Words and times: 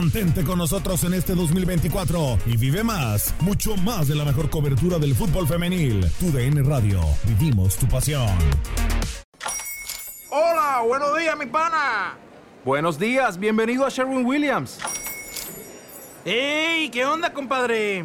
Mantente 0.00 0.44
con 0.44 0.58
nosotros 0.58 1.02
en 1.02 1.14
este 1.14 1.34
2024 1.34 2.38
y 2.46 2.56
vive 2.56 2.84
más, 2.84 3.34
mucho 3.40 3.76
más 3.78 4.06
de 4.06 4.14
la 4.14 4.24
mejor 4.24 4.48
cobertura 4.48 4.96
del 4.96 5.12
fútbol 5.12 5.48
femenil. 5.48 6.08
Tu 6.20 6.30
DN 6.30 6.62
Radio, 6.62 7.00
vivimos 7.24 7.74
tu 7.74 7.88
pasión. 7.88 8.28
Hola, 10.30 10.84
buenos 10.86 11.18
días, 11.18 11.36
mi 11.36 11.46
pana. 11.46 12.14
Buenos 12.64 12.96
días, 12.96 13.40
bienvenido 13.40 13.84
a 13.84 13.88
Sherwin 13.88 14.24
Williams. 14.24 14.78
¡Ey! 16.24 16.90
¿Qué 16.90 17.04
onda, 17.04 17.32
compadre? 17.32 18.04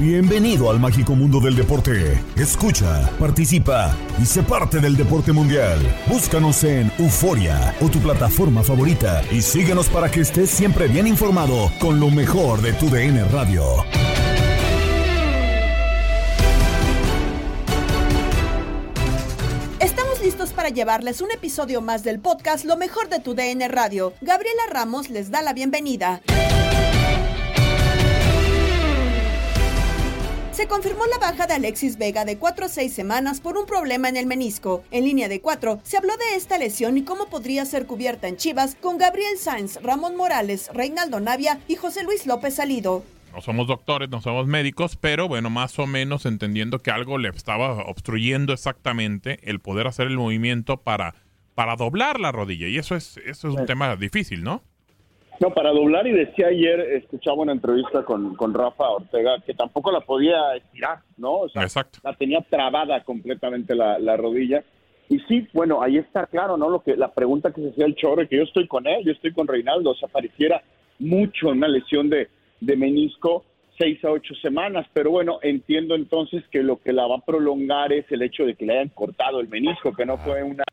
Bienvenido 0.00 0.70
al 0.70 0.80
mágico 0.80 1.14
mundo 1.14 1.40
del 1.40 1.54
deporte. 1.54 2.18
Escucha, 2.34 3.10
participa 3.18 3.94
y 4.18 4.24
sé 4.24 4.42
parte 4.42 4.80
del 4.80 4.96
deporte 4.96 5.30
mundial. 5.30 5.78
Búscanos 6.06 6.64
en 6.64 6.90
Euforia 6.98 7.74
o 7.82 7.90
tu 7.90 7.98
plataforma 7.98 8.62
favorita 8.62 9.22
y 9.30 9.42
síguenos 9.42 9.90
para 9.90 10.10
que 10.10 10.22
estés 10.22 10.48
siempre 10.48 10.88
bien 10.88 11.06
informado 11.06 11.70
con 11.78 12.00
lo 12.00 12.08
mejor 12.08 12.62
de 12.62 12.72
tu 12.72 12.88
DN 12.88 13.24
Radio. 13.24 13.62
Estamos 19.80 20.22
listos 20.22 20.54
para 20.54 20.70
llevarles 20.70 21.20
un 21.20 21.30
episodio 21.30 21.82
más 21.82 22.04
del 22.04 22.20
podcast 22.20 22.64
Lo 22.64 22.78
mejor 22.78 23.10
de 23.10 23.20
tu 23.20 23.34
DN 23.34 23.68
Radio. 23.68 24.14
Gabriela 24.22 24.62
Ramos 24.70 25.10
les 25.10 25.30
da 25.30 25.42
la 25.42 25.52
bienvenida. 25.52 26.22
Se 30.60 30.68
confirmó 30.68 31.06
la 31.06 31.16
baja 31.16 31.46
de 31.46 31.54
Alexis 31.54 31.96
Vega 31.96 32.26
de 32.26 32.36
4 32.36 32.66
a 32.66 32.68
6 32.68 32.92
semanas 32.92 33.40
por 33.40 33.56
un 33.56 33.64
problema 33.64 34.10
en 34.10 34.18
el 34.18 34.26
menisco. 34.26 34.84
En 34.90 35.04
línea 35.04 35.26
de 35.26 35.40
4 35.40 35.80
se 35.84 35.96
habló 35.96 36.14
de 36.18 36.36
esta 36.36 36.58
lesión 36.58 36.98
y 36.98 37.02
cómo 37.02 37.30
podría 37.30 37.64
ser 37.64 37.86
cubierta 37.86 38.28
en 38.28 38.36
Chivas 38.36 38.74
con 38.74 38.98
Gabriel 38.98 39.38
Sainz, 39.38 39.82
Ramón 39.82 40.16
Morales, 40.16 40.68
Reinaldo 40.74 41.18
Navia 41.18 41.60
y 41.66 41.76
José 41.76 42.04
Luis 42.04 42.26
López 42.26 42.56
Salido. 42.56 43.02
No 43.32 43.40
somos 43.40 43.68
doctores, 43.68 44.10
no 44.10 44.20
somos 44.20 44.46
médicos, 44.46 44.96
pero 44.96 45.28
bueno, 45.28 45.48
más 45.48 45.78
o 45.78 45.86
menos 45.86 46.26
entendiendo 46.26 46.80
que 46.80 46.90
algo 46.90 47.16
le 47.16 47.30
estaba 47.30 47.82
obstruyendo 47.86 48.52
exactamente 48.52 49.38
el 49.44 49.60
poder 49.60 49.86
hacer 49.86 50.08
el 50.08 50.18
movimiento 50.18 50.76
para, 50.76 51.14
para 51.54 51.76
doblar 51.76 52.20
la 52.20 52.32
rodilla. 52.32 52.68
Y 52.68 52.76
eso 52.76 52.96
es, 52.96 53.16
eso 53.24 53.48
es 53.48 53.54
un 53.54 53.64
tema 53.64 53.96
difícil, 53.96 54.44
¿no? 54.44 54.62
No, 55.40 55.54
para 55.54 55.70
doblar, 55.70 56.06
y 56.06 56.12
decía 56.12 56.48
ayer, 56.48 56.80
escuchaba 56.80 57.38
una 57.38 57.52
entrevista 57.52 58.04
con, 58.04 58.36
con 58.36 58.52
Rafa 58.52 58.90
Ortega, 58.90 59.40
que 59.40 59.54
tampoco 59.54 59.90
la 59.90 60.02
podía 60.02 60.54
estirar, 60.54 60.98
¿no? 61.16 61.32
O 61.32 61.48
sea, 61.48 61.62
Exacto. 61.62 61.98
La 62.04 62.12
tenía 62.12 62.42
trabada 62.42 63.02
completamente 63.04 63.74
la, 63.74 63.98
la 63.98 64.18
rodilla. 64.18 64.62
Y 65.08 65.18
sí, 65.20 65.48
bueno, 65.54 65.82
ahí 65.82 65.96
está 65.96 66.26
claro, 66.26 66.58
¿no? 66.58 66.68
Lo 66.68 66.82
que 66.82 66.94
La 66.94 67.12
pregunta 67.12 67.52
que 67.52 67.62
se 67.62 67.70
hacía 67.70 67.86
el 67.86 67.94
Chorre, 67.94 68.28
que 68.28 68.36
yo 68.36 68.42
estoy 68.42 68.68
con 68.68 68.86
él, 68.86 69.02
yo 69.02 69.12
estoy 69.12 69.32
con 69.32 69.48
Reinaldo, 69.48 69.92
o 69.92 69.94
sea, 69.94 70.08
pareciera 70.08 70.62
mucho 70.98 71.48
una 71.48 71.68
lesión 71.68 72.10
de, 72.10 72.28
de 72.60 72.76
menisco, 72.76 73.46
seis 73.78 74.04
a 74.04 74.10
ocho 74.10 74.34
semanas, 74.42 74.86
pero 74.92 75.10
bueno, 75.10 75.38
entiendo 75.40 75.94
entonces 75.94 76.44
que 76.50 76.62
lo 76.62 76.82
que 76.82 76.92
la 76.92 77.06
va 77.06 77.16
a 77.16 77.24
prolongar 77.24 77.94
es 77.94 78.04
el 78.12 78.20
hecho 78.20 78.44
de 78.44 78.56
que 78.56 78.66
le 78.66 78.74
hayan 78.74 78.90
cortado 78.90 79.40
el 79.40 79.48
menisco, 79.48 79.94
que 79.94 80.04
no 80.04 80.18
fue 80.18 80.42
una 80.42 80.64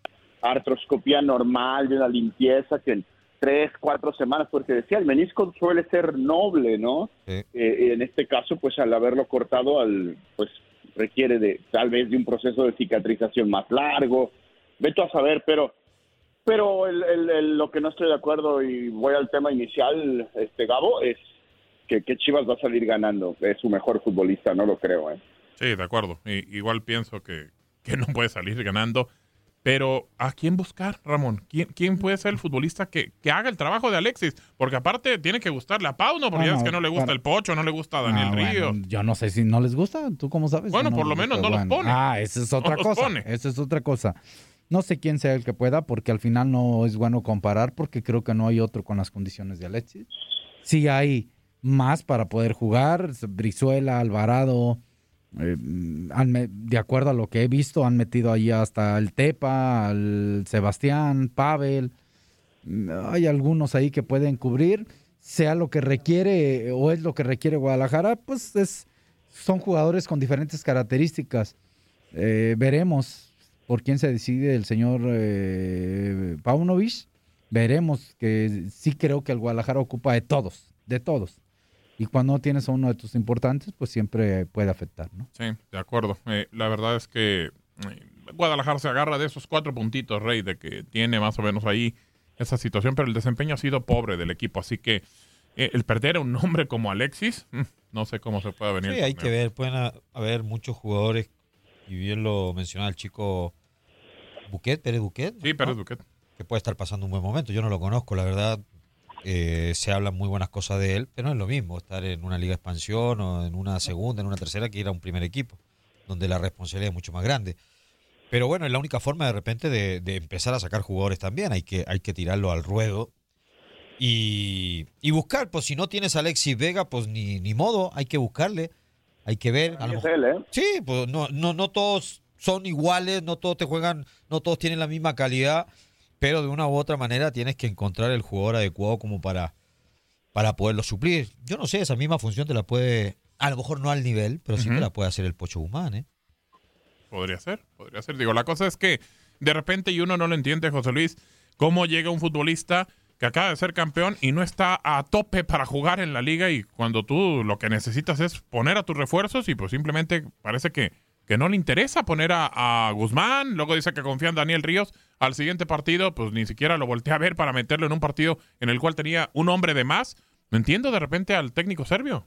artroscopía 0.42 1.22
normal 1.22 1.88
de 1.88 1.96
una 1.96 2.10
limpieza, 2.10 2.80
que 2.80 2.92
en 2.92 3.06
tres, 3.40 3.72
cuatro 3.80 4.14
semanas, 4.14 4.48
porque 4.52 4.74
decía, 4.74 4.98
el 4.98 5.06
menisco 5.06 5.54
suele 5.60 5.84
ser 5.90 6.18
noble, 6.18 6.78
¿no? 6.78 7.10
Eh, 7.28 7.46
en 7.94 8.02
este 8.02 8.26
caso, 8.28 8.56
pues 8.58 8.78
al 8.80 8.94
haberlo 8.94 9.26
cortado, 9.28 9.80
al, 9.80 10.18
pues 10.36 10.50
requiere 10.96 11.38
de 11.40 11.60
tal 11.72 11.90
vez 11.90 12.10
de 12.10 12.18
un 12.18 12.26
proceso 12.26 12.64
de 12.66 12.72
cicatrización 12.74 13.50
más 13.50 13.66
largo, 13.70 14.32
veto 14.80 15.04
a 15.04 15.10
saber, 15.10 15.44
pero 15.46 15.74
pero 16.44 16.88
el, 16.88 17.04
el- 17.04 17.30
el- 17.30 17.58
lo 17.58 17.70
que 17.70 17.82
no 17.82 17.90
estoy 17.90 18.08
de 18.08 18.14
acuerdo 18.16 18.62
y 18.64 18.88
voy 18.88 19.14
al 19.14 19.30
tema 19.30 19.52
inicial, 19.52 20.30
este 20.34 20.66
Gabo, 20.66 21.02
es 21.02 21.18
que, 21.90 22.02
que 22.04 22.16
Chivas 22.16 22.48
va 22.48 22.54
a 22.54 22.60
salir 22.60 22.86
ganando. 22.86 23.36
Es 23.42 23.58
su 23.60 23.70
mejor 23.70 24.02
futbolista, 24.02 24.56
no 24.56 24.66
lo 24.66 24.78
creo. 24.78 25.12
¿eh? 25.12 25.20
Sí, 25.56 25.76
de 25.76 25.84
acuerdo. 25.84 26.20
I- 26.26 26.48
igual 26.56 26.84
pienso 26.84 27.22
que, 27.22 27.48
que 27.84 27.98
no 27.98 28.06
puede 28.14 28.30
salir 28.30 28.64
ganando. 28.64 29.10
Pero, 29.68 30.08
¿a 30.18 30.32
quién 30.32 30.56
buscar, 30.56 31.02
Ramón? 31.04 31.44
¿Quién, 31.50 31.68
quién 31.76 31.98
puede 31.98 32.16
ser 32.16 32.32
el 32.32 32.40
futbolista 32.40 32.86
que, 32.86 33.12
que 33.22 33.32
haga 33.32 33.50
el 33.50 33.58
trabajo 33.58 33.92
de 33.92 33.98
Alexis? 33.98 34.34
Porque 34.56 34.78
aparte 34.78 35.18
tiene 35.18 35.42
que 35.42 35.50
gustarle 35.50 35.90
a 35.90 35.98
Pauno, 35.98 36.30
porque 36.32 36.46
Ah, 36.46 36.52
ya 36.52 36.54
es 36.54 36.60
no, 36.60 36.64
que 36.64 36.72
no 36.72 36.80
le 36.80 36.88
gusta 36.88 37.08
para- 37.08 37.16
el 37.16 37.22
Pocho, 37.22 37.54
no 37.54 37.64
le 37.64 37.72
gusta 37.72 38.00
a 38.00 38.04
Daniel 38.04 38.28
Ah, 38.28 38.32
bueno, 38.32 38.50
Ríos. 38.72 38.88
yo 38.88 39.04
no 39.04 39.14
sé 39.14 39.30
si 39.30 39.44
no 39.44 39.60
les 39.60 39.76
gusta, 39.76 40.10
¿tú 40.18 40.30
cómo 40.30 40.48
sabes? 40.48 40.72
Bueno, 40.72 40.90
No 40.90 40.96
por 40.96 41.06
lo 41.06 41.18
menos 41.18 41.40
gusta, 41.40 41.50
no 41.50 41.58
los 41.58 41.68
bueno. 41.68 41.76
pone. 41.84 41.90
Ah, 41.94 42.18
esa 42.22 42.40
es 42.44 42.50
No 42.54 42.60
otra 42.60 42.76
los 42.78 42.84
cosa. 42.88 43.02
pone. 43.02 43.24
Esa 43.26 43.50
es 43.50 43.60
otra 43.60 43.82
cosa. 43.82 44.16
No 44.70 44.82
sé 44.84 45.02
quién 45.02 45.20
sea 45.20 45.34
el 45.34 45.44
que 45.44 45.54
pueda, 45.54 45.82
porque 45.86 46.14
al 46.14 46.20
final 46.20 46.50
no 46.50 46.86
es 46.86 46.96
bueno 46.96 47.22
comparar, 47.22 47.76
porque 47.76 48.02
creo 48.02 48.24
que 48.24 48.34
no 48.34 48.48
hay 48.48 48.62
otro 48.62 48.86
con 48.86 48.96
las 48.96 49.12
condiciones 49.12 49.60
de 49.60 49.66
Alexis. 49.66 50.08
Sí 50.64 50.88
hay 50.88 51.30
más 51.62 52.04
para 52.04 52.30
poder 52.30 52.54
jugar, 52.54 53.12
Brizuela, 53.28 54.00
Alvarado, 54.00 54.80
eh, 55.40 55.56
de 55.58 56.78
acuerdo 56.78 57.10
a 57.12 57.14
lo 57.14 57.28
que 57.28 57.44
he 57.44 57.48
visto, 57.48 57.86
han 57.86 57.98
metido 57.98 58.32
ahí 58.32 58.52
hasta 58.52 58.98
el 58.98 59.14
Tepa, 59.14 59.88
al 59.88 60.46
Sebastián, 60.48 61.30
Pavel. 61.34 61.92
Hay 63.10 63.28
algunos 63.28 63.76
ahí 63.76 63.92
que 63.92 64.04
pueden 64.04 64.36
cubrir, 64.36 64.88
sea 65.20 65.56
lo 65.56 65.70
que 65.70 65.82
requiere 65.82 66.72
o 66.72 66.92
es 66.92 67.02
lo 67.02 67.14
que 67.14 67.24
requiere 67.24 67.58
Guadalajara, 67.58 68.16
pues 68.16 68.56
es, 68.56 68.88
son 69.30 69.60
jugadores 69.60 70.08
con 70.08 70.20
diferentes 70.20 70.64
características. 70.64 71.56
Eh, 72.14 72.56
veremos 72.58 73.34
por 73.68 73.84
quién 73.84 74.00
se 74.00 74.12
decide 74.12 74.56
el 74.56 74.66
señor 74.66 75.02
eh, 75.06 76.38
Paunovic. 76.44 77.08
Veremos 77.50 78.16
que 78.18 78.66
sí 78.70 78.94
creo 78.94 79.24
que 79.24 79.32
el 79.32 79.38
Guadalajara 79.38 79.80
ocupa 79.80 80.14
de 80.14 80.22
todos, 80.22 80.74
de 80.86 81.00
todos. 81.00 81.40
Y 81.98 82.06
cuando 82.06 82.34
no 82.34 82.40
tienes 82.40 82.70
a 82.70 82.72
uno 82.72 82.88
de 82.88 82.94
tus 82.96 83.16
importantes, 83.16 83.74
pues 83.78 83.90
siempre 83.90 84.46
puede 84.46 84.70
afectar, 84.70 85.12
¿no? 85.14 85.28
Sí, 85.32 85.46
de 85.72 85.78
acuerdo. 85.80 86.18
Eh, 86.28 86.48
la 86.52 86.68
verdad 86.68 86.96
es 86.96 87.08
que 87.08 87.46
eh, 87.46 88.10
Guadalajara 88.34 88.78
se 88.80 88.88
agarra 88.88 89.18
de 89.18 89.26
esos 89.26 89.48
cuatro 89.48 89.74
puntitos, 89.74 90.22
Rey, 90.22 90.42
de 90.44 90.58
que 90.58 90.84
tiene 90.84 91.20
más 91.20 91.40
o 91.40 91.42
menos 91.42 91.66
ahí 91.66 91.96
esa 92.38 92.58
situación, 92.58 92.94
pero 92.96 93.08
el 93.08 93.14
desempeño 93.16 93.56
ha 93.56 93.58
sido 93.58 93.86
pobre 93.86 94.16
del 94.18 94.30
equipo, 94.30 94.60
así 94.60 94.78
que 94.78 95.02
eh, 95.56 95.72
el 95.74 95.84
perder 95.86 96.18
a 96.18 96.20
un 96.20 96.36
hombre 96.36 96.68
como 96.68 96.92
Alexis, 96.92 97.48
mm, 97.52 97.62
no 97.92 98.06
sé 98.06 98.20
cómo 98.20 98.42
se 98.42 98.52
puede 98.52 98.74
venir. 98.74 98.94
Sí, 98.94 99.02
hay 99.02 99.16
que 99.16 99.30
ver, 99.32 99.52
pueden 99.52 99.74
ha- 99.74 99.94
haber 100.14 100.44
muchos 100.44 100.76
jugadores, 100.78 101.32
y 101.88 101.96
bien 101.96 102.22
lo 102.22 102.54
mencionaba 102.54 102.90
el 102.90 102.96
chico 102.96 103.56
Buquet, 104.52 104.82
Pérez 104.82 105.00
Buquet. 105.02 105.36
Sí, 105.42 105.54
Pérez 105.56 105.76
Buquet. 105.76 106.00
Que 106.38 106.46
puede 106.46 106.58
estar 106.60 106.76
pasando 106.76 107.06
un 107.08 107.12
buen 107.12 107.24
momento. 107.24 107.52
Yo 107.52 107.62
no 107.64 107.70
lo 107.70 107.80
conozco, 107.80 108.16
la 108.16 108.24
verdad. 108.24 108.60
Eh, 109.30 109.74
se 109.76 109.92
hablan 109.92 110.16
muy 110.16 110.30
buenas 110.30 110.48
cosas 110.48 110.80
de 110.80 110.96
él, 110.96 111.10
pero 111.14 111.28
no 111.28 111.34
es 111.34 111.38
lo 111.38 111.48
mismo 111.48 111.78
estar 111.78 112.06
en 112.06 112.24
una 112.24 112.38
liga 112.38 112.52
de 112.52 112.56
expansión 112.56 113.20
o 113.20 113.46
en 113.46 113.56
una 113.56 113.78
segunda, 113.82 114.22
en 114.22 114.28
una 114.28 114.38
tercera, 114.38 114.70
que 114.70 114.80
ir 114.80 114.88
a 114.88 114.92
un 114.92 115.02
primer 115.02 115.22
equipo, 115.22 115.60
donde 116.08 116.30
la 116.30 116.38
responsabilidad 116.38 116.92
es 116.92 116.94
mucho 116.94 117.12
más 117.12 117.26
grande. 117.26 117.58
Pero 118.30 118.48
bueno, 118.48 118.66
es 118.66 118.72
la 118.72 118.80
única 118.80 119.02
forma 119.02 119.26
de 119.26 119.34
repente 119.34 119.70
de, 119.70 120.00
de 120.00 120.16
empezar 120.16 120.54
a 120.54 120.62
sacar 120.62 120.82
jugadores 120.82 121.20
también. 121.20 121.52
Hay 121.52 121.62
que, 121.62 121.84
hay 121.88 122.00
que 122.00 122.14
tirarlo 122.14 122.52
al 122.52 122.64
ruedo 122.64 123.12
y, 124.00 124.86
y 125.02 125.12
buscar. 125.12 125.50
Pues 125.50 125.66
si 125.66 125.76
no 125.76 125.90
tienes 125.90 126.16
a 126.16 126.20
Alexis 126.20 126.58
Vega, 126.58 126.90
pues 126.90 127.10
ni, 127.10 127.42
ni 127.42 127.54
modo, 127.54 127.92
hay 127.96 128.06
que 128.06 128.18
buscarle. 128.18 128.72
Hay 129.26 129.36
que 129.36 129.52
ver. 129.52 129.76
a 129.80 129.88
lo 129.88 130.02
él, 130.08 130.24
¿eh? 130.24 130.46
Sí, 130.52 130.82
pues 130.86 131.10
no, 131.10 131.28
no, 131.30 131.54
no 131.54 131.70
todos 131.70 132.22
son 132.38 132.66
iguales, 132.66 133.24
no 133.24 133.36
todos 133.36 133.58
te 133.58 133.66
juegan, 133.66 134.06
no 134.30 134.40
todos 134.40 134.58
tienen 134.58 134.80
la 134.80 134.88
misma 134.88 135.16
calidad, 135.16 135.68
pero 136.20 136.42
de 136.42 136.48
una 136.48 136.68
u 136.68 136.76
otra 136.76 136.98
manera 136.98 137.32
tienes 137.32 137.56
que 137.56 137.68
encontrar 137.68 138.12
el 138.12 138.22
jugador 138.22 138.58
adecuado 138.58 139.00
como 139.00 139.22
para, 139.22 139.56
para 140.32 140.56
poderlo 140.56 140.84
suplir. 140.84 141.34
Yo 141.44 141.58
no 141.58 141.68
sé, 141.68 141.82
esa 141.82 141.96
misma 141.96 142.20
función 142.20 142.48
te 142.48 142.54
la 142.54 142.64
puede, 142.64 143.18
a 143.38 143.50
lo 143.50 143.58
mejor 143.58 143.80
no 143.80 143.92
al 143.92 144.04
nivel, 144.04 144.40
pero 144.44 144.58
sí 144.58 144.70
te 144.70 144.80
la 144.80 144.92
puede 144.92 145.10
hacer 145.10 145.26
el 145.26 145.36
Pocho 145.36 145.60
Guzmán, 145.60 145.94
¿eh? 145.94 146.06
Podría 147.10 147.40
ser, 147.40 147.64
podría 147.78 148.02
ser. 148.02 148.18
Digo, 148.18 148.34
la 148.34 148.44
cosa 148.44 148.68
es 148.68 148.76
que 148.76 149.00
de 149.40 149.54
repente 149.54 149.92
y 149.92 150.02
uno 150.02 150.18
no 150.18 150.28
lo 150.28 150.36
entiende, 150.36 150.70
José 150.72 150.92
Luis, 150.92 151.18
cómo 151.56 151.86
llega 151.86 152.10
un 152.10 152.20
futbolista 152.20 152.88
que 153.18 153.26
acaba 153.26 153.50
de 153.50 153.56
ser 153.56 153.74
campeón 153.74 154.18
y 154.22 154.32
no 154.32 154.44
está 154.44 154.80
a 154.84 155.04
tope 155.04 155.44
para 155.44 155.66
jugar 155.66 156.00
en 156.00 156.14
la 156.14 156.22
liga 156.22 156.50
y 156.52 156.64
cuando 156.64 157.04
tú 157.04 157.44
lo 157.44 157.58
que 157.58 157.70
necesitas 157.70 158.20
es 158.20 158.42
poner 158.42 158.78
a 158.78 158.84
tus 158.84 158.96
refuerzos 158.96 159.50
y 159.50 159.56
pues 159.56 159.72
simplemente 159.72 160.24
parece 160.42 160.72
que, 160.72 160.92
que 161.28 161.38
no 161.38 161.50
le 161.50 161.56
interesa 161.58 162.04
poner 162.04 162.32
a, 162.32 162.48
a 162.88 162.92
Guzmán, 162.94 163.56
luego 163.56 163.76
dice 163.76 163.94
que 163.94 164.02
confía 164.02 164.30
en 164.30 164.36
Daniel 164.36 164.64
Ríos, 164.64 164.94
al 165.20 165.34
siguiente 165.34 165.66
partido 165.66 166.16
pues 166.16 166.32
ni 166.32 166.46
siquiera 166.46 166.78
lo 166.78 166.88
voltea 166.88 167.16
a 167.16 167.20
ver 167.20 167.36
para 167.36 167.52
meterlo 167.54 167.86
en 167.86 167.92
un 167.92 168.00
partido 168.00 168.38
en 168.62 168.70
el 168.70 168.80
cual 168.80 168.96
tenía 168.96 169.30
un 169.34 169.50
hombre 169.50 169.74
de 169.74 169.84
más. 169.84 170.16
No 170.50 170.58
entiendo 170.58 170.92
de 170.92 171.00
repente 171.00 171.36
al 171.36 171.52
técnico 171.52 171.84
serbio. 171.84 172.26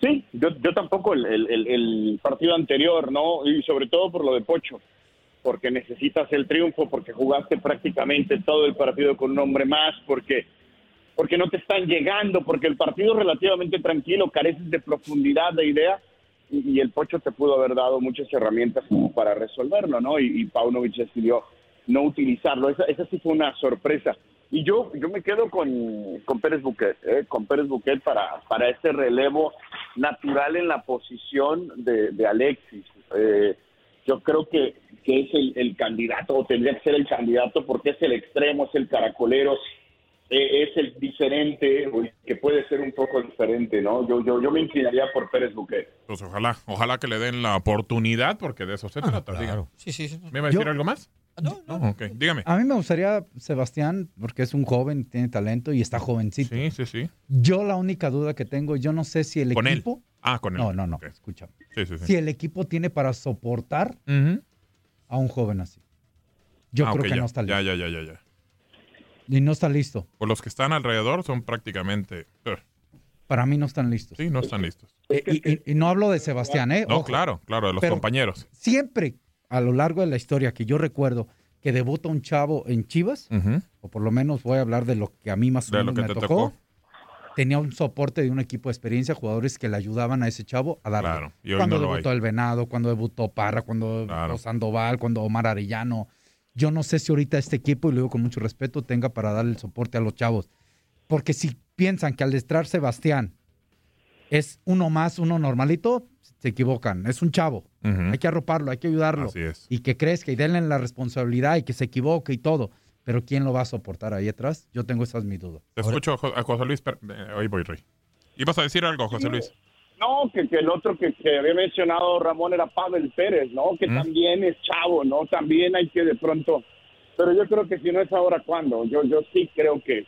Sí, 0.00 0.24
yo, 0.32 0.48
yo 0.60 0.74
tampoco 0.74 1.14
el, 1.14 1.24
el- 1.26 2.18
partido 2.22 2.54
anterior, 2.54 3.10
¿no? 3.12 3.46
Y 3.46 3.62
sobre 3.62 3.86
todo 3.86 4.10
por 4.10 4.24
lo 4.24 4.34
de 4.34 4.40
Pocho, 4.40 4.80
porque 5.42 5.70
necesitas 5.70 6.30
el 6.32 6.46
triunfo, 6.48 6.88
porque 6.90 7.12
jugaste 7.12 7.56
prácticamente 7.58 8.38
todo 8.44 8.66
el 8.66 8.74
partido 8.74 9.16
con 9.16 9.30
un 9.30 9.38
hombre 9.38 9.64
más, 9.64 9.94
porque, 10.06 10.46
porque 11.14 11.38
no 11.38 11.48
te 11.48 11.58
están 11.58 11.86
llegando, 11.86 12.42
porque 12.42 12.66
el 12.66 12.76
partido 12.76 13.12
es 13.12 13.18
relativamente 13.20 13.78
tranquilo, 13.78 14.30
careces 14.30 14.68
de 14.70 14.80
profundidad 14.80 15.52
de 15.52 15.66
idea, 15.66 16.00
y, 16.50 16.80
el 16.80 16.90
Pocho 16.90 17.18
te 17.18 17.32
pudo 17.32 17.56
haber 17.56 17.74
dado 17.74 18.00
muchas 18.00 18.32
herramientas 18.32 18.84
como 18.88 19.12
para 19.12 19.34
resolverlo, 19.34 20.00
¿no? 20.00 20.18
Y, 20.18 20.42
y 20.42 20.44
Paunovic 20.46 20.94
decidió 20.94 21.42
no 21.86 22.02
utilizarlo. 22.02 22.68
Esa, 22.68 22.84
esa 22.84 23.06
sí 23.06 23.18
fue 23.18 23.32
una 23.32 23.54
sorpresa. 23.56 24.16
Y 24.50 24.62
yo, 24.62 24.92
yo 24.94 25.08
me 25.08 25.22
quedo 25.22 25.50
con, 25.50 26.20
con 26.24 26.40
Pérez 26.40 26.62
Buquet, 26.62 26.96
¿eh? 27.04 27.24
con 27.26 27.46
Pérez 27.46 27.66
Buquet 27.66 28.00
para, 28.02 28.40
para 28.48 28.68
este 28.68 28.92
relevo 28.92 29.52
natural 29.96 30.56
en 30.56 30.68
la 30.68 30.82
posición 30.82 31.72
de, 31.76 32.12
de 32.12 32.26
Alexis. 32.26 32.84
Eh, 33.16 33.56
yo 34.06 34.20
creo 34.20 34.48
que, 34.48 34.76
que 35.02 35.20
es 35.20 35.34
el, 35.34 35.52
el 35.56 35.76
candidato, 35.76 36.36
o 36.36 36.44
tendría 36.44 36.74
que 36.74 36.84
ser 36.84 36.94
el 36.94 37.08
candidato, 37.08 37.66
porque 37.66 37.90
es 37.90 38.02
el 38.02 38.12
extremo, 38.12 38.66
es 38.66 38.74
el 38.76 38.88
caracolero, 38.88 39.56
es 40.28 40.76
el 40.76 40.98
diferente, 40.98 41.88
que 42.26 42.36
puede 42.36 42.66
ser 42.68 42.80
un 42.80 42.92
poco 42.92 43.22
diferente, 43.22 43.80
¿no? 43.80 44.08
Yo, 44.08 44.24
yo, 44.24 44.42
yo 44.42 44.50
me 44.50 44.60
inclinaría 44.60 45.04
por 45.12 45.30
Pérez 45.30 45.54
Buquet. 45.54 45.88
Pues 46.06 46.20
ojalá, 46.22 46.56
ojalá 46.66 46.98
que 46.98 47.06
le 47.06 47.18
den 47.18 47.42
la 47.42 47.56
oportunidad 47.56 48.38
porque 48.38 48.66
de 48.66 48.74
eso 48.74 48.88
se 48.88 49.00
trata. 49.00 49.38
diga. 49.40 49.66
Sí, 49.76 49.92
sí, 49.92 50.08
sí. 50.08 50.18
¿Me 50.32 50.38
iba 50.40 50.48
a 50.48 50.50
decir 50.50 50.64
Yo- 50.64 50.70
algo 50.70 50.84
más? 50.84 51.10
No, 51.42 51.62
ok, 51.90 52.02
dígame. 52.14 52.42
A 52.46 52.56
mí 52.56 52.64
me 52.64 52.74
gustaría, 52.74 53.24
Sebastián, 53.36 54.08
porque 54.18 54.42
es 54.42 54.54
un 54.54 54.64
joven, 54.64 55.04
tiene 55.04 55.28
talento 55.28 55.72
y 55.74 55.82
está 55.82 55.98
jovencito. 55.98 56.54
Sí, 56.54 56.70
sí, 56.70 56.86
sí. 56.86 57.10
Yo 57.28 57.62
la 57.62 57.76
única 57.76 58.08
duda 58.08 58.34
que 58.34 58.46
tengo, 58.46 58.76
yo 58.76 58.92
no 58.94 59.04
sé 59.04 59.22
si 59.22 59.40
el 59.42 59.52
Con 59.52 59.66
él. 59.66 59.74
equipo... 59.74 60.02
Ah, 60.22 60.38
con 60.38 60.54
él. 60.54 60.58
No, 60.62 60.72
no, 60.72 60.86
no, 60.86 60.96
Ok. 60.96 61.04
escucha. 61.04 61.48
Sí, 61.74 61.84
sí, 61.84 61.98
sí. 61.98 62.06
Si 62.06 62.14
el 62.16 62.28
equipo 62.28 62.64
tiene 62.64 62.88
para 62.88 63.12
soportar 63.12 63.98
a 65.08 65.16
un 65.18 65.28
joven 65.28 65.60
así. 65.60 65.80
Yo 66.72 66.86
Ah, 66.86 66.92
creo 66.92 67.02
que 67.04 67.10
ya, 67.10 67.16
no 67.16 67.26
está 67.26 67.42
listo. 67.42 67.54
Ya, 67.60 67.62
ya, 67.62 67.74
ya, 67.74 67.88
ya, 67.88 68.02
ya. 68.14 68.20
Y 69.28 69.40
no 69.40 69.52
está 69.52 69.68
listo. 69.68 70.06
Pues 70.18 70.28
los 70.28 70.40
que 70.42 70.48
están 70.48 70.72
alrededor 70.72 71.22
son 71.24 71.42
prácticamente... 71.42 72.26
eh, 72.44 72.56
Para 73.26 73.44
mí 73.46 73.58
no 73.58 73.66
están 73.66 73.90
listos. 73.90 74.16
Sí, 74.18 74.30
no 74.30 74.40
están 74.40 74.62
listos. 74.62 74.94
Eh, 75.08 75.22
y, 75.26 75.50
y- 75.52 75.62
y 75.72 75.74
no 75.74 75.88
hablo 75.88 76.10
de 76.10 76.18
Sebastián, 76.20 76.70
¿eh? 76.72 76.86
No, 76.88 76.96
Ojo. 76.98 77.04
claro, 77.06 77.40
claro, 77.44 77.66
de 77.68 77.72
los 77.74 77.80
Pero 77.80 77.94
compañeros. 77.94 78.46
Siempre, 78.52 79.16
a 79.48 79.60
lo 79.60 79.72
largo 79.72 80.00
de 80.00 80.06
la 80.08 80.16
historia 80.16 80.52
que 80.54 80.64
yo 80.64 80.78
recuerdo 80.78 81.26
que 81.60 81.72
debuta 81.72 82.08
un 82.08 82.22
chavo 82.22 82.62
en 82.68 82.86
Chivas, 82.86 83.28
o 83.80 83.88
por 83.88 84.02
lo 84.02 84.12
menos 84.12 84.42
voy 84.44 84.58
a 84.58 84.60
hablar 84.60 84.84
de 84.84 84.94
lo 84.94 85.12
que 85.22 85.30
a 85.32 85.36
mí 85.36 85.50
más 85.50 85.72
o 85.72 85.76
menos 85.76 85.94
me 85.96 86.06
tocó, 86.06 86.20
tocó. 86.20 86.52
tenía 87.34 87.58
un 87.58 87.72
soporte 87.72 88.22
de 88.22 88.30
un 88.30 88.38
equipo 88.38 88.68
de 88.68 88.72
experiencia, 88.74 89.14
jugadores 89.16 89.58
que 89.58 89.68
le 89.68 89.76
ayudaban 89.76 90.22
a 90.22 90.28
ese 90.28 90.44
chavo 90.44 90.80
a 90.84 90.90
darle. 90.90 91.10
Claro, 91.10 91.32
y 91.42 91.52
hoy 91.52 91.56
cuando 91.58 91.80
no 91.80 91.88
debutó 91.90 92.12
el 92.12 92.20
Venado, 92.20 92.66
cuando 92.66 92.88
debutó 92.88 93.28
Parra, 93.32 93.62
cuando 93.62 94.06
debutó 94.06 94.38
Sandoval, 94.38 94.98
cuando 94.98 95.22
Omar 95.22 95.48
Arellano. 95.48 96.06
Yo 96.56 96.72
no 96.72 96.82
sé 96.82 96.98
si 96.98 97.12
ahorita 97.12 97.38
este 97.38 97.54
equipo, 97.54 97.88
y 97.88 97.92
lo 97.92 97.98
digo 97.98 98.10
con 98.10 98.22
mucho 98.22 98.40
respeto, 98.40 98.82
tenga 98.82 99.10
para 99.10 99.30
darle 99.32 99.52
el 99.52 99.58
soporte 99.58 99.98
a 99.98 100.00
los 100.00 100.14
chavos. 100.14 100.50
Porque 101.06 101.32
si 101.34 101.56
piensan 101.76 102.14
que 102.16 102.24
al 102.24 102.34
entrar 102.34 102.66
Sebastián 102.66 103.34
es 104.30 104.58
uno 104.64 104.90
más, 104.90 105.18
uno 105.18 105.38
normalito, 105.38 106.08
se 106.38 106.48
equivocan. 106.48 107.06
Es 107.06 107.22
un 107.22 107.30
chavo. 107.30 107.64
Hay 107.82 108.18
que 108.18 108.26
arroparlo, 108.26 108.72
hay 108.72 108.78
que 108.78 108.88
ayudarlo. 108.88 109.26
Así 109.26 109.40
es. 109.40 109.66
Y 109.68 109.78
que 109.80 109.96
crezca 109.96 110.32
y 110.32 110.36
denle 110.36 110.60
la 110.62 110.78
responsabilidad 110.78 111.56
y 111.56 111.62
que 111.62 111.72
se 111.72 111.84
equivoque 111.84 112.32
y 112.32 112.38
todo. 112.38 112.70
Pero 113.04 113.24
¿quién 113.24 113.44
lo 113.44 113.52
va 113.52 113.60
a 113.60 113.64
soportar 113.66 114.14
ahí 114.14 114.28
atrás? 114.28 114.68
Yo 114.72 114.84
tengo 114.84 115.04
esa 115.04 115.18
es 115.18 115.24
mi 115.24 115.36
duda. 115.36 115.60
Te 115.74 115.82
escucho, 115.82 116.14
a 116.14 116.42
José 116.42 116.64
Luis. 116.64 116.80
per- 116.80 116.98
eh, 117.08 117.26
Ahí 117.38 117.46
voy, 117.46 117.62
Rey. 117.62 117.78
¿Ibas 118.36 118.58
a 118.58 118.62
decir 118.62 118.84
algo, 118.84 119.08
José 119.08 119.28
Luis? 119.28 119.52
No, 119.98 120.30
que, 120.32 120.46
que 120.48 120.56
el 120.56 120.68
otro 120.68 120.96
que, 120.96 121.12
que 121.14 121.38
había 121.38 121.54
mencionado 121.54 122.18
Ramón 122.18 122.52
era 122.52 122.66
Pavel 122.66 123.10
Pérez, 123.10 123.50
¿no? 123.52 123.76
Que 123.78 123.86
¿Mm? 123.88 123.94
también 123.94 124.44
es 124.44 124.56
chavo, 124.62 125.04
¿no? 125.04 125.26
También 125.26 125.74
hay 125.74 125.88
que 125.88 126.04
de 126.04 126.14
pronto... 126.14 126.62
Pero 127.16 127.32
yo 127.32 127.46
creo 127.46 127.66
que 127.66 127.78
si 127.78 127.90
no 127.90 128.02
es 128.02 128.12
ahora, 128.12 128.42
¿cuándo? 128.44 128.84
Yo, 128.84 129.02
yo 129.04 129.22
sí 129.32 129.48
creo 129.54 129.80
que, 129.82 130.04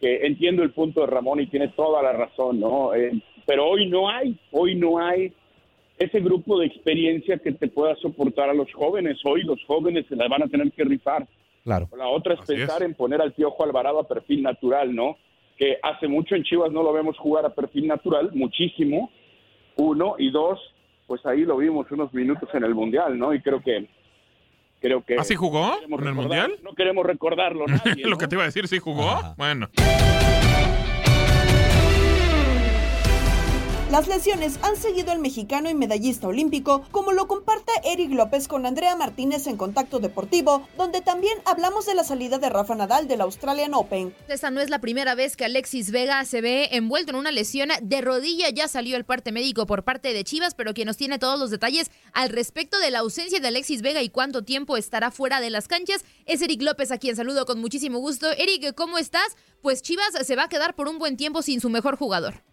que 0.00 0.26
entiendo 0.26 0.62
el 0.62 0.70
punto 0.70 1.02
de 1.02 1.06
Ramón 1.08 1.40
y 1.40 1.46
tiene 1.48 1.68
toda 1.68 2.02
la 2.02 2.12
razón, 2.12 2.60
¿no? 2.60 2.94
Eh, 2.94 3.12
pero 3.44 3.68
hoy 3.68 3.90
no 3.90 4.08
hay, 4.08 4.38
hoy 4.50 4.74
no 4.74 4.98
hay 4.98 5.34
ese 5.98 6.20
grupo 6.20 6.58
de 6.58 6.66
experiencia 6.66 7.36
que 7.36 7.52
te 7.52 7.68
pueda 7.68 7.94
soportar 7.96 8.48
a 8.48 8.54
los 8.54 8.72
jóvenes. 8.72 9.18
Hoy 9.24 9.42
los 9.42 9.62
jóvenes 9.66 10.06
se 10.08 10.16
la 10.16 10.28
van 10.28 10.44
a 10.44 10.48
tener 10.48 10.72
que 10.72 10.84
rifar. 10.84 11.26
Claro. 11.62 11.90
La 11.94 12.08
otra 12.08 12.34
es 12.34 12.40
Así 12.40 12.54
pensar 12.54 12.80
es. 12.80 12.88
en 12.88 12.94
poner 12.94 13.20
al 13.20 13.32
Piojo 13.32 13.62
Alvarado 13.62 13.98
a 13.98 14.08
perfil 14.08 14.42
natural, 14.42 14.94
¿no? 14.94 15.18
Que 15.60 15.76
hace 15.82 16.08
mucho 16.08 16.34
en 16.34 16.42
Chivas 16.42 16.72
no 16.72 16.82
lo 16.82 16.90
vemos 16.90 17.18
jugar 17.18 17.44
a 17.44 17.54
perfil 17.54 17.86
natural, 17.86 18.30
muchísimo. 18.32 19.10
Uno 19.76 20.14
y 20.18 20.30
dos, 20.30 20.58
pues 21.06 21.24
ahí 21.26 21.42
lo 21.42 21.58
vimos 21.58 21.86
unos 21.90 22.14
minutos 22.14 22.48
en 22.54 22.64
el 22.64 22.74
mundial, 22.74 23.18
¿no? 23.18 23.34
Y 23.34 23.42
creo 23.42 23.60
que 23.60 23.86
creo 24.80 25.04
que 25.04 25.16
¿Así 25.16 25.34
jugó 25.34 25.74
queremos 25.74 26.00
en 26.00 26.08
el 26.08 26.14
Mundial? 26.14 26.52
No 26.62 26.72
queremos 26.72 27.04
recordarlo 27.04 27.66
nadie, 27.84 28.04
Lo 28.04 28.12
¿no? 28.12 28.16
que 28.18 28.26
te 28.26 28.36
iba 28.36 28.42
a 28.44 28.46
decir, 28.46 28.66
¿sí 28.68 28.78
jugó? 28.78 29.20
Bueno. 29.36 29.68
Las 33.90 34.06
lesiones 34.06 34.60
han 34.62 34.76
seguido 34.76 35.10
al 35.10 35.18
mexicano 35.18 35.68
y 35.68 35.74
medallista 35.74 36.28
olímpico, 36.28 36.84
como 36.92 37.10
lo 37.10 37.26
comparte 37.26 37.72
Eric 37.82 38.12
López 38.12 38.46
con 38.46 38.64
Andrea 38.64 38.94
Martínez 38.94 39.48
en 39.48 39.56
Contacto 39.56 39.98
Deportivo, 39.98 40.64
donde 40.76 41.00
también 41.00 41.36
hablamos 41.44 41.86
de 41.86 41.96
la 41.96 42.04
salida 42.04 42.38
de 42.38 42.50
Rafa 42.50 42.76
Nadal 42.76 43.08
del 43.08 43.20
Australian 43.20 43.74
Open. 43.74 44.14
Esta 44.28 44.52
no 44.52 44.60
es 44.60 44.70
la 44.70 44.80
primera 44.80 45.16
vez 45.16 45.34
que 45.34 45.44
Alexis 45.44 45.90
Vega 45.90 46.24
se 46.24 46.40
ve 46.40 46.68
envuelto 46.70 47.10
en 47.10 47.16
una 47.16 47.32
lesión 47.32 47.70
de 47.82 48.00
rodilla. 48.00 48.48
Ya 48.50 48.68
salió 48.68 48.96
el 48.96 49.04
parte 49.04 49.32
médico 49.32 49.66
por 49.66 49.82
parte 49.82 50.12
de 50.12 50.22
Chivas, 50.22 50.54
pero 50.54 50.72
quien 50.72 50.86
nos 50.86 50.96
tiene 50.96 51.18
todos 51.18 51.40
los 51.40 51.50
detalles 51.50 51.90
al 52.12 52.28
respecto 52.28 52.78
de 52.78 52.92
la 52.92 53.00
ausencia 53.00 53.40
de 53.40 53.48
Alexis 53.48 53.82
Vega 53.82 54.02
y 54.02 54.08
cuánto 54.08 54.44
tiempo 54.44 54.76
estará 54.76 55.10
fuera 55.10 55.40
de 55.40 55.50
las 55.50 55.66
canchas 55.66 56.04
es 56.26 56.42
Eric 56.42 56.62
López, 56.62 56.92
a 56.92 56.98
quien 56.98 57.16
saludo 57.16 57.44
con 57.44 57.60
muchísimo 57.60 57.98
gusto. 57.98 58.30
Eric, 58.38 58.72
¿cómo 58.76 58.98
estás? 58.98 59.36
Pues 59.62 59.82
Chivas 59.82 60.12
se 60.24 60.36
va 60.36 60.44
a 60.44 60.48
quedar 60.48 60.76
por 60.76 60.86
un 60.86 61.00
buen 61.00 61.16
tiempo 61.16 61.42
sin 61.42 61.60
su 61.60 61.70
mejor 61.70 61.96
jugador. 61.96 62.44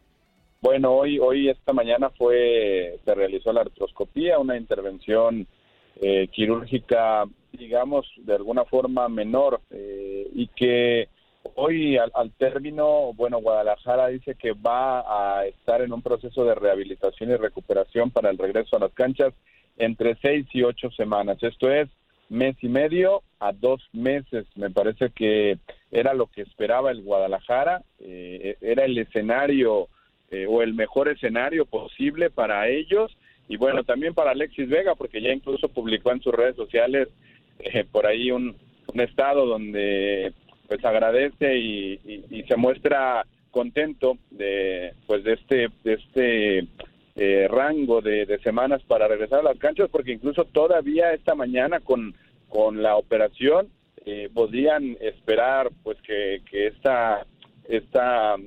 Bueno, 0.67 0.91
hoy, 0.91 1.17
hoy 1.17 1.47
esta 1.47 1.71
mañana 1.71 2.09
fue, 2.09 2.99
se 3.05 3.15
realizó 3.15 3.53
la 3.53 3.61
artroscopía, 3.61 4.37
una 4.37 4.57
intervención 4.57 5.47
eh, 6.01 6.27
quirúrgica, 6.29 7.23
digamos, 7.53 8.05
de 8.17 8.35
alguna 8.35 8.65
forma 8.65 9.07
menor, 9.07 9.61
eh, 9.71 10.27
y 10.35 10.47
que 10.47 11.07
hoy 11.55 11.95
al, 11.95 12.11
al 12.13 12.31
término, 12.33 13.13
bueno, 13.13 13.39
Guadalajara 13.39 14.09
dice 14.09 14.35
que 14.35 14.51
va 14.51 15.37
a 15.37 15.45
estar 15.45 15.81
en 15.81 15.93
un 15.93 16.01
proceso 16.01 16.43
de 16.43 16.55
rehabilitación 16.55 17.31
y 17.31 17.37
recuperación 17.37 18.11
para 18.11 18.29
el 18.29 18.37
regreso 18.37 18.75
a 18.75 18.81
las 18.81 18.91
canchas 18.91 19.33
entre 19.77 20.17
seis 20.21 20.47
y 20.51 20.63
ocho 20.63 20.91
semanas. 20.91 21.41
Esto 21.43 21.71
es 21.71 21.87
mes 22.27 22.57
y 22.61 22.67
medio 22.67 23.23
a 23.39 23.53
dos 23.53 23.81
meses. 23.93 24.45
Me 24.55 24.69
parece 24.69 25.11
que 25.11 25.59
era 25.91 26.13
lo 26.13 26.27
que 26.27 26.41
esperaba 26.41 26.91
el 26.91 27.03
Guadalajara, 27.03 27.83
eh, 28.01 28.57
era 28.59 28.83
el 28.83 28.97
escenario 28.97 29.87
eh, 30.31 30.45
o 30.47 30.61
el 30.61 30.73
mejor 30.73 31.07
escenario 31.07 31.65
posible 31.65 32.29
para 32.29 32.67
ellos. 32.67 33.15
Y 33.47 33.57
bueno, 33.57 33.83
también 33.83 34.13
para 34.13 34.31
Alexis 34.31 34.67
Vega, 34.67 34.95
porque 34.95 35.21
ya 35.21 35.31
incluso 35.31 35.69
publicó 35.69 36.11
en 36.11 36.21
sus 36.21 36.33
redes 36.33 36.55
sociales 36.55 37.07
eh, 37.59 37.85
por 37.91 38.05
ahí 38.05 38.31
un, 38.31 38.55
estado 38.95 39.45
donde 39.45 40.33
pues 40.67 40.83
agradece 40.83 41.55
y, 41.55 42.43
se 42.47 42.55
muestra 42.55 43.25
contento 43.51 44.17
de 44.31 44.93
pues 45.05 45.23
de 45.23 45.33
este 45.33 45.67
de 45.83 45.93
este 45.93 46.67
eh, 47.15 47.47
rango 47.47 48.01
de, 48.01 48.25
de, 48.25 48.39
semanas 48.39 48.81
para 48.87 49.07
regresar 49.07 49.41
a 49.41 49.43
las 49.43 49.59
canchas 49.59 49.89
porque 49.91 50.13
incluso 50.13 50.45
todavía 50.45 51.13
esta 51.13 51.35
mañana 51.35 51.79
con 51.79 52.15
con 52.49 52.81
la 52.81 52.95
operación 52.95 53.67
eh, 54.05 54.29
podían 54.33 54.97
esperar 55.01 55.69
pues 55.83 56.01
que, 56.01 56.41
que 56.49 56.67
esta 56.67 57.25
esta 57.67 58.37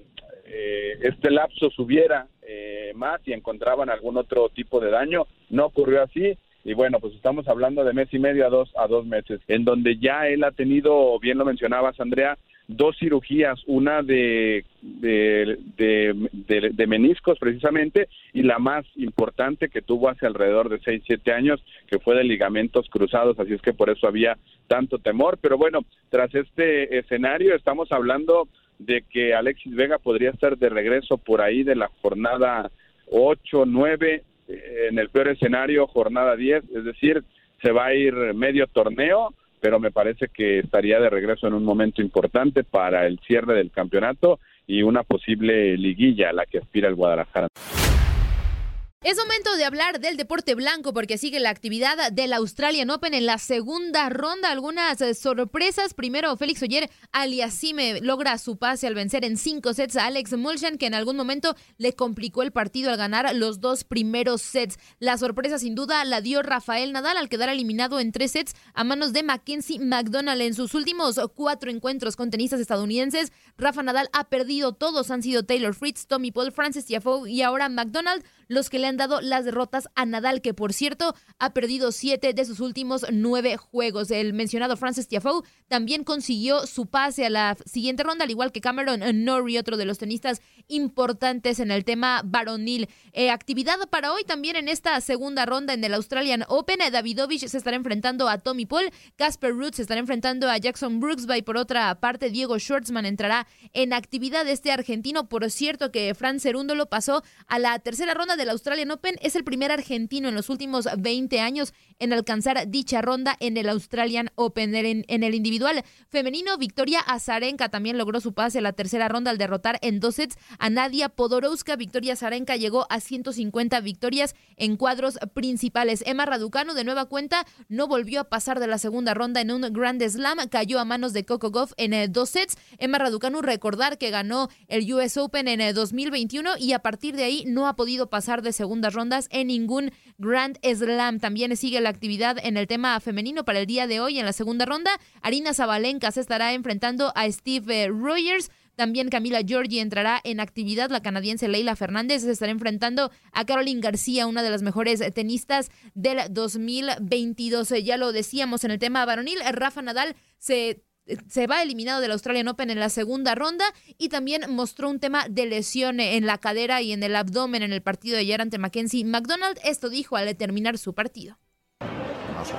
eh, 0.53 0.99
este 1.03 1.31
lapso 1.31 1.71
subiera 1.71 2.27
eh, 2.43 2.93
más 2.95 3.21
y 3.25 3.33
encontraban 3.33 3.89
algún 3.89 4.17
otro 4.17 4.49
tipo 4.49 4.81
de 4.81 4.91
daño. 4.91 5.27
No 5.49 5.67
ocurrió 5.67 6.03
así 6.03 6.37
y 6.65 6.75
bueno, 6.75 7.01
pues 7.01 7.15
estamos 7.15 7.49
hablando 7.49 7.85
de 7.85 7.95
mes 7.95 8.13
y 8.13 8.19
medio 8.19 8.47
a 8.47 8.51
dos, 8.51 8.71
a 8.77 8.87
dos 8.87 9.07
meses, 9.07 9.41
en 9.49 9.65
donde 9.65 9.97
ya 9.97 10.29
él 10.29 10.45
ha 10.45 10.51
tenido, 10.51 11.19
bien 11.19 11.39
lo 11.39 11.45
mencionabas, 11.47 11.99
Andrea, 11.99 12.37
dos 12.69 12.97
cirugías, 12.99 13.59
una 13.67 14.03
de, 14.03 14.65
de, 14.83 15.59
de, 15.77 16.29
de, 16.33 16.71
de 16.73 16.87
meniscos 16.87 17.39
precisamente 17.39 18.09
y 18.33 18.43
la 18.43 18.59
más 18.59 18.85
importante 18.97 19.69
que 19.69 19.83
tuvo 19.83 20.09
hace 20.09 20.27
alrededor 20.27 20.69
de 20.69 20.79
seis, 20.81 21.03
siete 21.07 21.33
años, 21.33 21.65
que 21.89 21.99
fue 21.99 22.15
de 22.15 22.25
ligamentos 22.25 22.89
cruzados, 22.91 23.39
así 23.41 23.55
es 23.55 23.63
que 23.63 23.73
por 23.73 23.91
eso 23.91 24.07
había 24.07 24.37
tanto 24.69 24.99
temor. 24.99 25.39
Pero 25.41 25.57
bueno, 25.57 25.81
tras 26.11 26.33
este 26.35 26.99
escenario 26.99 27.57
estamos 27.57 27.91
hablando 27.91 28.47
de 28.81 29.05
que 29.11 29.35
Alexis 29.35 29.75
Vega 29.75 29.99
podría 29.99 30.31
estar 30.31 30.57
de 30.57 30.71
regreso 30.71 31.19
por 31.19 31.43
ahí 31.43 31.63
de 31.63 31.77
la 31.77 31.91
jornada 32.01 32.71
8, 33.11 33.65
9, 33.67 34.23
en 34.89 34.99
el 34.99 35.11
peor 35.11 35.29
escenario, 35.29 35.87
jornada 35.87 36.35
10, 36.35 36.65
es 36.75 36.85
decir, 36.85 37.23
se 37.63 37.73
va 37.73 37.87
a 37.87 37.95
ir 37.95 38.15
medio 38.35 38.67
torneo, 38.67 39.35
pero 39.61 39.79
me 39.79 39.91
parece 39.91 40.29
que 40.29 40.61
estaría 40.61 40.99
de 40.99 41.11
regreso 41.11 41.47
en 41.47 41.55
un 41.55 41.65
momento 41.65 42.01
importante 42.01 42.65
para 42.65 43.07
el 43.07 43.19
cierre 43.21 43.55
del 43.55 43.71
campeonato 43.71 44.41
y 44.67 44.83
una 44.83 45.03
posible 45.03 45.77
liguilla 45.77 46.31
a 46.31 46.33
la 46.33 46.47
que 46.47 46.59
aspira 46.59 46.89
el 46.89 46.95
Guadalajara. 46.95 47.49
Es 49.03 49.17
momento 49.17 49.57
de 49.57 49.65
hablar 49.65 49.99
del 49.99 50.19
deporte 50.19 50.55
blanco 50.55 50.93
porque 50.93 51.17
sigue 51.17 51.41
la 51.41 51.49
actividad 51.49 52.13
del 52.13 52.35
Australian 52.35 52.91
Open 52.91 53.15
en 53.15 53.25
la 53.25 53.39
segunda 53.39 54.11
ronda. 54.11 54.51
Algunas 54.51 55.01
eh, 55.01 55.15
sorpresas. 55.15 55.95
Primero, 55.95 56.37
Félix 56.37 56.63
Oyer 56.63 56.91
Aliasime 57.11 58.03
logra 58.03 58.37
su 58.37 58.59
pase 58.59 58.87
al 58.87 58.95
vencer 58.95 59.25
en 59.25 59.39
cinco 59.39 59.73
sets 59.73 59.97
a 59.97 60.05
Alex 60.05 60.37
Mulchan, 60.37 60.77
que 60.77 60.85
en 60.85 60.93
algún 60.93 61.17
momento 61.17 61.57
le 61.79 61.95
complicó 61.95 62.43
el 62.43 62.53
partido 62.53 62.91
al 62.91 62.99
ganar 62.99 63.35
los 63.35 63.63
dos 63.63 63.85
primeros 63.85 64.43
sets. 64.43 64.79
La 64.99 65.17
sorpresa, 65.17 65.59
sin 65.59 65.75
duda, 65.75 66.05
la 66.05 66.21
dio 66.21 66.43
Rafael 66.43 66.93
Nadal 66.93 67.17
al 67.17 67.31
quedar 67.31 67.49
eliminado 67.49 68.01
en 68.01 68.13
tres 68.13 68.33
sets 68.33 68.53
a 68.75 68.85
manos 68.85 69.15
de 69.15 69.23
Mackenzie 69.23 69.79
McDonald. 69.79 70.43
En 70.43 70.53
sus 70.53 70.75
últimos 70.75 71.19
cuatro 71.35 71.71
encuentros 71.71 72.17
con 72.17 72.31
tenistas 72.31 72.61
estadounidenses, 72.61 73.33
Rafa 73.57 73.83
Nadal 73.83 74.11
ha 74.13 74.29
perdido 74.29 74.75
todos. 74.75 75.11
Han 75.11 75.23
sido 75.23 75.43
Taylor 75.43 75.75
Fritz, 75.75 76.07
Tommy 76.07 76.33
Paul, 76.33 76.53
Francis 76.53 76.85
Tiafoe 76.85 77.31
y 77.31 77.41
ahora 77.41 77.71
McDonald 77.71 78.23
los 78.51 78.69
que 78.69 78.81
le 78.81 78.89
han 78.89 78.97
dado 78.97 79.21
las 79.21 79.45
derrotas 79.45 79.89
a 79.95 80.05
Nadal, 80.05 80.43
que 80.43 80.55
por 80.55 80.73
cierto 80.73 81.15
ha 81.39 81.55
perdido 81.55 81.93
siete 81.93 82.35
de 82.35 82.45
sus 82.45 82.59
últimos 82.59 83.07
nueve 83.13 83.57
juegos. 83.57 84.11
El 84.11 84.33
mencionado 84.35 84.77
Francis 84.77 85.07
Tiafoe 85.07 85.45
también 85.69 86.03
consiguió 86.03 86.67
su 86.67 86.87
pase 86.87 87.25
a 87.25 87.31
la 87.31 87.57
siguiente 87.65 88.03
ronda, 88.03 88.25
al 88.25 88.31
igual 88.31 88.51
que 88.51 88.61
Cameron 88.61 89.03
Norrie, 89.25 89.61
otro 89.61 89.77
de 89.77 89.85
los 89.85 89.99
tenistas 89.99 90.43
importantes 90.67 91.61
en 91.61 91.71
el 91.71 91.85
tema 91.85 92.23
varonil. 92.25 92.89
Eh, 93.13 93.31
actividad 93.31 93.79
para 93.89 94.13
hoy 94.13 94.25
también 94.25 94.57
en 94.57 94.67
esta 94.67 95.01
segunda 95.01 95.47
ronda 95.47 95.73
en 95.73 95.85
el 95.85 95.95
Australian 95.95 96.45
Open. 96.49 96.81
Davidovich 96.91 97.47
se 97.47 97.57
estará 97.57 97.77
enfrentando 97.77 98.29
a 98.29 98.39
Tommy 98.39 98.67
Paul, 98.67 98.91
Casper 99.15 99.53
Ruud 99.53 99.75
se 99.75 99.83
estará 99.83 100.01
enfrentando 100.01 100.51
a 100.51 100.59
Jackson 100.59 100.99
Brooksby. 100.99 101.43
Por 101.43 101.57
otra 101.57 101.95
parte, 102.01 102.31
Diego 102.31 102.59
Schwartzman 102.59 103.07
entrará 103.07 103.47
en 103.75 103.93
actividad 103.93 104.49
este 104.49 104.73
argentino. 104.73 105.29
Por 105.29 105.49
cierto, 105.53 105.93
que 105.93 106.13
Fran 106.17 106.41
Cerúndolo 106.41 106.87
pasó 106.87 107.23
a 107.47 107.61
la 107.61 107.79
tercera 107.79 108.13
ronda 108.13 108.40
del 108.41 108.49
Australian 108.49 108.91
Open. 108.91 109.17
Es 109.21 109.37
el 109.37 109.45
primer 109.45 109.71
argentino 109.71 110.29
en 110.29 110.35
los 110.35 110.49
últimos 110.49 110.89
20 110.97 111.41
años 111.41 111.75
en 111.99 112.15
alcanzar 112.15 112.69
dicha 112.69 113.03
ronda 113.03 113.37
en 113.39 113.59
el 113.59 113.69
Australian 113.69 114.31
Open. 114.35 114.75
En, 114.75 115.05
el 115.23 115.35
individual 115.35 115.85
femenino, 116.09 116.57
Victoria 116.57 117.01
Azarenka 117.01 117.69
también 117.69 117.99
logró 117.99 118.21
su 118.21 118.33
pase 118.33 118.59
a 118.59 118.63
la 118.63 118.73
tercera 118.73 119.09
ronda 119.09 119.31
al 119.31 119.37
derrotar 119.37 119.79
en 119.83 120.01
dos 120.01 120.15
sets 120.15 120.39
a 120.59 120.71
Nadia 120.71 121.11
Podoroska. 121.11 121.77
Victoria 121.77 122.15
Azarenka 122.15 122.57
llegó 122.57 122.87
a 122.89 123.01
150 123.01 123.79
victorias 123.81 124.35
en 124.57 124.77
cuadros 124.77 125.19
principales. 125.35 126.03
Emma 126.07 126.25
Raducanu, 126.25 126.73
de 126.73 126.85
nueva 126.85 127.05
cuenta, 127.05 127.47
no 127.69 127.87
volvió 127.89 128.21
a 128.23 128.25
pasar 128.25 128.59
de 128.59 128.67
la 128.69 128.79
segunda 128.79 129.13
ronda 129.13 129.43
en 129.43 129.51
un 129.51 129.61
Grand 129.73 130.03
Slam. 130.03 130.39
Cayó 130.49 130.81
a 130.81 130.87
manos 130.87 131.13
de 131.13 131.27
Coco 131.27 131.51
Goff 131.51 131.73
en 131.77 131.93
eh, 131.93 132.09
dos 132.09 132.31
sets. 132.31 132.57
Emma 132.79 132.99
Raducanu, 132.99 133.43
recordar 133.43 133.99
que 133.99 134.09
ganó 134.09 134.49
el 134.69 134.91
US 134.95 135.19
Open 135.19 135.47
en 135.49 135.61
eh, 135.61 135.75
2021 135.75 136.57
y 136.59 136.73
a 136.73 136.79
partir 136.79 137.17
de 137.17 137.25
ahí 137.25 137.45
no 137.47 137.69
ha 137.69 137.77
podido 137.77 138.09
pasar 138.09 138.30
de 138.39 138.53
segundas 138.53 138.95
rondas 138.95 139.27
en 139.31 139.49
ningún 139.49 139.91
Grand 140.19 140.59
Slam. 140.63 141.19
También 141.19 141.57
sigue 141.57 141.81
la 141.81 141.91
actividad 141.91 142.39
en 142.43 142.57
el 142.57 142.69
tema 142.69 142.99
femenino 143.01 143.45
para 143.45 143.59
el 143.59 143.67
día 143.67 143.89
de 143.89 143.99
hoy 143.99 144.19
en 144.19 144.25
la 144.25 144.33
segunda 144.33 144.65
ronda. 144.65 144.93
Arina 145.21 145.53
Zabalenka 145.53 146.13
se 146.13 146.21
estará 146.21 146.53
enfrentando 146.53 147.13
a 147.17 147.31
Steve 147.31 147.89
Rogers. 147.89 148.51
También 148.77 149.11
Camila 149.11 149.43
Giorgi 149.43 149.81
entrará 149.81 150.21
en 150.25 150.41
actividad. 150.41 150.91
La 150.91 151.03
canadiense 151.03 151.49
Leila 151.49 151.75
Fernández 151.77 152.23
se 152.23 152.31
estará 152.31 152.53
enfrentando 152.53 153.11
a 153.33 153.45
Caroline 153.45 153.81
García, 153.81 154.27
una 154.27 154.43
de 154.43 154.51
las 154.51 154.63
mejores 154.63 155.03
tenistas 155.13 155.71
del 155.95 156.21
2022. 156.31 157.75
Ya 157.83 157.97
lo 157.97 158.13
decíamos 158.13 158.65
en 158.65 158.71
el 158.71 158.79
tema 158.79 159.05
varonil. 159.05 159.41
Rafa 159.53 159.83
Nadal 159.83 160.15
se 160.39 160.83
se 161.29 161.47
va 161.47 161.63
eliminado 161.63 162.01
del 162.01 162.13
Australian 162.13 162.49
Open 162.49 162.71
en 162.71 162.81
la 162.81 162.89
segunda 162.89 163.35
ronda 163.35 163.65
y 163.99 164.09
también 164.09 164.43
mostró 164.49 164.89
un 164.89 165.01
tema 165.01 165.27
de 165.29 165.47
lesión 165.47 166.01
en 166.01 166.27
la 166.27 166.39
cadera 166.39 166.83
y 166.83 166.93
en 166.93 167.03
el 167.03 167.17
abdomen 167.17 167.63
en 167.63 167.73
el 167.73 167.83
partido 167.83 168.17
de 168.17 168.23
ayer 168.23 168.41
ante 168.41 168.59
Mackenzie 168.59 169.05
McDonald. 169.05 169.59
Esto 169.65 169.89
dijo 169.89 170.17
al 170.17 170.35
terminar 170.37 170.79
su 170.79 170.95
partido. 170.95 171.37
No 171.81 172.45
sé, 172.45 172.55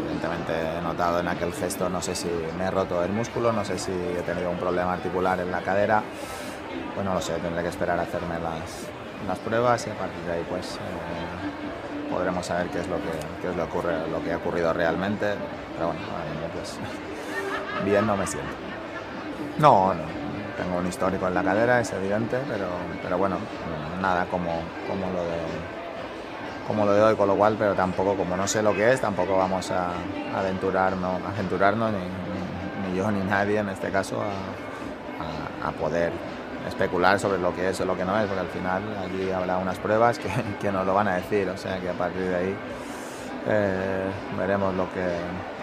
evidentemente 0.00 0.52
he 0.52 0.82
notado 0.82 1.20
en 1.20 1.28
aquel 1.28 1.52
gesto, 1.52 1.88
no 1.88 2.02
sé 2.02 2.14
si 2.14 2.28
me 2.58 2.64
he 2.64 2.70
roto 2.70 3.04
el 3.04 3.12
músculo, 3.12 3.52
no 3.52 3.64
sé 3.64 3.78
si 3.78 3.92
he 3.92 4.22
tenido 4.22 4.50
un 4.50 4.58
problema 4.58 4.94
articular 4.94 5.38
en 5.40 5.50
la 5.50 5.62
cadera, 5.62 6.02
pues 6.94 7.04
no 7.04 7.14
lo 7.14 7.20
sé, 7.20 7.34
tendré 7.34 7.62
que 7.62 7.68
esperar 7.68 7.98
a 7.98 8.02
hacerme 8.02 8.38
las, 8.40 8.88
las 9.26 9.38
pruebas 9.38 9.86
y 9.86 9.90
a 9.90 9.94
partir 9.94 10.22
de 10.24 10.32
ahí 10.32 10.44
pues 10.48 10.74
eh, 10.74 12.10
podremos 12.10 12.46
saber 12.46 12.68
qué 12.68 12.80
es 12.80 12.88
lo 12.88 12.96
que, 12.96 13.10
qué 13.42 13.50
es 13.50 13.56
lo, 13.56 13.64
ocurre, 13.64 14.08
lo 14.10 14.22
que 14.24 14.32
ha 14.32 14.38
ocurrido 14.38 14.72
realmente, 14.72 15.34
pero 15.74 15.88
bueno, 15.88 16.00
pues 16.54 16.78
bien 17.84 18.06
no 18.06 18.16
me 18.16 18.26
siento. 18.26 18.50
No, 19.58 19.94
no, 19.94 20.02
tengo 20.56 20.78
un 20.78 20.86
histórico 20.86 21.28
en 21.28 21.34
la 21.34 21.42
cadera, 21.42 21.80
es 21.80 21.92
evidente, 21.92 22.38
pero, 22.48 22.66
pero 23.02 23.18
bueno, 23.18 23.36
nada 24.00 24.26
como, 24.26 24.50
como, 24.88 25.06
lo 25.12 25.22
de, 25.24 25.38
como 26.66 26.84
lo 26.84 26.92
de 26.92 27.02
hoy, 27.02 27.16
con 27.16 27.28
lo 27.28 27.36
cual, 27.36 27.56
pero 27.58 27.74
tampoco, 27.74 28.14
como 28.14 28.36
no 28.36 28.46
sé 28.46 28.62
lo 28.62 28.74
que 28.74 28.92
es, 28.92 29.00
tampoco 29.00 29.36
vamos 29.36 29.70
a, 29.70 29.90
aventurarnos, 30.36 31.20
aventurarnos 31.22 31.92
ni, 31.92 32.96
yo 32.96 33.10
ni 33.10 33.20
nadie 33.24 33.58
en 33.58 33.68
este 33.68 33.90
caso 33.90 34.22
a, 34.22 35.64
a, 35.64 35.68
a, 35.68 35.72
poder 35.72 36.12
especular 36.66 37.20
sobre 37.20 37.38
lo 37.38 37.54
que 37.54 37.68
es 37.68 37.80
o 37.80 37.84
lo 37.84 37.96
que 37.96 38.04
no 38.04 38.18
es, 38.18 38.26
porque 38.26 38.40
al 38.40 38.48
final 38.48 38.82
allí 39.04 39.30
habrá 39.30 39.58
unas 39.58 39.78
pruebas 39.78 40.18
que, 40.18 40.28
que 40.60 40.72
nos 40.72 40.86
lo 40.86 40.94
van 40.94 41.08
a 41.08 41.16
decir, 41.16 41.48
o 41.48 41.56
sea 41.56 41.78
que 41.78 41.90
a 41.90 41.94
partir 41.94 42.22
de 42.22 42.36
ahí 42.36 42.56
eh, 43.48 44.10
veremos 44.36 44.74
lo 44.74 44.90
que, 44.92 45.06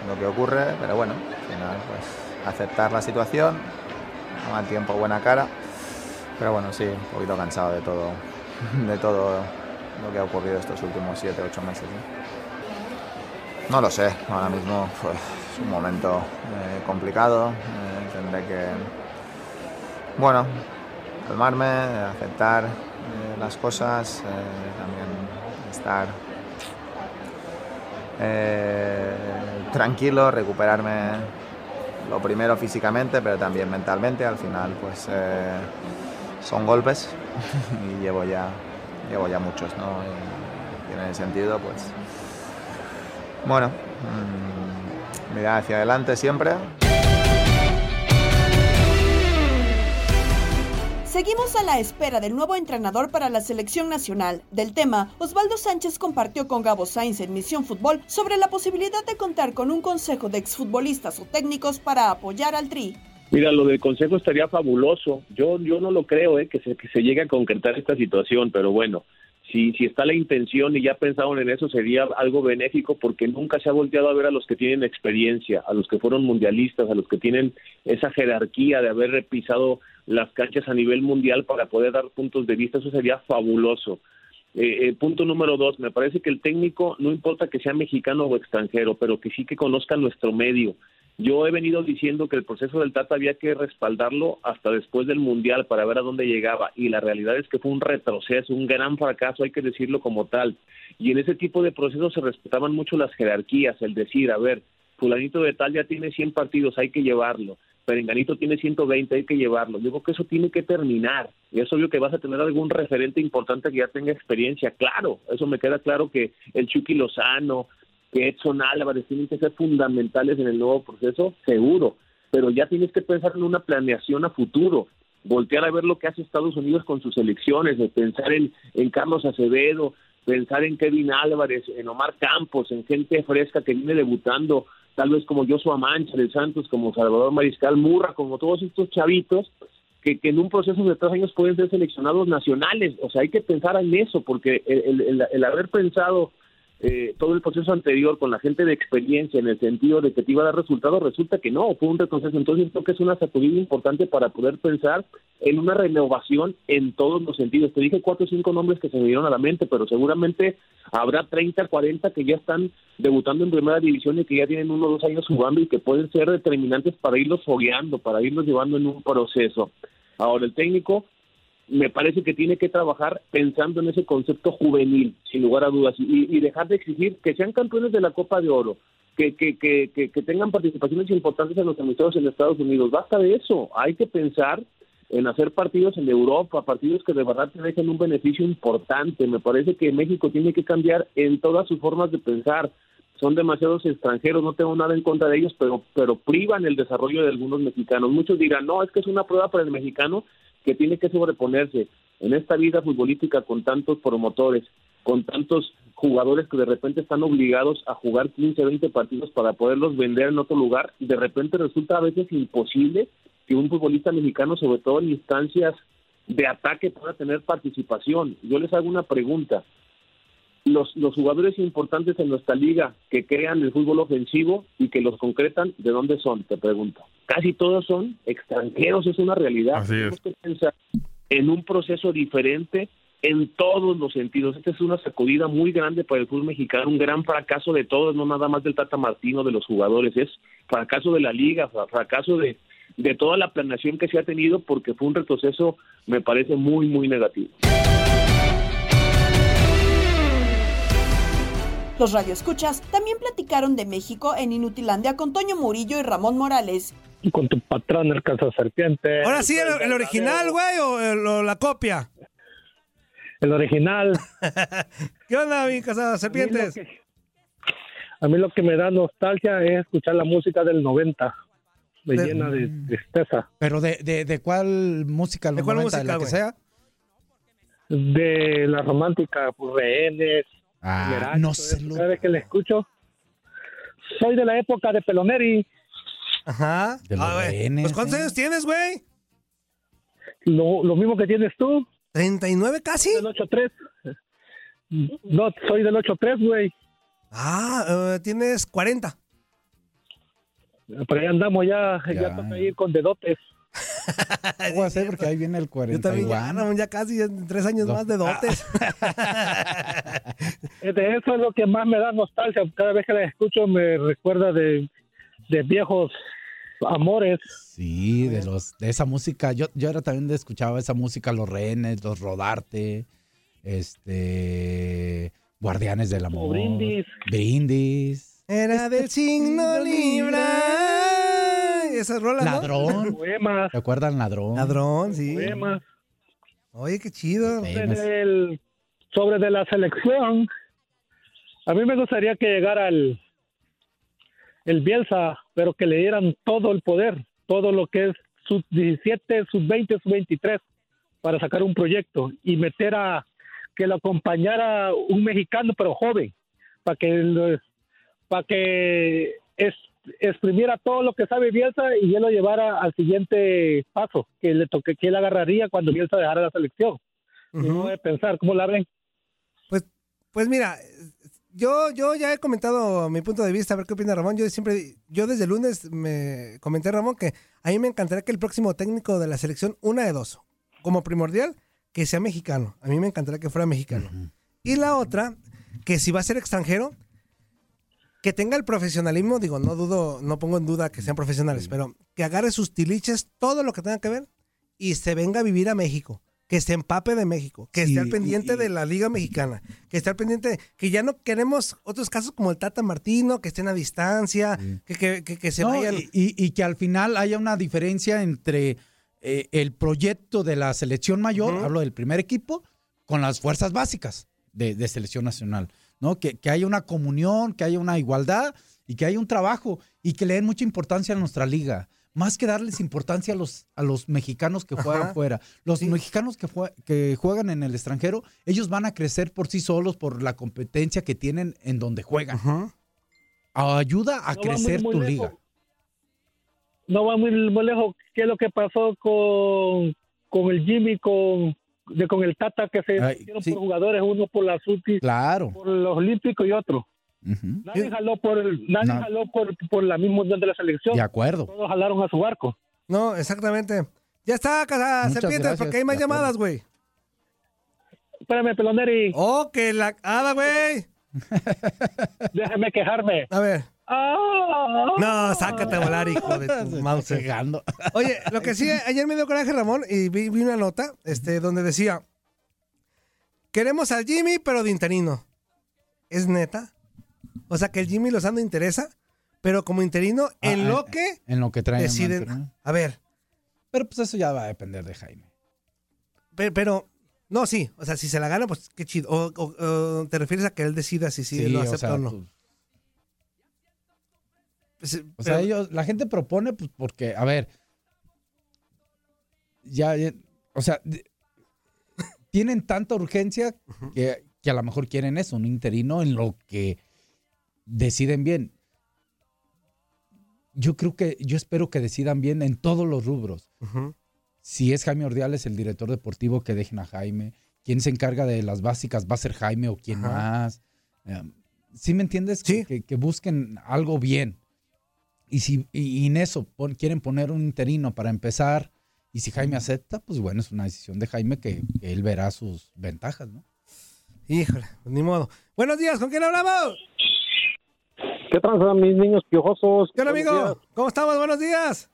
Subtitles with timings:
[0.08, 3.58] lo que ocurre, pero bueno, al final pues aceptar la situación,
[4.50, 5.46] no tiempo, buena cara,
[6.38, 8.10] pero bueno, sí, un poquito cansado de todo,
[8.86, 9.40] de todo
[10.02, 11.84] lo que ha ocurrido estos últimos 7, 8 meses.
[13.70, 13.80] ¿no?
[13.80, 18.66] lo sé, ahora mismo pues, es un momento eh, complicado, eh, tendré que,
[20.18, 20.44] bueno,
[21.26, 22.68] calmarme, aceptar eh,
[23.38, 24.22] las cosas,
[24.78, 25.06] también
[25.70, 26.06] estar
[29.74, 30.92] tranquilo, recuperarme
[32.08, 34.24] lo primero físicamente, pero también mentalmente.
[34.24, 35.56] Al final, pues eh,
[36.42, 37.10] son golpes
[37.84, 38.46] y llevo ya,
[39.10, 39.98] llevo ya muchos, ¿no?
[40.04, 41.86] Y, en ese sentido, pues,
[43.46, 46.52] bueno, mmm, mirar hacia adelante siempre.
[51.14, 54.42] Seguimos a la espera del nuevo entrenador para la selección nacional.
[54.50, 59.16] Del tema, Osvaldo Sánchez compartió con Gabo Sainz en Misión Fútbol sobre la posibilidad de
[59.16, 62.94] contar con un consejo de exfutbolistas o técnicos para apoyar al Tri.
[63.30, 65.22] Mira, lo del consejo estaría fabuloso.
[65.32, 68.50] Yo, yo no lo creo, eh, que se, que se llegue a concretar esta situación,
[68.50, 69.04] pero bueno,
[69.52, 73.60] si, si está la intención y ya pensaron en eso, sería algo benéfico porque nunca
[73.60, 76.90] se ha volteado a ver a los que tienen experiencia, a los que fueron mundialistas,
[76.90, 77.52] a los que tienen
[77.84, 82.56] esa jerarquía de haber repisado las canchas a nivel mundial para poder dar puntos de
[82.56, 82.78] vista.
[82.78, 84.00] Eso sería fabuloso.
[84.54, 88.24] Eh, eh, punto número dos, me parece que el técnico, no importa que sea mexicano
[88.24, 90.76] o extranjero, pero que sí que conozca nuestro medio.
[91.16, 95.20] Yo he venido diciendo que el proceso del Tata había que respaldarlo hasta después del
[95.20, 98.66] Mundial para ver a dónde llegaba y la realidad es que fue un retroceso, un
[98.66, 100.56] gran fracaso, hay que decirlo como tal.
[100.98, 104.62] Y en ese tipo de procesos se respetaban mucho las jerarquías, el decir, a ver,
[104.96, 107.58] fulanito de tal ya tiene 100 partidos, hay que llevarlo.
[107.84, 109.78] Perenganito tiene 120, hay que llevarlo.
[109.78, 111.30] Digo que eso tiene que terminar.
[111.52, 114.70] Y es obvio que vas a tener algún referente importante que ya tenga experiencia.
[114.70, 117.68] Claro, eso me queda claro que el Chucky Lozano,
[118.12, 121.96] que Edson Álvarez tienen que ser fundamentales en el nuevo proceso, seguro.
[122.30, 124.88] Pero ya tienes que pensar en una planeación a futuro.
[125.24, 128.90] Voltear a ver lo que hace Estados Unidos con sus elecciones, de pensar en, en
[128.90, 134.66] Carlos Acevedo, pensar en Kevin Álvarez, en Omar Campos, en gente fresca que viene debutando
[134.94, 139.50] tal vez como Joshua Mancha de Santos, como Salvador Mariscal Murra, como todos estos chavitos,
[140.02, 142.94] que, que, en un proceso de tres años pueden ser seleccionados nacionales.
[143.02, 146.30] O sea, hay que pensar en eso, porque el, el, el haber pensado
[146.80, 150.22] eh, todo el proceso anterior con la gente de experiencia en el sentido de que
[150.22, 152.36] te iba a dar resultados, resulta que no, fue un retroceso.
[152.36, 155.04] Entonces creo que es una sacudida importante para poder pensar
[155.40, 157.72] en una renovación en todos los sentidos.
[157.72, 160.56] Te dije cuatro o cinco nombres que se me dieron a la mente, pero seguramente
[160.92, 164.86] habrá 30, 40 que ya están debutando en primera división y que ya tienen uno
[164.86, 168.76] o dos años jugando y que pueden ser determinantes para irlos fogueando, para irlos llevando
[168.76, 169.70] en un proceso.
[170.18, 171.04] Ahora, el técnico
[171.68, 175.94] me parece que tiene que trabajar pensando en ese concepto juvenil, sin lugar a dudas,
[175.98, 178.76] y, dejar de exigir que sean campeones de la Copa de Oro,
[179.16, 182.90] que, que, que, que, tengan participaciones importantes en los amistosos en Estados Unidos.
[182.90, 184.62] Basta de eso, hay que pensar
[185.10, 189.26] en hacer partidos en Europa, partidos que de verdad te dejen un beneficio importante.
[189.26, 192.70] Me parece que México tiene que cambiar en todas sus formas de pensar.
[193.20, 197.22] Son demasiados extranjeros, no tengo nada en contra de ellos, pero, pero privan el desarrollo
[197.22, 198.10] de algunos mexicanos.
[198.10, 200.24] Muchos dirán, no, es que es una prueba para el mexicano
[200.64, 201.88] que tiene que sobreponerse
[202.20, 204.64] en esta vida futbolística con tantos promotores,
[205.02, 209.96] con tantos jugadores que de repente están obligados a jugar 15, 20 partidos para poderlos
[209.96, 213.08] vender en otro lugar de repente resulta a veces imposible
[213.46, 215.74] que un futbolista mexicano, sobre todo en instancias
[216.26, 218.36] de ataque, pueda tener participación.
[218.42, 219.64] Yo les hago una pregunta.
[220.64, 225.18] Los, los jugadores importantes en nuestra liga que crean el fútbol ofensivo y que los
[225.18, 226.44] concretan, ¿de dónde son?
[226.44, 229.86] Te pregunto casi todos son extranjeros, es una realidad.
[229.86, 230.74] Tenemos que pensar
[231.30, 232.88] en un proceso diferente
[233.22, 234.56] en todos los sentidos.
[234.56, 238.14] Esta es una sacudida muy grande para el fútbol mexicano, un gran fracaso de todos,
[238.14, 240.28] no nada más del Tata Martino, de los jugadores, es
[240.68, 242.58] fracaso de la liga, fracaso de,
[242.96, 246.86] de toda la planeación que se ha tenido porque fue un retroceso, me parece, muy,
[246.86, 247.48] muy negativo.
[251.98, 256.92] Los radioescuchas también platicaron de México en Inutilandia con Toño Murillo y Ramón Morales.
[257.32, 259.22] Con tu patrón, el caso serpiente.
[259.22, 262.10] Ahora sí, el, original, güey, o, la copia.
[263.40, 264.18] El original.
[265.28, 266.76] ¿Qué onda, mi casa serpientes?
[268.20, 271.34] A mí, lo que me da nostalgia es escuchar la música del 90.
[272.06, 273.48] Me llena de tristeza.
[273.58, 275.52] ¿Pero de, de, cuál música?
[275.52, 276.54] ¿De cuál música, la que sea?
[277.88, 280.44] De la romántica, pues, rehenes,
[280.86, 281.78] Ah, no sé.
[281.88, 282.86] Cada vez que le escucho,
[284.18, 285.66] soy de la época de Peloneri.
[286.44, 286.98] Ajá.
[287.08, 289.02] De los pues, ¿Cuántos años tienes, güey?
[290.44, 291.86] Lo, lo, mismo que tienes tú.
[292.12, 293.14] ¿39 casi?
[293.14, 293.70] Del 8-3.
[295.24, 296.70] No, soy del 8-3, güey.
[297.32, 299.16] Ah, uh, tienes 40.
[301.08, 303.38] Pero ahí andamos ya, ya, ya toca ir con dedotes.
[304.70, 305.06] ¿Cómo ser?
[305.06, 305.96] Porque ahí viene el 40.
[305.96, 308.64] Yo también ya, ya casi tres años más de dotes.
[310.82, 312.62] de eso es lo que más me da nostalgia.
[312.74, 314.88] Cada vez que la escucho me recuerda de,
[315.48, 316.12] de viejos
[316.88, 317.38] amores.
[317.74, 319.52] Sí, de los de esa música.
[319.52, 323.06] Yo, yo era también de escuchaba esa música, los rehenes, los rodarte,
[323.62, 326.50] este Guardianes del Amor.
[326.50, 327.06] brindis.
[327.26, 328.44] Brindis.
[328.46, 330.63] Era del signo Libra
[332.04, 333.14] esas rolas, Ladrón.
[333.14, 333.70] Poemas.
[333.72, 334.56] ¿Te acuerdan Ladrón?
[334.56, 335.34] Ladrón, sí.
[335.34, 335.82] Poemas.
[336.72, 337.60] Oye, qué chido.
[337.60, 338.60] Sobre, el,
[339.12, 340.46] sobre de la selección,
[341.66, 343.20] a mí me gustaría que llegara el,
[344.64, 349.44] el Bielsa, pero que le dieran todo el poder, todo lo que es sub 17,
[349.50, 350.60] sub 20, sub 23,
[351.20, 353.24] para sacar un proyecto y meter a
[353.74, 356.32] que lo acompañara un mexicano pero joven
[356.84, 357.58] para que
[358.28, 359.74] para que es,
[360.20, 364.66] exprimiera todo lo que sabe Bielsa y él lo llevara al siguiente paso que le
[364.66, 366.98] toque que él agarraría cuando Bielsa dejara la selección.
[367.52, 368.84] Y no de pensar cómo la ven.
[370.34, 370.76] Pues mira,
[371.52, 374.36] yo, yo ya he comentado mi punto de vista, a ver qué opina Ramón.
[374.36, 378.32] Yo siempre, yo desde el lunes me comenté, Ramón, que a mí me encantaría que
[378.32, 380.40] el próximo técnico de la selección, una de dos,
[380.82, 381.54] como primordial,
[381.92, 382.76] que sea mexicano.
[382.80, 384.10] A mí me encantaría que fuera mexicano.
[384.64, 385.36] Y la otra,
[385.84, 386.90] que si va a ser extranjero,
[388.24, 391.94] que tenga el profesionalismo, digo, no dudo, no pongo en duda que sean profesionales, pero
[392.14, 394.30] que agarre sus tiliches, todo lo que tenga que ver,
[394.78, 396.22] y se venga a vivir a México.
[396.46, 400.08] Que se empape de México, que esté al pendiente de la Liga Mexicana, que esté
[400.08, 403.74] al pendiente, que ya no queremos otros casos como el Tata Martino, que estén a
[403.74, 405.94] distancia, que, que, que- que se No, vayan.
[405.94, 408.78] y, y- y que al final haya una diferencia entre
[409.20, 412.62] eh, el proyecto de la selección mayor, hablo del primer equipo,
[413.04, 415.68] con las fuerzas básicas de, de selección nacional,
[416.04, 416.20] ¿no?
[416.20, 418.54] Que, que haya una comunión, que haya una igualdad
[418.86, 421.88] y que haya un trabajo y que le den mucha importancia a nuestra liga.
[422.12, 425.14] Más que darles importancia a los, a los mexicanos que juegan Ajá.
[425.14, 425.40] fuera.
[425.64, 429.60] Los mexicanos que, jue- que juegan en el extranjero, ellos van a crecer por sí
[429.60, 432.38] solos por la competencia que tienen en donde juegan.
[433.54, 435.10] Ayuda a No va muy, crecer muy tu lejos.
[435.10, 435.38] liga.
[436.88, 437.96] no va muy, muy lejos.
[438.14, 439.94] ¿Qué es lo que pasó con,
[440.28, 441.56] con el Jimmy, con,
[441.88, 443.50] de, con el Tata, que se Ay, hicieron sí.
[443.52, 445.50] por jugadores, uno por la Suti, Claro.
[445.52, 446.86] por los Olímpicos y otro?
[447.22, 449.00] Nadie jaló por el- nadie No.
[449.00, 450.94] jaló por, por la misma unión de la selección.
[450.94, 451.46] De acuerdo.
[451.46, 452.56] Todos jalaron a su barco.
[452.86, 453.86] No, exactamente.
[454.26, 456.62] Ya está, casa Muchas serpientes, gracias, porque hay más llamadas, güey.
[458.20, 459.12] Espérame, peloneri.
[459.14, 459.94] Oh, que la...
[460.02, 460.84] ¡Ada, güey!
[462.32, 463.26] Déjame quejarme.
[463.30, 463.62] A ver.
[463.86, 464.94] Ah.
[464.98, 467.10] No, sácate a volar, hijo de tu mouse.
[467.94, 471.40] Oye, lo que sí, ayer me dio coraje Ramón y vi, vi una nota este,
[471.40, 472.02] donde decía,
[473.50, 475.26] queremos al Jimmy, pero de interino.
[476.10, 476.72] ¿Es neta?
[477.48, 478.88] O sea, que el Jimmy Lozano interesa,
[479.40, 481.82] pero como interino, en Ah, lo eh, que En lo que traen.
[481.82, 482.24] deciden...
[482.26, 482.52] ¿no?
[482.62, 483.00] A ver,
[483.70, 485.30] Pero pues eso ya va a depender de Jaime.
[486.34, 486.88] pero, pero-
[487.28, 489.08] no, sí, o sea, si se la gana, pues qué chido.
[489.10, 489.64] O, o-
[490.00, 491.98] o te refieres a que él decida si sí, Sí, lo o acepta sea, o
[491.98, 492.10] no.
[492.10, 492.22] pues,
[495.16, 497.48] O sea, ellos, la gente propone, pues porque, a ver,
[499.62, 500.14] ya, ya-
[500.54, 500.80] o sea,
[502.30, 503.54] tienen tanta urgencia
[503.94, 506.78] que, que a lo mejor quieren eso, un interino en lo que
[507.66, 508.52] deciden bien.
[510.52, 513.50] Yo creo que, yo espero que decidan bien en todos los rubros.
[514.40, 517.32] Si es Jaime Ordiales el director deportivo, que dejen a Jaime.
[517.64, 519.06] ¿Quién se encarga de las básicas?
[519.10, 520.08] ¿Va a ser Jaime o quién Ajá.
[520.12, 520.62] más?
[521.06, 521.22] Eh,
[521.72, 522.42] ¿Sí me entiendes?
[522.44, 524.38] Que busquen algo bien.
[525.28, 528.70] Y si y, en eso pon- quieren poner un interino para empezar,
[529.12, 532.30] y si Jaime acepta, pues bueno, es una decisión de Jaime que, que él verá
[532.30, 533.44] sus ventajas, ¿no?
[534.28, 535.28] Híjole, pues ni modo.
[535.56, 536.76] Buenos días, ¿con quién hablamos?
[538.32, 539.90] ¿Qué tranza, mis niños piojosos?
[539.94, 540.32] ¿Qué amigo?
[540.32, 540.54] días.
[540.74, 541.16] ¿Cómo estamos?
[541.16, 541.90] Buenos días.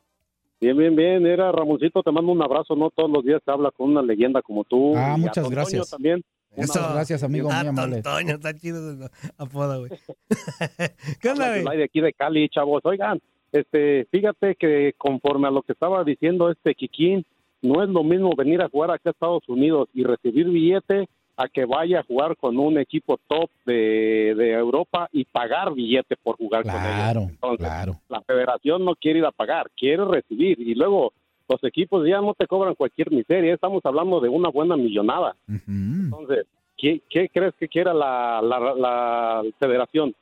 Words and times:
Bien, 0.60 0.76
bien, 0.76 0.94
bien. 0.96 1.26
Era 1.26 1.52
Ramoncito, 1.52 2.02
te 2.02 2.10
mando 2.10 2.32
un 2.32 2.42
abrazo, 2.42 2.74
¿no? 2.76 2.90
Todos 2.90 3.10
los 3.10 3.24
días 3.24 3.42
te 3.44 3.50
habla 3.50 3.70
con 3.70 3.90
una 3.90 4.02
leyenda 4.02 4.40
como 4.42 4.64
tú. 4.64 4.94
Ah, 4.96 5.14
Y 5.16 5.20
muchas 5.20 5.48
gracias. 5.50 5.90
también. 5.90 6.22
Muchas 6.56 6.92
gracias, 6.92 7.22
amigo, 7.22 7.48
Ah, 7.52 7.64
Toño, 8.02 8.34
está 8.34 8.54
chido 8.54 8.92
ese 8.92 9.10
apodo, 9.38 9.80
güey. 9.80 9.92
¿Qué 11.20 11.28
onda, 11.30 11.60
güey? 11.60 11.78
De 11.78 11.84
aquí 11.84 12.00
de 12.00 12.12
Cali, 12.12 12.48
chavos. 12.48 12.82
Oigan, 12.84 13.20
este, 13.52 14.06
fíjate 14.10 14.56
que 14.56 14.94
conforme 14.98 15.48
a 15.48 15.50
lo 15.50 15.62
que 15.62 15.72
estaba 15.72 16.04
diciendo 16.04 16.50
este 16.50 16.74
Kikín, 16.74 17.24
no 17.62 17.82
es 17.82 17.88
lo 17.88 18.02
mismo 18.02 18.34
venir 18.36 18.62
a 18.62 18.68
jugar 18.68 18.90
acá 18.90 19.10
a 19.10 19.12
Estados 19.12 19.48
Unidos 19.48 19.88
y 19.94 20.04
recibir 20.04 20.48
billete 20.48 21.08
a 21.36 21.48
que 21.48 21.64
vaya 21.64 22.00
a 22.00 22.02
jugar 22.04 22.36
con 22.36 22.58
un 22.58 22.78
equipo 22.78 23.18
top 23.26 23.48
de, 23.64 24.34
de 24.36 24.52
Europa 24.52 25.08
y 25.12 25.24
pagar 25.24 25.72
billete 25.72 26.16
por 26.16 26.36
jugar 26.36 26.62
con 26.62 26.72
ellos. 26.72 26.82
Claro, 26.84 27.20
Entonces, 27.30 27.66
claro. 27.66 28.00
la 28.08 28.20
federación 28.22 28.84
no 28.84 28.94
quiere 28.94 29.20
ir 29.20 29.24
a 29.24 29.32
pagar, 29.32 29.70
quiere 29.76 30.04
recibir 30.04 30.60
y 30.60 30.74
luego 30.74 31.12
los 31.50 31.64
equipos 31.64 32.06
ya 32.08 32.20
no 32.20 32.34
te 32.34 32.46
cobran 32.46 32.74
cualquier 32.74 33.10
miseria, 33.10 33.54
estamos 33.54 33.84
hablando 33.84 34.20
de 34.20 34.28
una 34.28 34.48
buena 34.50 34.76
millonada. 34.76 35.36
Entonces, 35.48 36.46
¿qué, 36.78 37.02
qué 37.10 37.28
crees 37.32 37.54
que 37.58 37.68
quiera 37.68 37.92
la, 37.92 38.40
la, 38.40 38.74
la 38.74 39.42
federación? 39.58 40.14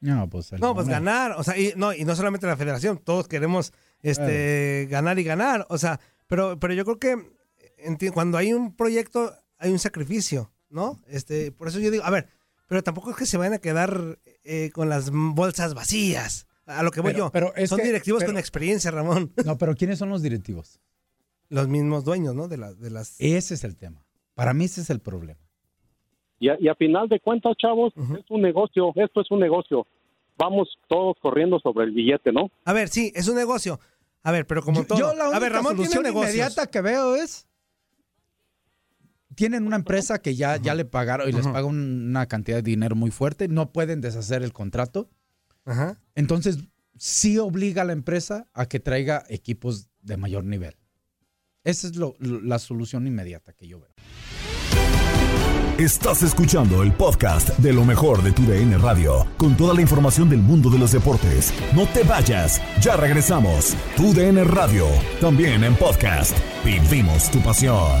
No, 0.00 0.28
pues, 0.28 0.52
el 0.52 0.60
No, 0.60 0.74
pues 0.74 0.88
ganar, 0.88 1.32
o 1.38 1.44
sea, 1.44 1.56
y 1.56 1.72
no, 1.76 1.92
y 1.92 2.04
no 2.04 2.16
solamente 2.16 2.46
la 2.46 2.56
federación, 2.56 2.98
todos 2.98 3.28
queremos 3.28 3.72
este 4.02 4.88
ganar 4.90 5.18
y 5.18 5.24
ganar, 5.24 5.66
o 5.68 5.78
sea, 5.78 6.00
pero 6.26 6.58
pero 6.58 6.74
yo 6.74 6.84
creo 6.84 6.98
que 6.98 8.10
cuando 8.12 8.38
hay 8.38 8.52
un 8.52 8.74
proyecto 8.74 9.32
hay 9.58 9.70
un 9.70 9.78
sacrificio, 9.78 10.50
¿no? 10.70 10.98
Este, 11.06 11.52
por 11.52 11.68
eso 11.68 11.78
yo 11.78 11.92
digo, 11.92 12.04
a 12.04 12.10
ver, 12.10 12.28
pero 12.66 12.82
tampoco 12.82 13.10
es 13.10 13.16
que 13.16 13.26
se 13.26 13.36
vayan 13.36 13.54
a 13.54 13.58
quedar 13.58 14.18
eh, 14.44 14.70
con 14.72 14.88
las 14.88 15.10
bolsas 15.12 15.74
vacías. 15.74 16.48
A 16.78 16.82
lo 16.82 16.90
que 16.90 17.00
voy 17.00 17.12
Pero- 17.12 17.26
yo. 17.26 17.30
pero 17.32 17.54
es 17.56 17.68
Son 17.70 17.78
que- 17.78 17.84
directivos 17.86 18.20
pero- 18.20 18.32
con 18.32 18.38
experiencia, 18.38 18.90
Ramón. 18.90 19.32
No, 19.46 19.58
pero 19.58 19.74
¿quiénes 19.74 19.98
son 19.98 20.08
los 20.10 20.22
directivos? 20.22 20.80
Los 21.48 21.68
mismos 21.68 22.04
dueños, 22.04 22.34
¿no? 22.34 22.48
De, 22.48 22.56
la- 22.56 22.72
de 22.74 22.90
las... 22.90 23.16
Ese 23.20 23.54
es 23.54 23.64
el 23.64 23.76
tema. 23.76 24.04
Para 24.34 24.54
mí 24.54 24.64
ese 24.64 24.80
es 24.80 24.90
el 24.90 25.00
problema. 25.00 25.40
Y 26.38 26.48
a, 26.48 26.56
y 26.58 26.68
a 26.68 26.74
final 26.74 27.08
de 27.08 27.20
cuentas, 27.20 27.52
chavos, 27.60 27.92
es 27.96 28.24
un 28.30 28.42
negocio, 28.42 28.92
esto 28.96 29.20
es 29.20 29.30
un 29.30 29.38
negocio. 29.40 29.86
Vamos 30.38 30.68
todos 30.88 31.16
corriendo 31.20 31.60
sobre 31.60 31.84
el 31.84 31.92
billete, 31.92 32.32
¿no? 32.32 32.50
A 32.64 32.72
ver, 32.72 32.88
sí, 32.88 33.12
es 33.14 33.28
un 33.28 33.36
negocio. 33.36 33.78
A 34.24 34.32
ver, 34.32 34.46
pero 34.46 34.62
como 34.62 34.84
todo. 34.84 34.98
Yo 34.98 35.14
la 35.14 35.24
única 35.24 35.36
a 35.36 35.40
ver, 35.40 35.52
Ramón 35.52 35.76
solución 35.76 36.06
inmediata 36.06 36.66
que 36.66 36.80
veo 36.80 37.14
es 37.16 37.46
tienen 39.34 39.66
una 39.66 39.76
empresa 39.76 40.20
que 40.20 40.34
ya, 40.34 40.56
ya 40.56 40.74
le 40.74 40.84
pagaron 40.84 41.28
y 41.28 41.32
les 41.32 41.46
paga 41.46 41.64
un- 41.64 42.08
una 42.10 42.26
cantidad 42.26 42.58
de 42.58 42.62
dinero 42.62 42.94
muy 42.96 43.10
fuerte, 43.10 43.48
no 43.48 43.72
pueden 43.72 44.00
deshacer 44.00 44.42
el 44.42 44.52
contrato. 44.52 45.08
Ajá. 45.64 45.98
Entonces, 46.14 46.58
sí 46.98 47.38
obliga 47.38 47.82
a 47.82 47.84
la 47.84 47.92
empresa 47.92 48.46
a 48.52 48.66
que 48.66 48.80
traiga 48.80 49.24
equipos 49.28 49.88
de 50.02 50.16
mayor 50.16 50.44
nivel. 50.44 50.76
Esa 51.64 51.86
es 51.86 51.96
lo- 51.96 52.16
lo- 52.18 52.40
la 52.40 52.58
solución 52.58 53.06
inmediata 53.06 53.52
que 53.52 53.68
yo 53.68 53.80
veo. 53.80 53.90
Estás 55.78 56.22
escuchando 56.22 56.82
el 56.82 56.92
podcast 56.92 57.48
de 57.58 57.72
lo 57.72 57.84
mejor 57.84 58.22
de 58.22 58.30
tu 58.32 58.42
DN 58.44 58.76
Radio, 58.78 59.26
con 59.36 59.56
toda 59.56 59.74
la 59.74 59.80
información 59.80 60.28
del 60.28 60.40
mundo 60.40 60.70
de 60.70 60.78
los 60.78 60.92
deportes. 60.92 61.52
No 61.74 61.86
te 61.88 62.04
vayas, 62.04 62.60
ya 62.80 62.96
regresamos. 62.96 63.74
Tu 63.96 64.12
DN 64.12 64.44
Radio, 64.44 64.86
también 65.20 65.64
en 65.64 65.74
podcast. 65.74 66.36
Vivimos 66.64 67.30
tu 67.30 67.40
pasión. 67.42 68.00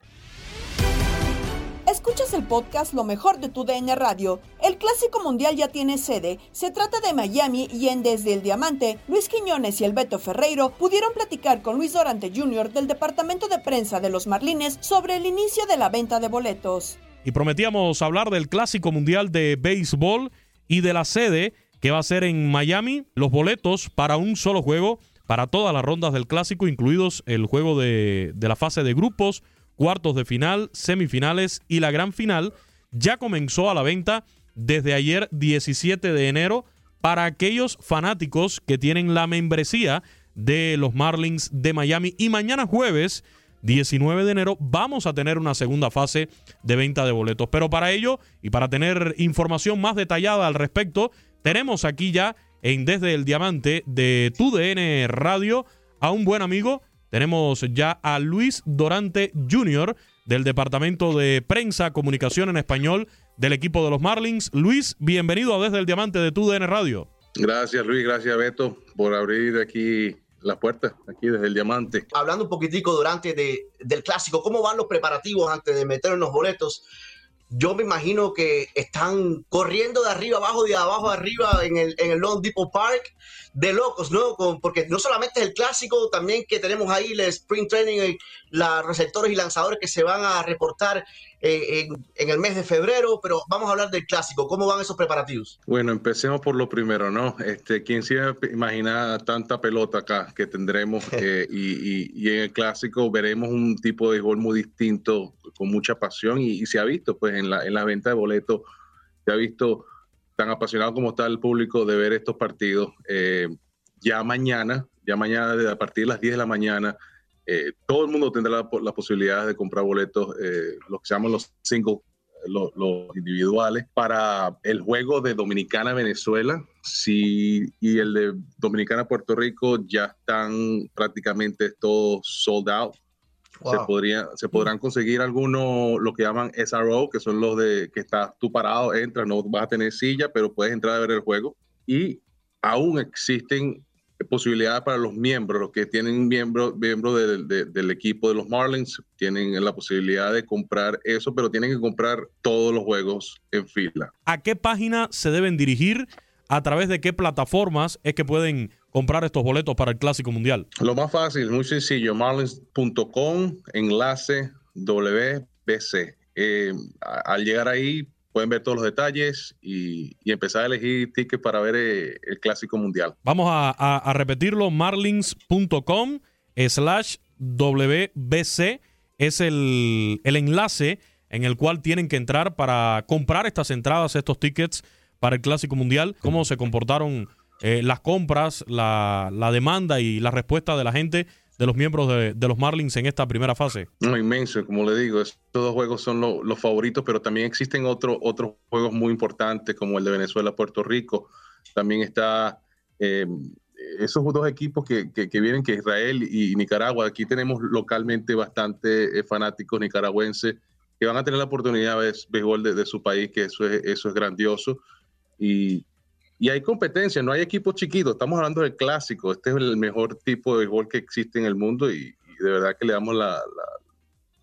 Escuchas 1.91 2.33
el 2.33 2.43
podcast 2.43 2.93
Lo 2.93 3.03
mejor 3.03 3.39
de 3.39 3.49
tu 3.49 3.65
DN 3.65 3.93
Radio. 3.95 4.39
El 4.63 4.77
Clásico 4.77 5.21
Mundial 5.23 5.55
ya 5.57 5.67
tiene 5.67 5.97
sede. 5.97 6.39
Se 6.51 6.71
trata 6.71 7.01
de 7.01 7.13
Miami 7.13 7.67
y 7.71 7.89
en 7.89 8.01
Desde 8.01 8.33
el 8.33 8.41
Diamante, 8.41 8.97
Luis 9.09 9.27
Quiñones 9.27 9.81
y 9.81 9.83
el 9.85 9.91
Beto 9.91 10.17
Ferreiro 10.17 10.69
pudieron 10.69 11.13
platicar 11.13 11.61
con 11.61 11.75
Luis 11.75 11.91
Dorante 11.91 12.31
Jr. 12.33 12.71
del 12.71 12.87
Departamento 12.87 13.49
de 13.49 13.59
Prensa 13.59 13.99
de 13.99 14.09
los 14.09 14.25
Marlines 14.25 14.77
sobre 14.79 15.17
el 15.17 15.25
inicio 15.25 15.65
de 15.65 15.77
la 15.77 15.89
venta 15.89 16.21
de 16.21 16.29
boletos. 16.29 16.97
Y 17.25 17.33
prometíamos 17.33 18.01
hablar 18.01 18.29
del 18.29 18.47
Clásico 18.47 18.91
Mundial 18.91 19.29
de 19.31 19.57
Béisbol 19.59 20.31
y 20.69 20.79
de 20.79 20.93
la 20.93 21.03
sede 21.03 21.53
que 21.81 21.91
va 21.91 21.99
a 21.99 22.03
ser 22.03 22.23
en 22.23 22.49
Miami. 22.49 23.05
Los 23.15 23.31
boletos 23.31 23.89
para 23.89 24.15
un 24.15 24.37
solo 24.37 24.61
juego, 24.61 24.99
para 25.27 25.47
todas 25.47 25.73
las 25.73 25.83
rondas 25.83 26.13
del 26.13 26.25
Clásico, 26.25 26.67
incluidos 26.67 27.21
el 27.25 27.47
juego 27.47 27.77
de, 27.77 28.31
de 28.33 28.47
la 28.47 28.55
fase 28.55 28.83
de 28.83 28.93
grupos 28.93 29.43
cuartos 29.81 30.13
de 30.13 30.25
final, 30.25 30.69
semifinales 30.73 31.63
y 31.67 31.79
la 31.79 31.89
gran 31.89 32.13
final, 32.13 32.53
ya 32.91 33.17
comenzó 33.17 33.71
a 33.71 33.73
la 33.73 33.81
venta 33.81 34.25
desde 34.53 34.93
ayer 34.93 35.27
17 35.31 36.13
de 36.13 36.27
enero 36.27 36.65
para 37.01 37.25
aquellos 37.25 37.79
fanáticos 37.81 38.61
que 38.61 38.77
tienen 38.77 39.15
la 39.15 39.25
membresía 39.25 40.03
de 40.35 40.75
los 40.77 40.93
Marlins 40.93 41.49
de 41.51 41.73
Miami. 41.73 42.13
Y 42.19 42.29
mañana 42.29 42.67
jueves 42.67 43.23
19 43.63 44.23
de 44.23 44.31
enero 44.33 44.55
vamos 44.59 45.07
a 45.07 45.15
tener 45.15 45.39
una 45.39 45.55
segunda 45.55 45.89
fase 45.89 46.29
de 46.61 46.75
venta 46.75 47.03
de 47.03 47.11
boletos. 47.11 47.47
Pero 47.51 47.71
para 47.71 47.89
ello 47.89 48.19
y 48.43 48.51
para 48.51 48.69
tener 48.69 49.15
información 49.17 49.81
más 49.81 49.95
detallada 49.95 50.45
al 50.45 50.53
respecto, 50.53 51.09
tenemos 51.41 51.85
aquí 51.85 52.11
ya 52.11 52.35
en 52.61 52.85
Desde 52.85 53.15
el 53.15 53.25
Diamante 53.25 53.81
de 53.87 54.31
TUDN 54.37 55.09
Radio 55.09 55.65
a 55.99 56.11
un 56.11 56.23
buen 56.23 56.43
amigo 56.43 56.83
tenemos 57.11 57.63
ya 57.73 57.99
a 58.01 58.19
Luis 58.19 58.63
Dorante 58.65 59.31
Jr. 59.49 59.95
del 60.25 60.43
Departamento 60.43 61.15
de 61.15 61.43
Prensa, 61.45 61.91
Comunicación 61.91 62.49
en 62.49 62.57
Español 62.57 63.07
del 63.37 63.53
equipo 63.53 63.83
de 63.83 63.91
los 63.91 64.01
Marlins. 64.01 64.49
Luis, 64.53 64.95
bienvenido 64.97 65.53
a 65.53 65.63
Desde 65.63 65.77
el 65.77 65.85
Diamante 65.85 66.19
de 66.19 66.31
TUDN 66.31 66.67
Radio. 66.67 67.09
Gracias 67.35 67.85
Luis, 67.85 68.03
gracias 68.05 68.35
Beto 68.37 68.77
por 68.95 69.13
abrir 69.13 69.57
aquí 69.59 70.15
las 70.39 70.57
puertas, 70.57 70.93
aquí 71.07 71.27
desde 71.27 71.47
el 71.47 71.53
Diamante. 71.53 72.07
Hablando 72.13 72.45
un 72.45 72.49
poquitico 72.49 72.93
durante 72.93 73.33
de, 73.33 73.67
del 73.81 74.03
clásico, 74.03 74.41
¿cómo 74.41 74.61
van 74.61 74.77
los 74.77 74.87
preparativos 74.87 75.51
antes 75.51 75.75
de 75.75 75.85
meter 75.85 76.13
en 76.13 76.19
los 76.19 76.31
boletos? 76.31 76.83
yo 77.51 77.75
me 77.75 77.83
imagino 77.83 78.33
que 78.33 78.69
están 78.75 79.43
corriendo 79.49 80.03
de 80.03 80.09
arriba 80.09 80.37
abajo, 80.37 80.63
de 80.63 80.75
abajo 80.75 81.09
arriba 81.09 81.59
en 81.63 81.75
el, 81.77 81.95
en 81.97 82.11
el 82.11 82.19
Long 82.19 82.41
Depot 82.41 82.71
Park, 82.71 83.13
de 83.53 83.73
locos, 83.73 84.11
¿no? 84.11 84.35
porque 84.61 84.87
no 84.87 84.97
solamente 84.97 85.41
es 85.41 85.47
el 85.47 85.53
clásico, 85.53 86.09
también 86.09 86.45
que 86.47 86.59
tenemos 86.59 86.89
ahí 86.89 87.11
el 87.11 87.19
Spring 87.21 87.67
Training, 87.67 88.17
los 88.49 88.85
receptores 88.85 89.31
y 89.31 89.35
lanzadores 89.35 89.77
que 89.79 89.87
se 89.87 90.03
van 90.03 90.23
a 90.23 90.41
reportar 90.43 91.03
eh, 91.41 91.81
en, 91.81 92.05
en, 92.15 92.29
el 92.29 92.39
mes 92.39 92.55
de 92.55 92.63
febrero, 92.63 93.19
pero 93.21 93.41
vamos 93.49 93.67
a 93.67 93.71
hablar 93.71 93.89
del 93.89 94.05
clásico. 94.05 94.47
¿Cómo 94.47 94.67
van 94.67 94.79
esos 94.79 94.95
preparativos? 94.95 95.59
Bueno, 95.65 95.91
empecemos 95.91 96.39
por 96.39 96.55
lo 96.55 96.69
primero, 96.69 97.11
¿no? 97.11 97.35
Este, 97.43 97.83
¿Quién 97.83 98.03
se 98.03 98.15
imagina 98.51 99.17
tanta 99.19 99.59
pelota 99.59 99.99
acá 99.99 100.33
que 100.35 100.47
tendremos? 100.47 101.03
Eh, 101.23 101.45
y, 101.51 101.73
y, 101.73 102.11
y, 102.15 102.29
en 102.29 102.39
el 102.39 102.53
clásico 102.53 103.11
veremos 103.11 103.49
un 103.49 103.75
tipo 103.75 104.11
de 104.11 104.21
gol 104.21 104.37
muy 104.37 104.63
distinto, 104.63 105.35
con 105.55 105.69
mucha 105.69 105.99
pasión, 105.99 106.39
y, 106.39 106.61
y 106.61 106.65
se 106.65 106.79
ha 106.79 106.83
visto, 106.83 107.17
pues, 107.17 107.35
en 107.35 107.49
la, 107.49 107.63
en 107.63 107.75
la 107.75 107.83
venta 107.83 108.09
de 108.09 108.15
boletos, 108.15 108.61
se 109.23 109.31
ha 109.31 109.35
visto 109.35 109.85
tan 110.35 110.49
apasionado 110.49 110.93
como 110.93 111.09
está 111.09 111.25
el 111.25 111.39
público 111.39 111.85
de 111.85 111.95
ver 111.95 112.13
estos 112.13 112.35
partidos. 112.35 112.93
Eh, 113.07 113.47
ya 113.99 114.23
mañana, 114.23 114.85
ya 115.05 115.15
mañana, 115.15 115.71
a 115.71 115.75
partir 115.75 116.03
de 116.05 116.09
las 116.09 116.21
10 116.21 116.33
de 116.33 116.37
la 116.37 116.45
mañana, 116.45 116.97
eh, 117.45 117.73
todo 117.85 118.05
el 118.05 118.11
mundo 118.11 118.31
tendrá 118.31 118.51
la, 118.51 118.69
la 118.81 118.93
posibilidad 118.93 119.45
de 119.45 119.55
comprar 119.55 119.83
boletos, 119.83 120.35
eh, 120.41 120.77
los 120.89 121.01
que 121.01 121.07
se 121.07 121.13
llaman 121.13 121.31
los 121.31 121.53
cinco, 121.61 122.03
los, 122.45 122.71
los, 122.75 123.15
individuales, 123.15 123.85
para 123.93 124.57
el 124.63 124.81
juego 124.81 125.21
de 125.21 125.33
Dominicana-Venezuela 125.33 126.63
sí, 126.81 127.65
y 127.79 127.99
el 127.99 128.13
de 128.13 128.33
Dominicana-Puerto 128.57 129.35
Rico 129.35 129.79
ya 129.85 130.05
están 130.05 130.89
prácticamente 130.93 131.71
todos 131.79 132.21
sold 132.23 132.69
out. 132.69 132.95
Wow. 133.59 133.73
Se, 133.73 133.79
podría, 133.85 134.29
se 134.35 134.49
podrán 134.49 134.79
conseguir 134.79 135.21
algunos, 135.21 135.99
lo 135.99 136.13
que 136.13 136.23
llaman 136.23 136.51
SRO, 136.55 137.09
que 137.09 137.19
son 137.19 137.39
los 137.39 137.57
de 137.57 137.91
que 137.93 137.99
estás 137.99 138.31
tú 138.39 138.51
parado, 138.51 138.93
entras, 138.95 139.27
no 139.27 139.43
vas 139.43 139.63
a 139.63 139.67
tener 139.67 139.91
silla, 139.91 140.31
pero 140.33 140.53
puedes 140.53 140.73
entrar 140.73 140.95
a 140.95 140.99
ver 140.99 141.11
el 141.11 141.19
juego. 141.19 141.55
Y 141.85 142.21
aún 142.61 142.99
existen 142.99 143.83
posibilidades 144.25 144.81
para 144.81 144.97
los 144.97 145.13
miembros, 145.13 145.61
los 145.61 145.71
que 145.71 145.85
tienen 145.85 146.27
miembros 146.27 146.75
miembro 146.77 147.15
del, 147.15 147.47
de, 147.47 147.65
del 147.65 147.91
equipo 147.91 148.29
de 148.29 148.35
los 148.35 148.47
Marlins, 148.49 149.01
tienen 149.15 149.63
la 149.63 149.73
posibilidad 149.73 150.33
de 150.33 150.45
comprar 150.45 150.99
eso, 151.03 151.33
pero 151.33 151.49
tienen 151.49 151.71
que 151.71 151.79
comprar 151.79 152.19
todos 152.41 152.73
los 152.73 152.83
juegos 152.83 153.41
en 153.51 153.67
fila. 153.67 154.11
¿A 154.25 154.41
qué 154.41 154.55
página 154.55 155.07
se 155.11 155.31
deben 155.31 155.57
dirigir? 155.57 156.07
¿A 156.49 156.61
través 156.63 156.89
de 156.89 156.99
qué 156.99 157.13
plataformas 157.13 157.99
es 158.03 158.13
que 158.13 158.25
pueden 158.25 158.71
comprar 158.91 159.23
estos 159.23 159.43
boletos 159.43 159.75
para 159.75 159.91
el 159.91 159.97
Clásico 159.97 160.31
Mundial? 160.31 160.67
Lo 160.79 160.93
más 160.93 161.11
fácil, 161.11 161.49
muy 161.49 161.63
sencillo, 161.63 162.13
marlins.com, 162.13 163.57
enlace 163.73 164.51
WBC. 164.75 166.15
Eh, 166.35 166.73
al 167.25 167.43
llegar 167.43 167.67
ahí 167.67 168.07
pueden 168.31 168.49
ver 168.49 168.61
todos 168.61 168.77
los 168.77 168.85
detalles 168.85 169.55
y, 169.61 170.15
y 170.23 170.31
empezar 170.31 170.63
a 170.63 170.65
elegir 170.67 171.11
tickets 171.13 171.41
para 171.41 171.59
ver 171.59 171.75
eh, 171.75 172.19
el 172.23 172.39
Clásico 172.39 172.77
Mundial. 172.77 173.15
Vamos 173.23 173.47
a, 173.49 173.75
a, 173.77 173.97
a 173.97 174.13
repetirlo, 174.13 174.69
marlins.com 174.69 176.19
slash 176.55 177.17
WBC 177.39 178.81
es 179.17 179.41
el, 179.41 180.21
el 180.23 180.35
enlace 180.35 180.99
en 181.29 181.43
el 181.43 181.55
cual 181.55 181.81
tienen 181.81 182.07
que 182.07 182.17
entrar 182.17 182.55
para 182.55 183.05
comprar 183.07 183.45
estas 183.45 183.71
entradas, 183.71 184.15
estos 184.15 184.39
tickets 184.39 184.83
para 185.19 185.35
el 185.35 185.41
Clásico 185.41 185.75
Mundial. 185.75 186.15
¿Cómo 186.19 186.43
se 186.45 186.57
comportaron 186.57 187.29
eh, 187.61 187.81
las 187.83 187.99
compras, 187.99 188.65
la, 188.67 189.29
la, 189.31 189.51
demanda 189.51 189.99
y 189.99 190.19
la 190.19 190.31
respuesta 190.31 190.75
de 190.75 190.83
la 190.83 190.91
gente, 190.91 191.27
de 191.59 191.65
los 191.67 191.75
miembros 191.75 192.07
de, 192.07 192.33
de 192.33 192.47
los 192.47 192.57
Marlins 192.57 192.95
en 192.97 193.05
esta 193.05 193.27
primera 193.27 193.53
fase? 193.53 193.87
No, 193.99 194.17
inmenso, 194.17 194.65
como 194.65 194.89
le 194.89 194.97
digo, 194.97 195.21
estos 195.21 195.63
dos 195.63 195.73
juegos 195.73 196.01
son 196.01 196.19
lo, 196.19 196.43
los 196.43 196.59
favoritos, 196.59 197.03
pero 197.05 197.21
también 197.21 197.45
existen 197.45 197.85
otro, 197.85 198.17
otros 198.21 198.53
juegos 198.69 198.91
muy 198.91 199.11
importantes 199.11 199.75
como 199.75 199.99
el 199.99 200.03
de 200.03 200.11
Venezuela-Puerto 200.11 200.81
Rico. 200.81 201.29
También 201.75 202.01
está 202.01 202.59
eh, 202.97 203.27
esos 203.99 204.23
dos 204.33 204.47
equipos 204.47 204.85
que, 204.85 205.11
que, 205.11 205.29
que, 205.29 205.41
vienen, 205.41 205.61
que 205.61 205.75
Israel 205.75 206.23
y 206.23 206.55
Nicaragua. 206.55 207.05
Aquí 207.05 207.25
tenemos 207.25 207.59
localmente 207.61 208.33
bastante 208.33 209.19
eh, 209.19 209.23
fanáticos 209.23 209.79
nicaragüenses 209.79 210.55
que 210.99 211.05
van 211.05 211.17
a 211.17 211.23
tener 211.23 211.37
la 211.37 211.45
oportunidad 211.45 211.99
de 211.99 212.05
ver 212.05 212.15
béisbol 212.29 212.63
de, 212.63 212.73
de, 212.73 212.85
su 212.85 213.01
país, 213.01 213.31
que 213.31 213.45
eso 213.45 213.67
es, 213.67 213.83
eso 213.83 214.09
es 214.09 214.15
grandioso. 214.15 214.79
Y, 215.37 215.85
y, 216.41 216.49
hay 216.49 216.61
competencia, 216.61 217.21
no 217.21 217.31
hay 217.31 217.41
equipos 217.41 217.75
chiquitos, 217.75 218.13
estamos 218.13 218.37
hablando 218.37 218.61
del 218.61 218.75
clásico, 218.75 219.31
este 219.31 219.51
es 219.51 219.57
el 219.57 219.77
mejor 219.77 220.15
tipo 220.15 220.53
de 220.53 220.65
béisbol 220.65 220.87
que 220.87 220.97
existe 220.97 221.37
en 221.37 221.45
el 221.45 221.55
mundo 221.55 221.91
y, 221.91 222.15
de 222.39 222.49
verdad 222.49 222.75
que 222.79 222.87
le 222.87 222.93
damos 222.93 223.13
la, 223.13 223.29
la, 223.29 223.65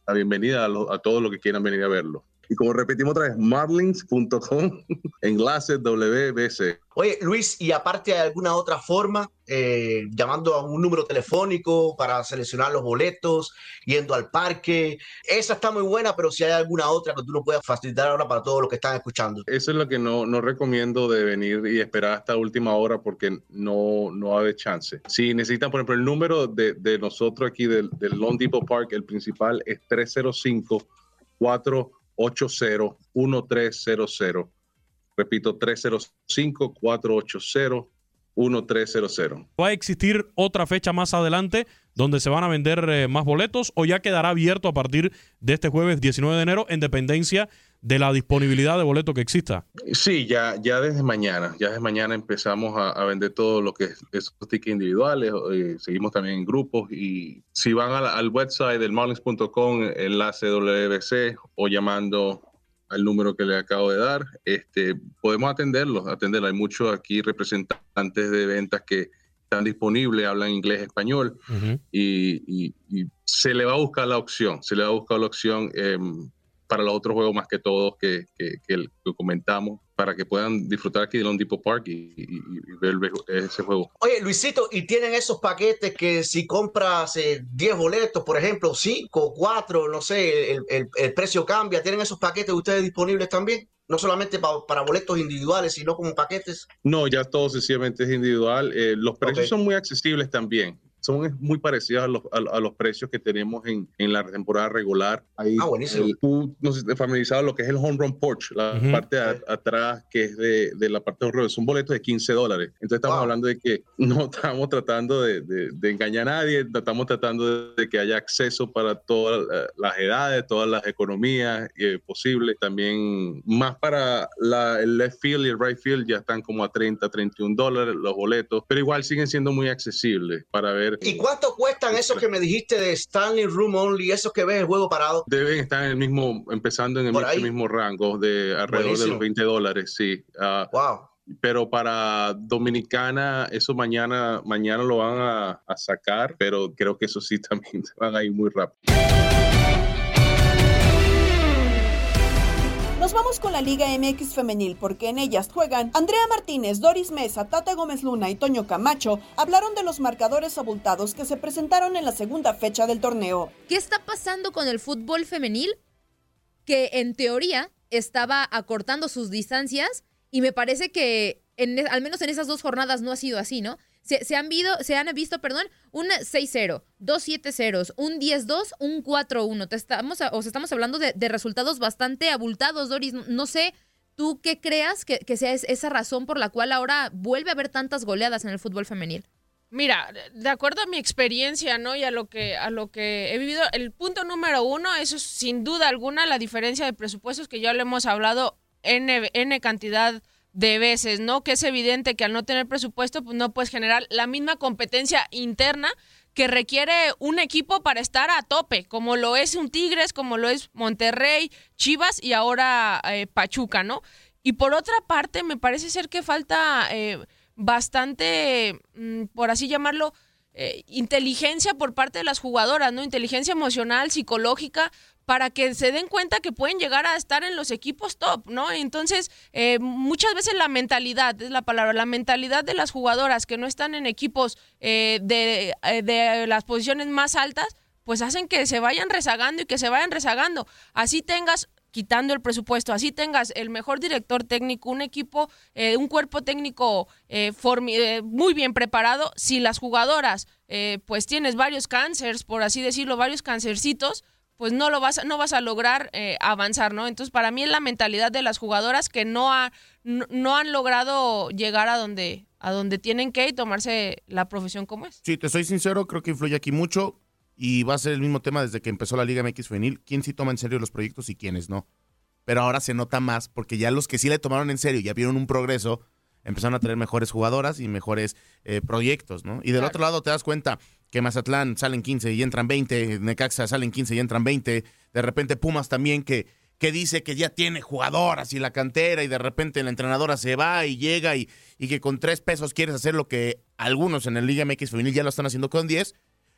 la 0.06 0.14
bienvenida 0.14 0.64
a, 0.64 0.68
lo, 0.68 0.92
a, 0.92 1.00
todos 1.00 1.20
los 1.20 1.32
que 1.32 1.40
quieran 1.40 1.64
venir 1.64 1.82
a 1.82 1.88
verlo. 1.88 2.24
Y 2.48 2.54
como 2.54 2.72
repetimos 2.72 3.10
otra 3.12 3.28
vez, 3.28 3.36
marlins.com, 3.36 4.84
enlace 5.22 5.76
WBC. 5.76 6.80
Oye, 6.94 7.18
Luis, 7.20 7.60
y 7.60 7.70
aparte 7.70 8.12
de 8.12 8.18
alguna 8.18 8.56
otra 8.56 8.78
forma, 8.78 9.30
eh, 9.46 10.04
llamando 10.10 10.54
a 10.54 10.64
un 10.64 10.82
número 10.82 11.04
telefónico 11.04 11.94
para 11.96 12.24
seleccionar 12.24 12.72
los 12.72 12.82
boletos, 12.82 13.52
yendo 13.84 14.14
al 14.14 14.30
parque, 14.30 14.98
esa 15.24 15.54
está 15.54 15.70
muy 15.70 15.82
buena, 15.82 16.16
pero 16.16 16.30
si 16.30 16.42
hay 16.42 16.52
alguna 16.52 16.90
otra 16.90 17.14
que 17.14 17.22
tú 17.22 17.32
nos 17.32 17.44
puedas 17.44 17.64
facilitar 17.64 18.08
ahora 18.08 18.26
para 18.26 18.42
todos 18.42 18.62
los 18.62 18.68
que 18.68 18.76
están 18.76 18.96
escuchando. 18.96 19.42
Eso 19.46 19.70
es 19.70 19.76
lo 19.76 19.86
que 19.86 19.98
no, 19.98 20.26
no 20.26 20.40
recomiendo 20.40 21.08
de 21.08 21.22
venir 21.22 21.64
y 21.66 21.80
esperar 21.80 22.14
hasta 22.14 22.36
última 22.36 22.74
hora 22.74 23.00
porque 23.00 23.38
no, 23.50 24.10
no 24.10 24.36
haber 24.36 24.56
chance. 24.56 25.00
Si 25.06 25.34
necesitan, 25.34 25.70
por 25.70 25.80
ejemplo, 25.80 25.94
el 25.94 26.04
número 26.04 26.46
de, 26.46 26.72
de 26.74 26.98
nosotros 26.98 27.50
aquí 27.50 27.66
del, 27.66 27.90
del 27.98 28.18
Lone 28.18 28.38
Depot 28.40 28.66
Park, 28.66 28.88
el 28.92 29.04
principal 29.04 29.62
es 29.66 29.80
305 29.86 30.84
480 31.38 31.97
1300. 32.18 34.50
Repito, 35.16 35.52
305-480-1300. 38.38 39.46
¿Va 39.60 39.68
a 39.68 39.72
existir 39.72 40.26
otra 40.34 40.66
fecha 40.66 40.92
más 40.92 41.14
adelante 41.14 41.66
donde 41.94 42.20
se 42.20 42.30
van 42.30 42.44
a 42.44 42.48
vender 42.48 42.88
eh, 42.88 43.08
más 43.08 43.24
boletos 43.24 43.72
o 43.74 43.84
ya 43.84 44.00
quedará 44.00 44.30
abierto 44.30 44.68
a 44.68 44.72
partir 44.72 45.12
de 45.40 45.54
este 45.54 45.68
jueves 45.68 46.00
19 46.00 46.36
de 46.36 46.42
enero 46.42 46.66
en 46.68 46.80
dependencia 46.80 47.48
de 47.80 47.98
la 47.98 48.12
disponibilidad 48.12 48.76
de 48.78 48.84
boleto 48.84 49.14
que 49.14 49.20
exista? 49.20 49.66
Sí, 49.92 50.26
ya, 50.26 50.56
ya 50.60 50.80
desde 50.80 51.02
mañana, 51.02 51.54
ya 51.58 51.68
desde 51.68 51.80
mañana 51.80 52.14
empezamos 52.14 52.76
a, 52.76 52.90
a 52.90 53.04
vender 53.04 53.30
todo 53.30 53.60
lo 53.62 53.72
que 53.72 53.84
es 53.84 54.02
esos 54.12 54.34
tickets 54.48 54.72
individuales, 54.72 55.32
eh, 55.52 55.76
seguimos 55.78 56.12
también 56.12 56.36
en 56.36 56.44
grupos 56.44 56.90
y 56.90 57.42
si 57.52 57.72
van 57.72 57.92
al, 57.92 58.06
al 58.06 58.28
website 58.28 58.80
del 58.80 58.92
marlins.com, 58.92 59.82
enlace 59.96 60.46
WBC 60.48 61.36
o 61.54 61.68
llamando 61.68 62.42
al 62.90 63.04
número 63.04 63.34
que 63.36 63.44
le 63.44 63.56
acabo 63.56 63.90
de 63.90 63.98
dar, 63.98 64.24
este, 64.44 64.94
podemos 65.20 65.50
atenderlos, 65.50 66.06
atenderlos. 66.08 66.50
Hay 66.50 66.56
muchos 66.58 66.92
aquí 66.92 67.20
representantes 67.22 68.30
de 68.30 68.46
ventas 68.46 68.82
que 68.86 69.10
están 69.42 69.64
disponibles, 69.64 70.26
hablan 70.26 70.50
inglés, 70.50 70.82
español, 70.82 71.38
y, 71.90 72.42
y- 72.46 72.74
y 72.90 73.04
se 73.24 73.54
le 73.54 73.64
va 73.64 73.72
a 73.72 73.78
buscar 73.78 74.06
la 74.08 74.18
opción, 74.18 74.62
se 74.62 74.74
le 74.76 74.82
va 74.82 74.88
a 74.88 74.92
buscar 74.92 75.18
la 75.18 75.26
opción 75.26 75.70
em, 75.74 76.30
para 76.66 76.82
los 76.82 76.94
otros 76.94 77.14
juegos 77.14 77.34
más 77.34 77.46
que 77.48 77.58
todos 77.58 77.94
que, 77.98 78.26
que, 78.36 78.56
que 78.66 78.86
comentamos, 79.16 79.80
para 79.98 80.14
que 80.14 80.24
puedan 80.24 80.68
disfrutar 80.68 81.02
aquí 81.02 81.18
de 81.18 81.24
Lone 81.24 81.38
Depot 81.38 81.60
Park 81.60 81.88
y, 81.88 82.14
y- 82.16 82.24
y 82.28 82.76
ver 82.80 82.94
ese 83.26 83.64
juego. 83.64 83.90
Oye, 83.98 84.20
Luisito, 84.20 84.68
y 84.70 84.86
tienen 84.86 85.12
esos 85.12 85.40
paquetes 85.40 85.92
que 85.92 86.22
si 86.22 86.46
compras 86.46 87.16
eh, 87.16 87.44
10 87.50 87.76
boletos, 87.76 88.22
por 88.22 88.36
ejemplo, 88.36 88.74
5, 88.76 89.34
4, 89.34 89.88
no 89.88 90.00
sé, 90.00 90.52
el, 90.52 90.62
el- 90.68 90.88
el 90.94 91.14
precio 91.14 91.44
cambia. 91.44 91.82
¿Tienen 91.82 92.00
esos 92.00 92.20
paquetes 92.20 92.54
ustedes 92.54 92.84
disponibles 92.84 93.28
también? 93.28 93.68
No 93.88 93.98
solamente 93.98 94.38
pa- 94.38 94.64
para 94.68 94.82
boletos 94.82 95.18
individuales, 95.18 95.72
sino 95.72 95.96
como 95.96 96.14
paquetes. 96.14 96.68
No, 96.84 97.08
ya 97.08 97.24
todo 97.24 97.50
sencillamente 97.50 98.04
es 98.04 98.10
individual. 98.10 98.72
Eh, 98.76 98.94
los 98.96 99.18
precios 99.18 99.48
son 99.48 99.64
muy 99.64 99.74
accesibles 99.74 100.30
también. 100.30 100.78
Son 101.08 101.24
es- 101.24 101.32
muy 101.40 101.58
parecidos 101.58 102.04
a 102.04 102.08
los, 102.08 102.22
a, 102.32 102.56
a 102.56 102.60
los 102.60 102.74
precios 102.74 103.10
que 103.10 103.18
tenemos 103.18 103.64
en, 103.66 103.88
en 103.96 104.12
la 104.12 104.22
temporada 104.30 104.68
regular. 104.68 105.24
Ahí, 105.36 105.56
Ah, 105.60 105.66
buenísimo. 105.66 106.04
el- 106.04 106.18
tú 106.20 106.54
no 106.60 106.72
sé 106.72 106.94
familiarizado 106.96 107.42
lo 107.42 107.54
que 107.54 107.62
es 107.62 107.68
el 107.70 107.76
home 107.76 107.96
run 107.98 108.18
porch, 108.20 108.50
la 108.52 108.78
parte 108.92 109.16
de 109.16 109.40
atrás 109.48 110.04
que 110.10 110.24
es 110.24 110.36
de, 110.36 110.72
de 110.76 110.88
la 110.90 111.00
parte 111.00 111.24
de. 111.24 111.48
Son 111.48 111.64
boletos 111.64 111.94
de 111.94 112.02
15 112.02 112.32
dólares. 112.34 112.68
Entonces 112.74 112.96
estamos 112.96 113.18
hablando 113.22 113.48
de 113.48 113.58
que 113.58 113.82
no 113.96 114.24
estamos 114.32 114.68
tratando 114.68 115.22
de, 115.22 115.40
de- 115.40 115.70
de 115.72 115.90
engañar 115.90 116.28
a 116.28 116.32
nadie, 116.42 116.66
estamos 116.74 117.06
tratando 117.06 117.46
de, 117.70 117.74
de 117.82 117.88
que 117.88 117.98
haya 117.98 118.16
acceso 118.18 118.70
para 118.70 118.94
todas 118.94 119.46
eh, 119.52 119.66
las 119.78 119.98
edades, 119.98 120.46
todas 120.46 120.68
las 120.68 120.86
economías 120.86 121.68
eh, 121.78 121.98
posibles. 122.04 122.56
También 122.60 123.42
más 123.46 123.76
para 123.76 124.28
la- 124.38 124.80
el 124.82 124.98
left 124.98 125.18
field 125.20 125.46
y 125.46 125.48
el 125.48 125.58
right 125.58 125.78
field 125.78 126.06
ya 126.06 126.16
están 126.18 126.42
como 126.42 126.62
a 126.64 126.70
30, 126.70 127.08
31 127.08 127.54
dólares 127.56 127.94
los 127.94 128.14
boletos, 128.14 128.62
pero 128.68 128.80
igual 128.80 129.02
siguen 129.04 129.26
siendo 129.26 129.52
muy 129.52 129.68
accesibles 129.68 130.44
para 130.50 130.72
ver. 130.72 130.97
¿Y 131.00 131.16
cuánto 131.16 131.54
cuestan 131.56 131.96
esos 131.96 132.18
que 132.18 132.28
me 132.28 132.40
dijiste 132.40 132.78
de 132.78 132.92
Stanley 132.92 133.46
Room 133.46 133.74
Only, 133.74 134.10
esos 134.10 134.32
que 134.32 134.44
ves 134.44 134.60
el 134.60 134.66
juego 134.66 134.88
parado? 134.88 135.24
Deben 135.26 135.58
estar 135.58 135.84
en 135.84 135.90
el 135.90 135.96
mismo, 135.96 136.44
empezando 136.50 137.00
en 137.00 137.06
el 137.06 137.42
mismo, 137.42 137.68
rango 137.68 138.18
de 138.18 138.56
alrededor 138.58 138.98
de 138.98 139.06
los 139.06 139.18
20 139.18 139.42
dólares, 139.42 139.94
sí. 139.96 140.24
Ah, 140.38 140.68
Pero 141.40 141.68
para 141.68 142.34
Dominicana, 142.34 143.48
eso 143.52 143.74
mañana, 143.74 144.42
mañana 144.44 144.82
lo 144.82 144.98
van 144.98 145.18
a, 145.18 145.62
a 145.66 145.76
sacar, 145.76 146.36
pero 146.38 146.74
creo 146.74 146.96
que 146.96 147.06
eso 147.06 147.20
sí 147.20 147.38
también 147.48 147.82
van 147.98 148.16
a 148.16 148.24
ir 148.24 148.32
muy 148.32 148.50
rápido. 148.50 149.37
Nos 153.08 153.14
vamos 153.14 153.40
con 153.40 153.52
la 153.52 153.62
Liga 153.62 153.86
MX 153.98 154.34
femenil 154.34 154.76
porque 154.76 155.08
en 155.08 155.18
ellas 155.18 155.48
juegan 155.50 155.90
Andrea 155.94 156.26
Martínez, 156.28 156.78
Doris 156.78 157.10
Mesa, 157.10 157.46
Tata 157.46 157.72
Gómez 157.72 158.02
Luna 158.02 158.28
y 158.28 158.34
Toño 158.34 158.66
Camacho. 158.66 159.18
Hablaron 159.34 159.74
de 159.74 159.82
los 159.82 159.98
marcadores 159.98 160.58
abultados 160.58 161.14
que 161.14 161.24
se 161.24 161.38
presentaron 161.38 161.96
en 161.96 162.04
la 162.04 162.12
segunda 162.12 162.52
fecha 162.52 162.86
del 162.86 163.00
torneo. 163.00 163.50
¿Qué 163.66 163.76
está 163.76 164.04
pasando 164.04 164.52
con 164.52 164.68
el 164.68 164.78
fútbol 164.78 165.24
femenil? 165.24 165.70
Que 166.66 166.90
en 166.92 167.14
teoría 167.14 167.70
estaba 167.88 168.46
acortando 168.50 169.08
sus 169.08 169.30
distancias 169.30 170.04
y 170.30 170.42
me 170.42 170.52
parece 170.52 170.92
que 170.92 171.42
en, 171.56 171.88
al 171.88 172.02
menos 172.02 172.20
en 172.20 172.28
esas 172.28 172.46
dos 172.46 172.60
jornadas 172.60 173.00
no 173.00 173.10
ha 173.10 173.16
sido 173.16 173.38
así, 173.38 173.62
¿no? 173.62 173.78
Se, 174.08 174.24
se 174.24 174.36
han, 174.36 174.48
visto, 174.48 174.70
se 174.80 174.96
han 174.96 175.06
visto, 175.14 175.38
perdón, 175.38 175.66
un 175.90 176.06
6-0, 176.06 176.82
dos 176.98 177.28
7-0, 177.28 177.92
un 177.96 178.18
10-2, 178.18 178.72
un 178.78 179.04
4-1. 179.04 179.68
Te 179.68 179.76
Estamos, 179.76 180.22
o 180.32 180.40
estamos 180.40 180.72
hablando 180.72 180.98
de, 180.98 181.28
resultados 181.28 181.78
bastante 181.78 182.30
abultados, 182.30 182.88
Doris. 182.88 183.12
No 183.12 183.44
sé, 183.46 183.74
¿tú 184.14 184.40
qué 184.42 184.62
creas 184.62 185.04
que, 185.04 185.36
sea 185.36 185.52
es- 185.52 185.64
esa 185.64 185.90
razón 185.90 186.24
por 186.24 186.38
la 186.38 186.48
cual 186.48 186.72
ahora 186.72 187.10
vuelve 187.12 187.50
a 187.50 187.52
haber 187.52 187.68
tantas 187.68 188.06
goleadas 188.06 188.46
en 188.46 188.50
el 188.50 188.58
fútbol 188.58 188.86
femenil? 188.86 189.26
Mira, 189.68 190.10
de 190.32 190.48
acuerdo 190.48 190.80
a 190.80 190.86
mi 190.86 190.96
experiencia, 190.96 191.76
¿no? 191.76 191.94
Y 191.94 192.02
a 192.02 192.10
lo 192.10 192.30
que 192.30 192.56
a 192.56 192.70
lo 192.70 192.90
que 192.90 193.34
he 193.34 193.38
vivido, 193.38 193.60
el 193.72 193.92
punto 193.92 194.24
número 194.24 194.62
uno, 194.62 194.94
eso 194.94 195.16
es 195.16 195.22
sin 195.22 195.64
duda 195.64 195.88
alguna 195.88 196.24
la 196.24 196.38
diferencia 196.38 196.86
de 196.86 196.94
presupuestos 196.94 197.46
que 197.46 197.60
ya 197.60 197.74
lo 197.74 197.82
hemos 197.82 198.06
hablado 198.06 198.56
n, 198.82 199.30
n 199.34 199.60
cantidad 199.60 200.22
de 200.52 200.78
veces, 200.78 201.20
¿no? 201.20 201.42
Que 201.44 201.52
es 201.52 201.62
evidente 201.62 202.16
que 202.16 202.24
al 202.24 202.32
no 202.32 202.44
tener 202.44 202.66
presupuesto, 202.66 203.22
pues 203.22 203.36
no 203.36 203.52
puedes 203.52 203.70
generar 203.70 204.06
la 204.10 204.26
misma 204.26 204.56
competencia 204.56 205.26
interna 205.30 205.88
que 206.34 206.46
requiere 206.46 206.92
un 207.18 207.38
equipo 207.38 207.82
para 207.82 208.00
estar 208.00 208.30
a 208.30 208.42
tope, 208.42 208.84
como 208.84 209.16
lo 209.16 209.36
es 209.36 209.56
un 209.56 209.70
Tigres, 209.70 210.12
como 210.12 210.36
lo 210.36 210.48
es 210.48 210.70
Monterrey, 210.72 211.50
Chivas 211.76 212.22
y 212.22 212.32
ahora 212.32 213.00
eh, 213.04 213.26
Pachuca, 213.26 213.82
¿no? 213.82 214.02
Y 214.42 214.52
por 214.52 214.72
otra 214.72 214.94
parte, 215.06 215.42
me 215.42 215.56
parece 215.56 215.90
ser 215.90 216.08
que 216.08 216.22
falta 216.22 216.88
eh, 216.90 217.18
bastante, 217.56 218.80
mm, 218.94 219.24
por 219.34 219.50
así 219.50 219.68
llamarlo, 219.68 220.14
eh, 220.54 220.84
inteligencia 220.86 221.74
por 221.74 221.94
parte 221.94 222.18
de 222.18 222.24
las 222.24 222.38
jugadoras, 222.38 222.92
¿no? 222.92 223.02
Inteligencia 223.02 223.52
emocional, 223.52 224.10
psicológica, 224.10 224.92
para 225.28 225.50
que 225.50 225.74
se 225.74 225.92
den 225.92 226.08
cuenta 226.08 226.40
que 226.40 226.52
pueden 226.52 226.78
llegar 226.78 227.04
a 227.04 227.14
estar 227.14 227.44
en 227.44 227.54
los 227.54 227.70
equipos 227.70 228.16
top, 228.16 228.48
¿no? 228.48 228.72
Entonces, 228.72 229.30
eh, 229.52 229.78
muchas 229.78 230.32
veces 230.32 230.54
la 230.54 230.68
mentalidad, 230.68 231.38
es 231.42 231.50
la 231.50 231.60
palabra, 231.60 231.92
la 231.92 232.06
mentalidad 232.06 232.64
de 232.64 232.72
las 232.72 232.92
jugadoras 232.92 233.44
que 233.44 233.58
no 233.58 233.66
están 233.66 233.94
en 233.94 234.06
equipos 234.06 234.56
eh, 234.80 235.18
de, 235.20 235.74
eh, 235.82 236.00
de 236.02 236.46
las 236.46 236.64
posiciones 236.64 237.08
más 237.08 237.36
altas, 237.36 237.66
pues 238.04 238.22
hacen 238.22 238.48
que 238.48 238.64
se 238.64 238.80
vayan 238.80 239.10
rezagando 239.10 239.60
y 239.60 239.66
que 239.66 239.76
se 239.76 239.90
vayan 239.90 240.10
rezagando. 240.10 240.66
Así 240.94 241.20
tengas 241.20 241.68
quitando 241.90 242.32
el 242.32 242.40
presupuesto, 242.40 242.94
así 242.94 243.12
tengas 243.12 243.52
el 243.54 243.68
mejor 243.68 244.00
director 244.00 244.44
técnico, 244.44 244.88
un 244.88 245.02
equipo, 245.02 245.50
eh, 245.74 245.98
un 245.98 246.08
cuerpo 246.08 246.40
técnico 246.40 247.06
muy 248.22 248.54
bien 248.54 248.72
preparado, 248.72 249.30
si 249.36 249.60
las 249.60 249.78
jugadoras, 249.78 250.46
pues 251.04 251.26
tienes 251.26 251.54
varios 251.54 251.86
cánceres, 251.86 252.44
por 252.44 252.62
así 252.62 252.80
decirlo, 252.80 253.18
varios 253.18 253.42
cancercitos, 253.42 254.24
pues 254.58 254.72
no 254.74 254.90
lo 254.90 255.00
vas, 255.00 255.18
a- 255.18 255.24
no 255.24 255.38
vas 255.38 255.52
a 255.54 255.60
lograr 255.62 256.10
eh, 256.12 256.36
avanzar, 256.40 256.92
¿no? 256.92 257.06
Entonces, 257.06 257.30
para 257.30 257.50
mí 257.50 257.62
es 257.62 257.70
la 257.70 257.80
mentalidad 257.80 258.30
de 258.30 258.42
las 258.42 258.58
jugadoras 258.58 259.08
que 259.08 259.24
no, 259.24 259.52
ha- 259.52 259.72
no, 260.04 260.26
no 260.28 260.56
han 260.56 260.72
logrado 260.72 261.48
llegar 261.50 261.88
a 261.88 261.96
donde, 261.96 262.44
a 262.58 262.72
donde 262.72 262.98
tienen 262.98 263.32
que 263.32 263.48
y 263.48 263.52
tomarse 263.52 264.22
la 264.26 264.48
profesión 264.48 264.84
como 264.84 265.06
es. 265.06 265.20
Sí, 265.24 265.38
te 265.38 265.48
soy 265.48 265.64
sincero, 265.64 266.06
creo 266.06 266.22
que 266.22 266.32
influye 266.32 266.56
aquí 266.56 266.72
mucho 266.72 267.20
y 267.56 267.84
va 267.84 267.94
a 267.94 267.98
ser 267.98 268.12
el 268.12 268.20
mismo 268.20 268.42
tema 268.42 268.60
desde 268.62 268.82
que 268.82 268.90
empezó 268.90 269.16
la 269.16 269.24
Liga 269.24 269.42
MX 269.42 269.68
Femenil, 269.68 270.00
quién 270.00 270.22
sí 270.22 270.32
toma 270.34 270.50
en 270.50 270.58
serio 270.58 270.78
los 270.78 270.90
proyectos 270.90 271.28
y 271.30 271.36
quiénes 271.36 271.68
no. 271.70 271.86
Pero 272.44 272.62
ahora 272.62 272.80
se 272.80 272.94
nota 272.94 273.20
más 273.20 273.48
porque 273.48 273.78
ya 273.78 273.90
los 273.90 274.08
que 274.08 274.18
sí 274.18 274.28
le 274.28 274.38
tomaron 274.38 274.70
en 274.70 274.78
serio, 274.78 275.00
ya 275.00 275.12
vieron 275.14 275.36
un 275.36 275.46
progreso, 275.46 276.00
empezaron 276.44 276.74
a 276.74 276.80
tener 276.80 276.96
mejores 276.96 277.30
jugadoras 277.30 277.78
y 277.78 277.88
mejores 277.88 278.34
eh, 278.64 278.80
proyectos, 278.80 279.44
¿no? 279.44 279.60
Y 279.62 279.72
del 279.72 279.84
otro 279.84 280.00
lado 280.00 280.22
te 280.22 280.30
das 280.30 280.42
cuenta 280.42 280.78
que 281.10 281.22
Mazatlán 281.22 281.76
salen 281.76 282.02
15 282.02 282.32
y 282.32 282.42
entran 282.42 282.68
20, 282.68 283.20
Necaxa 283.20 283.66
salen 283.66 283.90
15 283.90 284.14
y 284.14 284.18
entran 284.18 284.44
20, 284.44 284.84
de 285.12 285.22
repente 285.22 285.56
Pumas 285.56 285.88
también 285.88 286.22
que, 286.22 286.46
que 286.78 286.92
dice 286.92 287.22
que 287.22 287.34
ya 287.34 287.50
tiene 287.50 287.80
jugadoras 287.80 288.52
y 288.52 288.58
la 288.58 288.72
cantera 288.72 289.22
y 289.22 289.26
de 289.28 289.38
repente 289.38 289.82
la 289.82 289.90
entrenadora 289.90 290.36
se 290.36 290.56
va 290.56 290.86
y 290.86 290.96
llega 290.96 291.36
y, 291.36 291.48
y 291.78 291.88
que 291.88 292.00
con 292.00 292.20
tres 292.20 292.40
pesos 292.40 292.74
quieres 292.74 292.94
hacer 292.94 293.14
lo 293.14 293.28
que 293.28 293.62
algunos 293.76 294.26
en 294.26 294.34
la 294.34 294.40
Liga 294.40 294.64
MX 294.64 294.90
Femenil 294.90 295.14
ya 295.14 295.22
lo 295.22 295.28
están 295.28 295.46
haciendo 295.46 295.70
con 295.70 295.86
10, 295.86 296.14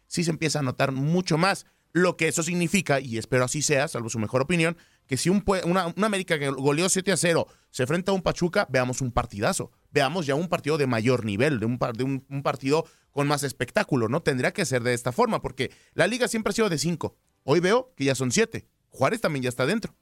sí 0.06 0.24
se 0.24 0.30
empieza 0.30 0.58
a 0.58 0.62
notar 0.62 0.92
mucho 0.92 1.38
más. 1.38 1.66
Lo 1.92 2.16
que 2.16 2.28
eso 2.28 2.42
significa, 2.44 3.00
y 3.00 3.18
espero 3.18 3.44
así 3.44 3.62
sea, 3.62 3.88
salvo 3.88 4.10
su 4.10 4.20
mejor 4.20 4.42
opinión, 4.42 4.76
que 5.06 5.16
si 5.16 5.28
un, 5.28 5.42
una, 5.64 5.88
una 5.88 6.06
América 6.06 6.38
que 6.38 6.48
goleó 6.48 6.88
7 6.88 7.10
a 7.10 7.16
0 7.16 7.46
se 7.70 7.82
enfrenta 7.82 8.12
a 8.12 8.14
un 8.14 8.22
Pachuca, 8.22 8.66
veamos 8.70 9.00
un 9.00 9.10
partidazo. 9.10 9.72
Veamos 9.92 10.26
ya 10.26 10.34
un 10.34 10.48
partido 10.48 10.78
de 10.78 10.86
mayor 10.86 11.24
nivel, 11.24 11.58
de 11.60 11.66
un, 11.66 11.78
par- 11.78 11.96
de 11.96 12.04
un, 12.04 12.20
partido 12.42 12.84
con 13.10 13.26
más 13.26 13.42
espectáculo, 13.42 14.08
¿no? 14.08 14.22
Tendría 14.22 14.52
que 14.52 14.64
ser 14.64 14.82
de 14.82 14.94
esta 14.94 15.12
forma, 15.12 15.42
porque 15.42 15.70
la 15.94 16.06
liga 16.06 16.28
siempre 16.28 16.50
ha 16.50 16.54
sido 16.54 16.68
de 16.68 16.78
5. 16.78 17.16
Hoy 17.44 17.60
veo 17.60 17.92
que 17.96 18.04
ya 18.04 18.14
son 18.14 18.30
7. 18.30 18.66
Juárez 18.90 19.20
también 19.20 19.42
ya 19.42 19.48
está 19.48 19.66
dentro. 19.66 19.94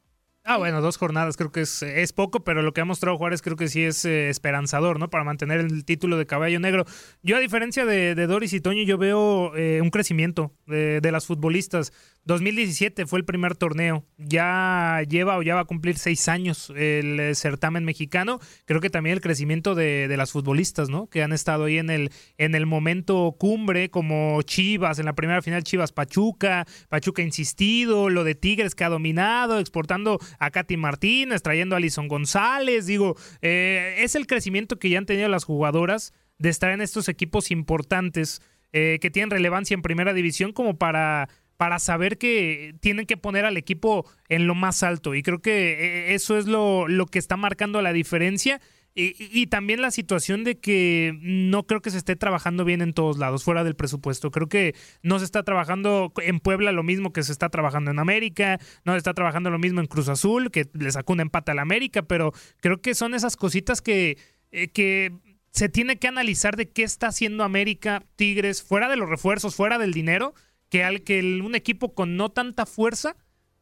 Ah, 0.45 0.57
bueno, 0.57 0.81
dos 0.81 0.97
jornadas 0.97 1.37
creo 1.37 1.53
que 1.53 1.61
es, 1.61 1.83
es 1.83 2.15
poco, 2.15 2.43
pero 2.43 2.63
lo 2.63 2.73
que 2.73 2.81
ha 2.81 2.85
mostrado 2.87 3.19
Juárez 3.19 3.43
creo 3.43 3.57
que 3.57 3.69
sí 3.69 3.83
es 3.85 4.07
eh, 4.07 4.31
esperanzador, 4.31 4.99
¿no? 4.99 5.11
Para 5.11 5.23
mantener 5.25 5.61
el 5.61 5.85
título 5.85 6.17
de 6.17 6.25
caballo 6.25 6.59
negro. 6.59 6.87
Yo, 7.23 7.37
a 7.37 7.41
diferencia 7.41 7.85
de, 7.85 8.15
de 8.15 8.27
Doris 8.27 8.55
y 8.55 8.61
Toño, 8.63 8.83
yo 8.85 8.97
veo 8.97 9.55
eh, 9.57 9.81
un 9.83 9.91
crecimiento 9.91 10.55
de, 10.67 11.03
de 11.03 11.13
las 11.13 11.27
futbolistas. 11.27 11.93
2017 12.29 13.07
fue 13.07 13.19
el 13.19 13.25
primer 13.25 13.57
torneo. 13.57 14.05
Ya 14.19 15.03
lleva 15.09 15.39
o 15.39 15.43
ya 15.43 15.55
va 15.55 15.63
a 15.63 15.65
cumplir 15.65 15.97
seis 15.97 16.29
años 16.29 16.71
el 16.77 17.19
eh, 17.19 17.35
certamen 17.35 17.87
mexicano. 17.87 18.39
Creo 18.67 18.83
que 18.83 18.91
también 18.91 19.15
el 19.15 19.23
crecimiento 19.23 19.75
de, 19.75 20.15
las 20.15 20.31
futbolistas, 20.31 20.91
¿no? 20.91 21.07
Que 21.07 21.23
han 21.23 21.33
estado 21.33 21.65
ahí 21.65 21.79
en 21.79 21.89
el, 21.89 22.11
en 22.37 22.55
el 22.55 22.67
momento 22.67 23.35
cumbre, 23.39 23.89
como 23.89 24.43
Chivas, 24.43 24.99
en 24.99 25.07
la 25.07 25.15
primera 25.15 25.41
final 25.41 25.65
Chivas 25.65 25.93
Pachuca, 25.93 26.67
Pachuca 26.91 27.23
insistido, 27.23 28.11
lo 28.11 28.25
de 28.25 28.35
Tigres 28.35 28.75
que 28.75 28.85
ha 28.85 28.91
dominado, 28.91 29.59
exportando 29.59 30.19
a 30.39 30.51
Katy 30.51 30.77
Martínez, 30.77 31.41
trayendo 31.41 31.77
a 31.77 31.79
Alison 31.79 32.09
González. 32.09 32.85
Digo, 32.85 33.17
eh, 33.41 33.97
es 34.01 34.15
el 34.15 34.27
crecimiento 34.27 34.79
que 34.79 34.91
ya 34.91 34.99
han 34.99 35.07
tenido 35.07 35.31
las 35.31 35.45
jugadoras 35.45 36.13
de 36.37 36.51
estar 36.51 36.73
en 36.73 36.83
estos 36.83 37.09
equipos 37.09 37.51
importantes 37.51 38.43
eh, 38.75 38.99
que 39.01 39.11
tienen 39.11 39.31
relevancia 39.31 39.75
en 39.75 39.81
primera 39.81 40.13
división 40.13 40.53
como 40.53 40.77
para 40.77 41.31
para 41.59 41.81
saber 41.81 42.17
que 42.17 42.77
tienen 42.81 43.05
que 43.05 43.17
poner 43.19 43.45
al 43.45 43.59
equipo 43.59 44.07
en 44.29 44.47
lo 44.47 44.55
más 44.55 44.83
alto. 44.83 45.15
Y 45.15 45.23
creo 45.23 45.41
que 45.41 45.73
eh, 45.73 46.15
eso 46.15 46.39
es 46.39 46.47
lo, 46.47 46.89
lo 46.89 47.05
que 47.07 47.19
está 47.19 47.37
marcando 47.37 47.83
la 47.83 47.93
diferencia. 47.93 48.61
Y, 49.01 49.47
también 49.47 49.81
la 49.81 49.93
situación 49.93 50.43
de 50.43 50.59
que 50.59 51.17
no 51.21 51.69
creo 51.69 51.81
que 51.81 51.93
se 51.93 51.99
esté 51.99 52.17
trabajando 52.17 52.65
bien 52.65 52.83
en 52.83 52.93
todos 52.93 53.17
lados, 53.17 53.45
fuera 53.45 53.63
del 53.63 53.77
presupuesto. 53.77 54.33
Creo 54.33 54.49
que 54.49 54.75
no 55.05 55.21
se 55.21 55.25
está 55.25 55.45
trabajando 55.45 56.13
en 56.21 56.41
Puebla 56.41 56.73
lo 56.73 56.83
mismo 56.83 57.13
que 57.13 57.23
se 57.23 57.31
está 57.31 57.49
trabajando 57.49 57.93
en 57.93 58.01
América, 58.01 58.59
no 58.85 58.95
se 58.95 58.99
está 58.99 59.15
trabajando 59.15 59.51
lo 59.51 59.61
mismo 59.61 59.79
en 59.79 59.87
Cruz 59.87 60.09
Azul, 60.09 60.51
que 60.51 60.67
le 60.73 60.91
sacó 60.91 61.13
un 61.13 61.21
empate 61.21 61.53
al 61.53 61.61
América, 61.61 62.03
pero 62.03 62.33
creo 62.61 62.81
que 62.81 62.97
son 62.97 63.15
esas 63.15 63.37
cositas 63.37 63.83
que, 63.83 64.19
eh, 64.51 64.67
que 64.67 65.13
se 65.53 65.69
tiene 65.69 66.01
que 66.01 66.09
analizar 66.09 66.57
de 66.57 66.69
qué 66.69 66.83
está 66.83 67.07
haciendo 67.07 67.45
América, 67.45 68.03
Tigres, 68.17 68.65
fuera 68.65 68.89
de 68.89 68.97
los 68.97 69.09
refuerzos, 69.09 69.55
fuera 69.55 69.79
del 69.79 69.93
dinero, 69.93 70.35
que 70.69 70.85
al 70.85 71.03
que 71.03 71.21
un 71.21 71.55
equipo 71.55 71.95
con 71.95 72.17
no 72.17 72.31
tanta 72.31 72.67
fuerza 72.67 73.17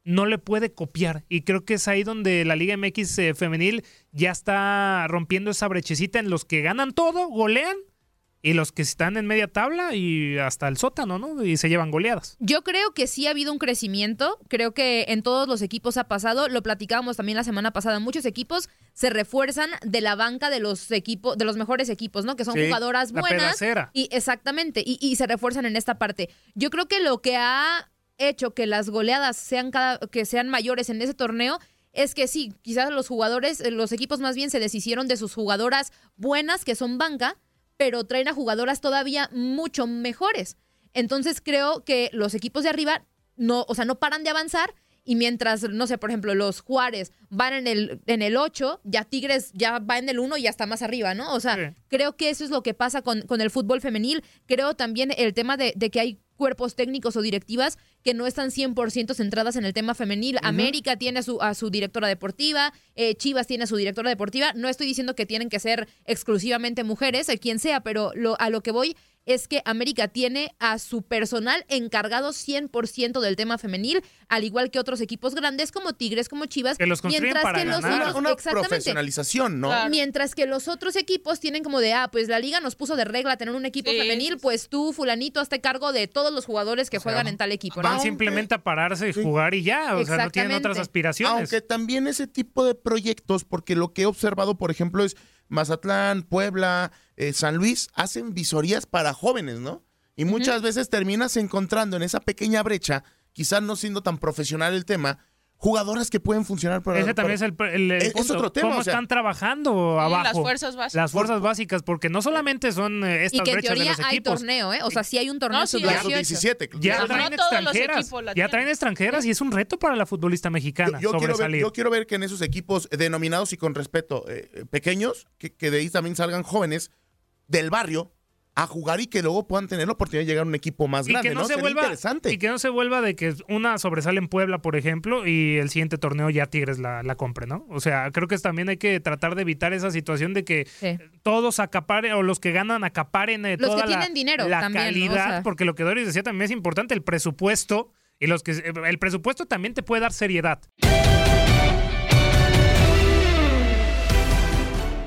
no 0.04 0.24
le 0.24 0.38
puede 0.38 0.72
copiar. 0.72 1.24
Y 1.28 1.42
creo 1.42 1.64
que 1.64 1.74
es 1.74 1.88
ahí 1.88 2.04
donde 2.04 2.44
la 2.44 2.56
Liga 2.56 2.76
MX 2.76 3.18
eh, 3.18 3.34
femenil 3.34 3.84
ya 4.12 4.30
está 4.30 5.06
rompiendo 5.08 5.50
esa 5.50 5.66
brechecita 5.66 6.20
en 6.20 6.30
los 6.30 6.44
que 6.44 6.62
ganan 6.62 6.92
todo, 6.92 7.28
golean, 7.28 7.76
y 8.46 8.52
los 8.54 8.70
que 8.70 8.82
están 8.82 9.16
en 9.16 9.26
media 9.26 9.48
tabla 9.48 9.94
y 9.96 10.38
hasta 10.38 10.68
el 10.68 10.76
sótano, 10.76 11.18
¿no? 11.18 11.42
Y 11.44 11.56
se 11.56 11.68
llevan 11.68 11.90
goleadas. 11.90 12.36
Yo 12.38 12.62
creo 12.62 12.92
que 12.94 13.08
sí 13.08 13.26
ha 13.26 13.30
habido 13.30 13.52
un 13.52 13.58
crecimiento, 13.58 14.38
creo 14.48 14.72
que 14.72 15.06
en 15.08 15.22
todos 15.24 15.48
los 15.48 15.62
equipos 15.62 15.96
ha 15.96 16.04
pasado, 16.04 16.48
lo 16.48 16.62
platicábamos 16.62 17.16
también 17.16 17.34
la 17.36 17.42
semana 17.42 17.72
pasada, 17.72 17.98
muchos 17.98 18.24
equipos 18.24 18.68
se 18.92 19.10
refuerzan 19.10 19.68
de 19.84 20.00
la 20.00 20.14
banca 20.14 20.48
de 20.48 20.60
los 20.60 20.92
equipos, 20.92 21.36
de 21.36 21.44
los 21.44 21.56
mejores 21.56 21.88
equipos, 21.88 22.24
¿no? 22.24 22.36
Que 22.36 22.44
son 22.44 22.54
Sí, 22.54 22.66
jugadoras 22.66 23.10
la 23.10 23.20
buenas. 23.20 23.42
pedacera. 23.42 23.90
Y 23.92 24.08
exactamente, 24.12 24.82
y, 24.86 24.96
y 25.00 25.16
se 25.16 25.26
refuerzan 25.26 25.66
en 25.66 25.74
esta 25.76 25.98
parte. 25.98 26.30
Yo 26.54 26.70
creo 26.70 26.86
que 26.86 27.00
lo 27.00 27.20
que 27.20 27.34
ha 27.36 27.90
hecho 28.18 28.54
que 28.54 28.66
las 28.66 28.90
goleadas 28.90 29.36
sean 29.36 29.72
cada, 29.72 29.98
que 29.98 30.24
sean 30.24 30.48
mayores 30.48 30.88
en 30.88 31.02
ese 31.02 31.14
torneo 31.14 31.58
es 31.92 32.14
que 32.14 32.28
sí, 32.28 32.52
quizás 32.62 32.90
los 32.90 33.08
jugadores, 33.08 33.60
los 33.72 33.90
equipos 33.90 34.20
más 34.20 34.36
bien 34.36 34.50
se 34.50 34.60
deshicieron 34.60 35.08
de 35.08 35.16
sus 35.16 35.34
jugadoras 35.34 35.92
buenas, 36.16 36.64
que 36.64 36.74
son 36.74 36.98
banca, 36.98 37.36
pero 37.76 38.04
traen 38.04 38.28
a 38.28 38.34
jugadoras 38.34 38.80
todavía 38.80 39.28
mucho 39.32 39.86
mejores. 39.86 40.56
Entonces 40.94 41.40
creo 41.40 41.84
que 41.84 42.10
los 42.12 42.34
equipos 42.34 42.62
de 42.62 42.70
arriba 42.70 43.04
no, 43.36 43.64
o 43.68 43.74
sea, 43.74 43.84
no 43.84 43.98
paran 43.98 44.24
de 44.24 44.30
avanzar 44.30 44.74
y 45.04 45.14
mientras, 45.14 45.62
no 45.62 45.86
sé, 45.86 45.98
por 45.98 46.10
ejemplo, 46.10 46.34
los 46.34 46.60
Juárez 46.60 47.12
van 47.30 47.52
en 47.52 47.68
el, 47.68 48.00
en 48.06 48.22
el 48.22 48.36
8, 48.36 48.80
ya 48.82 49.04
Tigres 49.04 49.52
ya 49.54 49.78
va 49.78 49.98
en 49.98 50.08
el 50.08 50.18
1 50.18 50.36
y 50.36 50.42
ya 50.42 50.50
está 50.50 50.66
más 50.66 50.82
arriba, 50.82 51.14
¿no? 51.14 51.32
O 51.32 51.38
sea, 51.38 51.76
creo 51.86 52.16
que 52.16 52.28
eso 52.28 52.42
es 52.42 52.50
lo 52.50 52.64
que 52.64 52.74
pasa 52.74 53.02
con, 53.02 53.22
con 53.22 53.40
el 53.40 53.50
fútbol 53.50 53.80
femenil. 53.80 54.24
Creo 54.46 54.74
también 54.74 55.12
el 55.16 55.32
tema 55.32 55.56
de, 55.56 55.72
de 55.76 55.90
que 55.90 56.00
hay 56.00 56.20
cuerpos 56.36 56.74
técnicos 56.74 57.16
o 57.16 57.22
directivas 57.22 57.78
que 58.04 58.14
no 58.14 58.26
están 58.26 58.50
100% 58.50 59.14
centradas 59.14 59.56
en 59.56 59.64
el 59.64 59.72
tema 59.72 59.94
femenil. 59.94 60.38
América 60.42 60.96
tiene 60.96 61.20
a 61.20 61.22
su, 61.22 61.42
a 61.42 61.54
su 61.54 61.70
directora 61.70 62.08
deportiva, 62.08 62.72
eh, 62.94 63.14
Chivas 63.16 63.46
tiene 63.46 63.64
a 63.64 63.66
su 63.66 63.76
directora 63.76 64.10
deportiva. 64.10 64.52
No 64.54 64.68
estoy 64.68 64.86
diciendo 64.86 65.14
que 65.14 65.26
tienen 65.26 65.48
que 65.48 65.58
ser 65.58 65.88
exclusivamente 66.04 66.84
mujeres, 66.84 67.28
eh, 67.28 67.38
quien 67.38 67.58
sea, 67.58 67.80
pero 67.80 68.12
lo, 68.14 68.40
a 68.40 68.50
lo 68.50 68.62
que 68.62 68.70
voy 68.70 68.96
es 69.26 69.48
que 69.48 69.60
América 69.64 70.08
tiene 70.08 70.54
a 70.60 70.78
su 70.78 71.02
personal 71.02 71.64
encargado 71.68 72.30
100% 72.30 73.20
del 73.20 73.36
tema 73.36 73.58
femenil, 73.58 74.02
al 74.28 74.44
igual 74.44 74.70
que 74.70 74.78
otros 74.78 75.00
equipos 75.00 75.34
grandes 75.34 75.72
como 75.72 75.92
Tigres, 75.92 76.28
como 76.28 76.46
Chivas, 76.46 76.78
Que 76.78 76.86
los 76.86 77.02
mientras 77.04 77.42
para 77.42 77.58
que 77.58 77.64
los 77.64 77.78
otros 77.78 78.14
Una 78.14 78.30
exactamente. 78.30 78.68
profesionalización, 78.68 79.60
¿no? 79.60 79.68
Claro. 79.68 79.90
Mientras 79.90 80.34
que 80.34 80.46
los 80.46 80.68
otros 80.68 80.94
equipos 80.96 81.40
tienen 81.40 81.64
como 81.64 81.80
de, 81.80 81.92
ah, 81.92 82.08
pues 82.10 82.28
la 82.28 82.38
liga 82.38 82.60
nos 82.60 82.76
puso 82.76 82.94
de 82.94 83.04
regla 83.04 83.36
tener 83.36 83.54
un 83.54 83.66
equipo 83.66 83.90
femenil, 83.90 84.38
pues 84.38 84.68
tú, 84.68 84.92
fulanito, 84.92 85.40
hazte 85.40 85.60
cargo 85.60 85.92
de 85.92 86.06
todos 86.06 86.32
los 86.32 86.44
jugadores 86.46 86.88
que 86.88 86.98
juegan 86.98 87.26
en 87.26 87.36
tal 87.36 87.50
equipo, 87.50 87.82
¿no? 87.82 87.88
Van 87.88 88.00
simplemente 88.00 88.54
a 88.54 88.62
pararse 88.62 89.08
y 89.08 89.12
jugar 89.12 89.54
y 89.54 89.64
ya, 89.64 89.96
o 89.96 90.04
sea, 90.04 90.24
no 90.24 90.30
tienen 90.30 90.56
otras 90.56 90.78
aspiraciones. 90.78 91.36
Aunque 91.36 91.60
también 91.60 92.06
ese 92.06 92.28
tipo 92.28 92.64
de 92.64 92.76
proyectos, 92.76 93.44
porque 93.44 93.74
lo 93.74 93.92
que 93.92 94.02
he 94.02 94.06
observado, 94.06 94.56
por 94.56 94.70
ejemplo, 94.70 95.04
es 95.04 95.16
Mazatlán, 95.48 96.22
Puebla, 96.22 96.92
eh, 97.16 97.32
San 97.32 97.56
Luis, 97.56 97.88
hacen 97.94 98.34
visorías 98.34 98.86
para 98.86 99.14
jóvenes, 99.14 99.60
¿no? 99.60 99.84
Y 100.16 100.24
muchas 100.24 100.62
veces 100.62 100.88
terminas 100.88 101.36
encontrando 101.36 101.96
en 101.96 102.02
esa 102.02 102.20
pequeña 102.20 102.62
brecha, 102.62 103.04
quizás 103.32 103.62
no 103.62 103.76
siendo 103.76 104.02
tan 104.02 104.18
profesional 104.18 104.72
el 104.74 104.86
tema, 104.86 105.18
jugadoras 105.58 106.10
que 106.10 106.20
pueden 106.20 106.44
funcionar 106.44 106.82
para... 106.82 107.00
Ese 107.00 107.14
también 107.14 107.34
es 107.36 107.42
el, 107.42 107.54
el- 107.72 107.90
el 107.92 108.02
Es- 108.02 108.30
otro 108.30 108.52
tema, 108.52 108.68
¿Cómo 108.68 108.80
o 108.80 108.84
sea- 108.84 108.92
están 108.92 109.08
trabajando 109.08 109.98
abajo? 109.98 110.22
las 110.24 110.32
fuerzas 110.34 110.76
básicas. 110.76 110.94
Las 110.94 111.12
fuerzas 111.12 111.40
básicas, 111.40 111.82
porque 111.82 112.08
no 112.10 112.20
solamente 112.22 112.72
son 112.72 113.02
eh, 113.04 113.22
Y 113.22 113.26
estas 113.26 113.40
que 113.42 113.50
en 113.50 113.54
brechas 113.56 113.70
de 113.70 113.74
teoría 113.76 113.90
los 113.92 114.00
hay 114.00 114.16
equipos. 114.16 114.38
torneo, 114.40 114.72
¿eh? 114.74 114.80
O 114.82 114.90
sea, 114.90 115.02
sí 115.02 115.16
hay 115.18 115.30
un 115.30 115.38
torneo 115.38 115.60
No, 115.60 115.66
sí, 115.66 115.78
sub-18. 115.78 116.56
hay. 116.74 116.80
Ya 116.80 116.98
No 117.00 117.06
traen 117.06 117.36
todos 117.36 117.62
los 117.62 117.74
extranjeras. 117.74 118.34
Ya 118.36 118.48
traen 118.48 118.68
extranjeras 118.68 119.24
y 119.24 119.30
es 119.30 119.40
un 119.40 119.50
reto 119.50 119.78
para 119.78 119.96
la 119.96 120.04
futbolista 120.06 120.50
mexicana 120.50 121.00
Yo 121.00 121.10
quiero, 121.12 121.20
ver, 121.20 121.30
sobresalir. 121.32 121.60
yo 121.62 121.72
quiero 121.72 121.90
ver 121.90 122.06
que 122.06 122.16
en 122.16 122.22
esos 122.22 122.42
equipos 122.42 122.88
denominados 122.90 123.52
y 123.52 123.56
con 123.56 123.74
respeto 123.74 124.24
eh, 124.28 124.50
eh, 124.52 124.64
pequeños, 124.68 125.26
que, 125.38 125.54
que 125.54 125.70
de 125.70 125.78
ahí 125.78 125.90
también 125.90 126.16
salgan 126.16 126.42
jóvenes 126.42 126.90
del 127.48 127.70
barrio 127.70 128.12
a 128.58 128.66
jugar 128.66 129.00
y 129.00 129.06
que 129.06 129.20
luego 129.22 129.46
puedan 129.46 129.68
tener 129.68 129.86
la 129.86 129.92
oportunidad 129.92 130.22
de 130.22 130.26
llegar 130.28 130.44
a 130.44 130.48
un 130.48 130.54
equipo 130.54 130.88
más 130.88 131.06
y 131.06 131.12
grande, 131.12 131.28
que 131.28 131.34
no, 131.34 131.42
¿no? 131.42 131.46
se 131.46 131.52
Sería 131.54 131.62
vuelva 131.62 131.82
interesante. 131.82 132.32
y 132.32 132.38
que 132.38 132.48
no 132.48 132.58
se 132.58 132.70
vuelva 132.70 133.02
de 133.02 133.14
que 133.14 133.34
una 133.50 133.76
sobresale 133.76 134.18
en 134.18 134.28
Puebla 134.28 134.62
por 134.62 134.76
ejemplo 134.76 135.26
y 135.26 135.58
el 135.58 135.68
siguiente 135.68 135.98
torneo 135.98 136.30
ya 136.30 136.46
Tigres 136.46 136.78
la, 136.78 137.02
la 137.02 137.16
compre 137.16 137.46
no 137.46 137.66
o 137.68 137.80
sea 137.80 138.10
creo 138.12 138.28
que 138.28 138.38
también 138.38 138.70
hay 138.70 138.78
que 138.78 138.98
tratar 138.98 139.34
de 139.34 139.42
evitar 139.42 139.74
esa 139.74 139.90
situación 139.90 140.32
de 140.32 140.44
que 140.44 140.66
todos 141.22 141.60
acaparen 141.60 142.12
o 142.14 142.22
los 142.22 142.40
que 142.40 142.52
ganan 142.52 142.82
acaparen 142.82 143.44
eh, 143.44 143.56
Los 143.58 143.74
que 143.74 143.80
la- 143.82 143.86
tienen 143.86 144.14
dinero 144.14 144.48
la 144.48 144.60
también, 144.60 144.84
¿no? 144.84 144.90
O 144.90 144.92
calidad 145.14 145.28
sea. 145.28 145.42
porque 145.42 145.66
lo 145.66 145.74
que 145.74 145.82
Doris 145.82 146.06
decía 146.06 146.22
también 146.22 146.46
es 146.46 146.50
importante 146.50 146.94
el 146.94 147.02
presupuesto 147.02 147.92
y 148.18 148.26
los 148.26 148.42
que 148.42 148.52
el 148.52 148.98
presupuesto 148.98 149.44
también 149.44 149.74
te 149.74 149.82
puede 149.82 150.00
dar 150.00 150.14
seriedad 150.14 150.60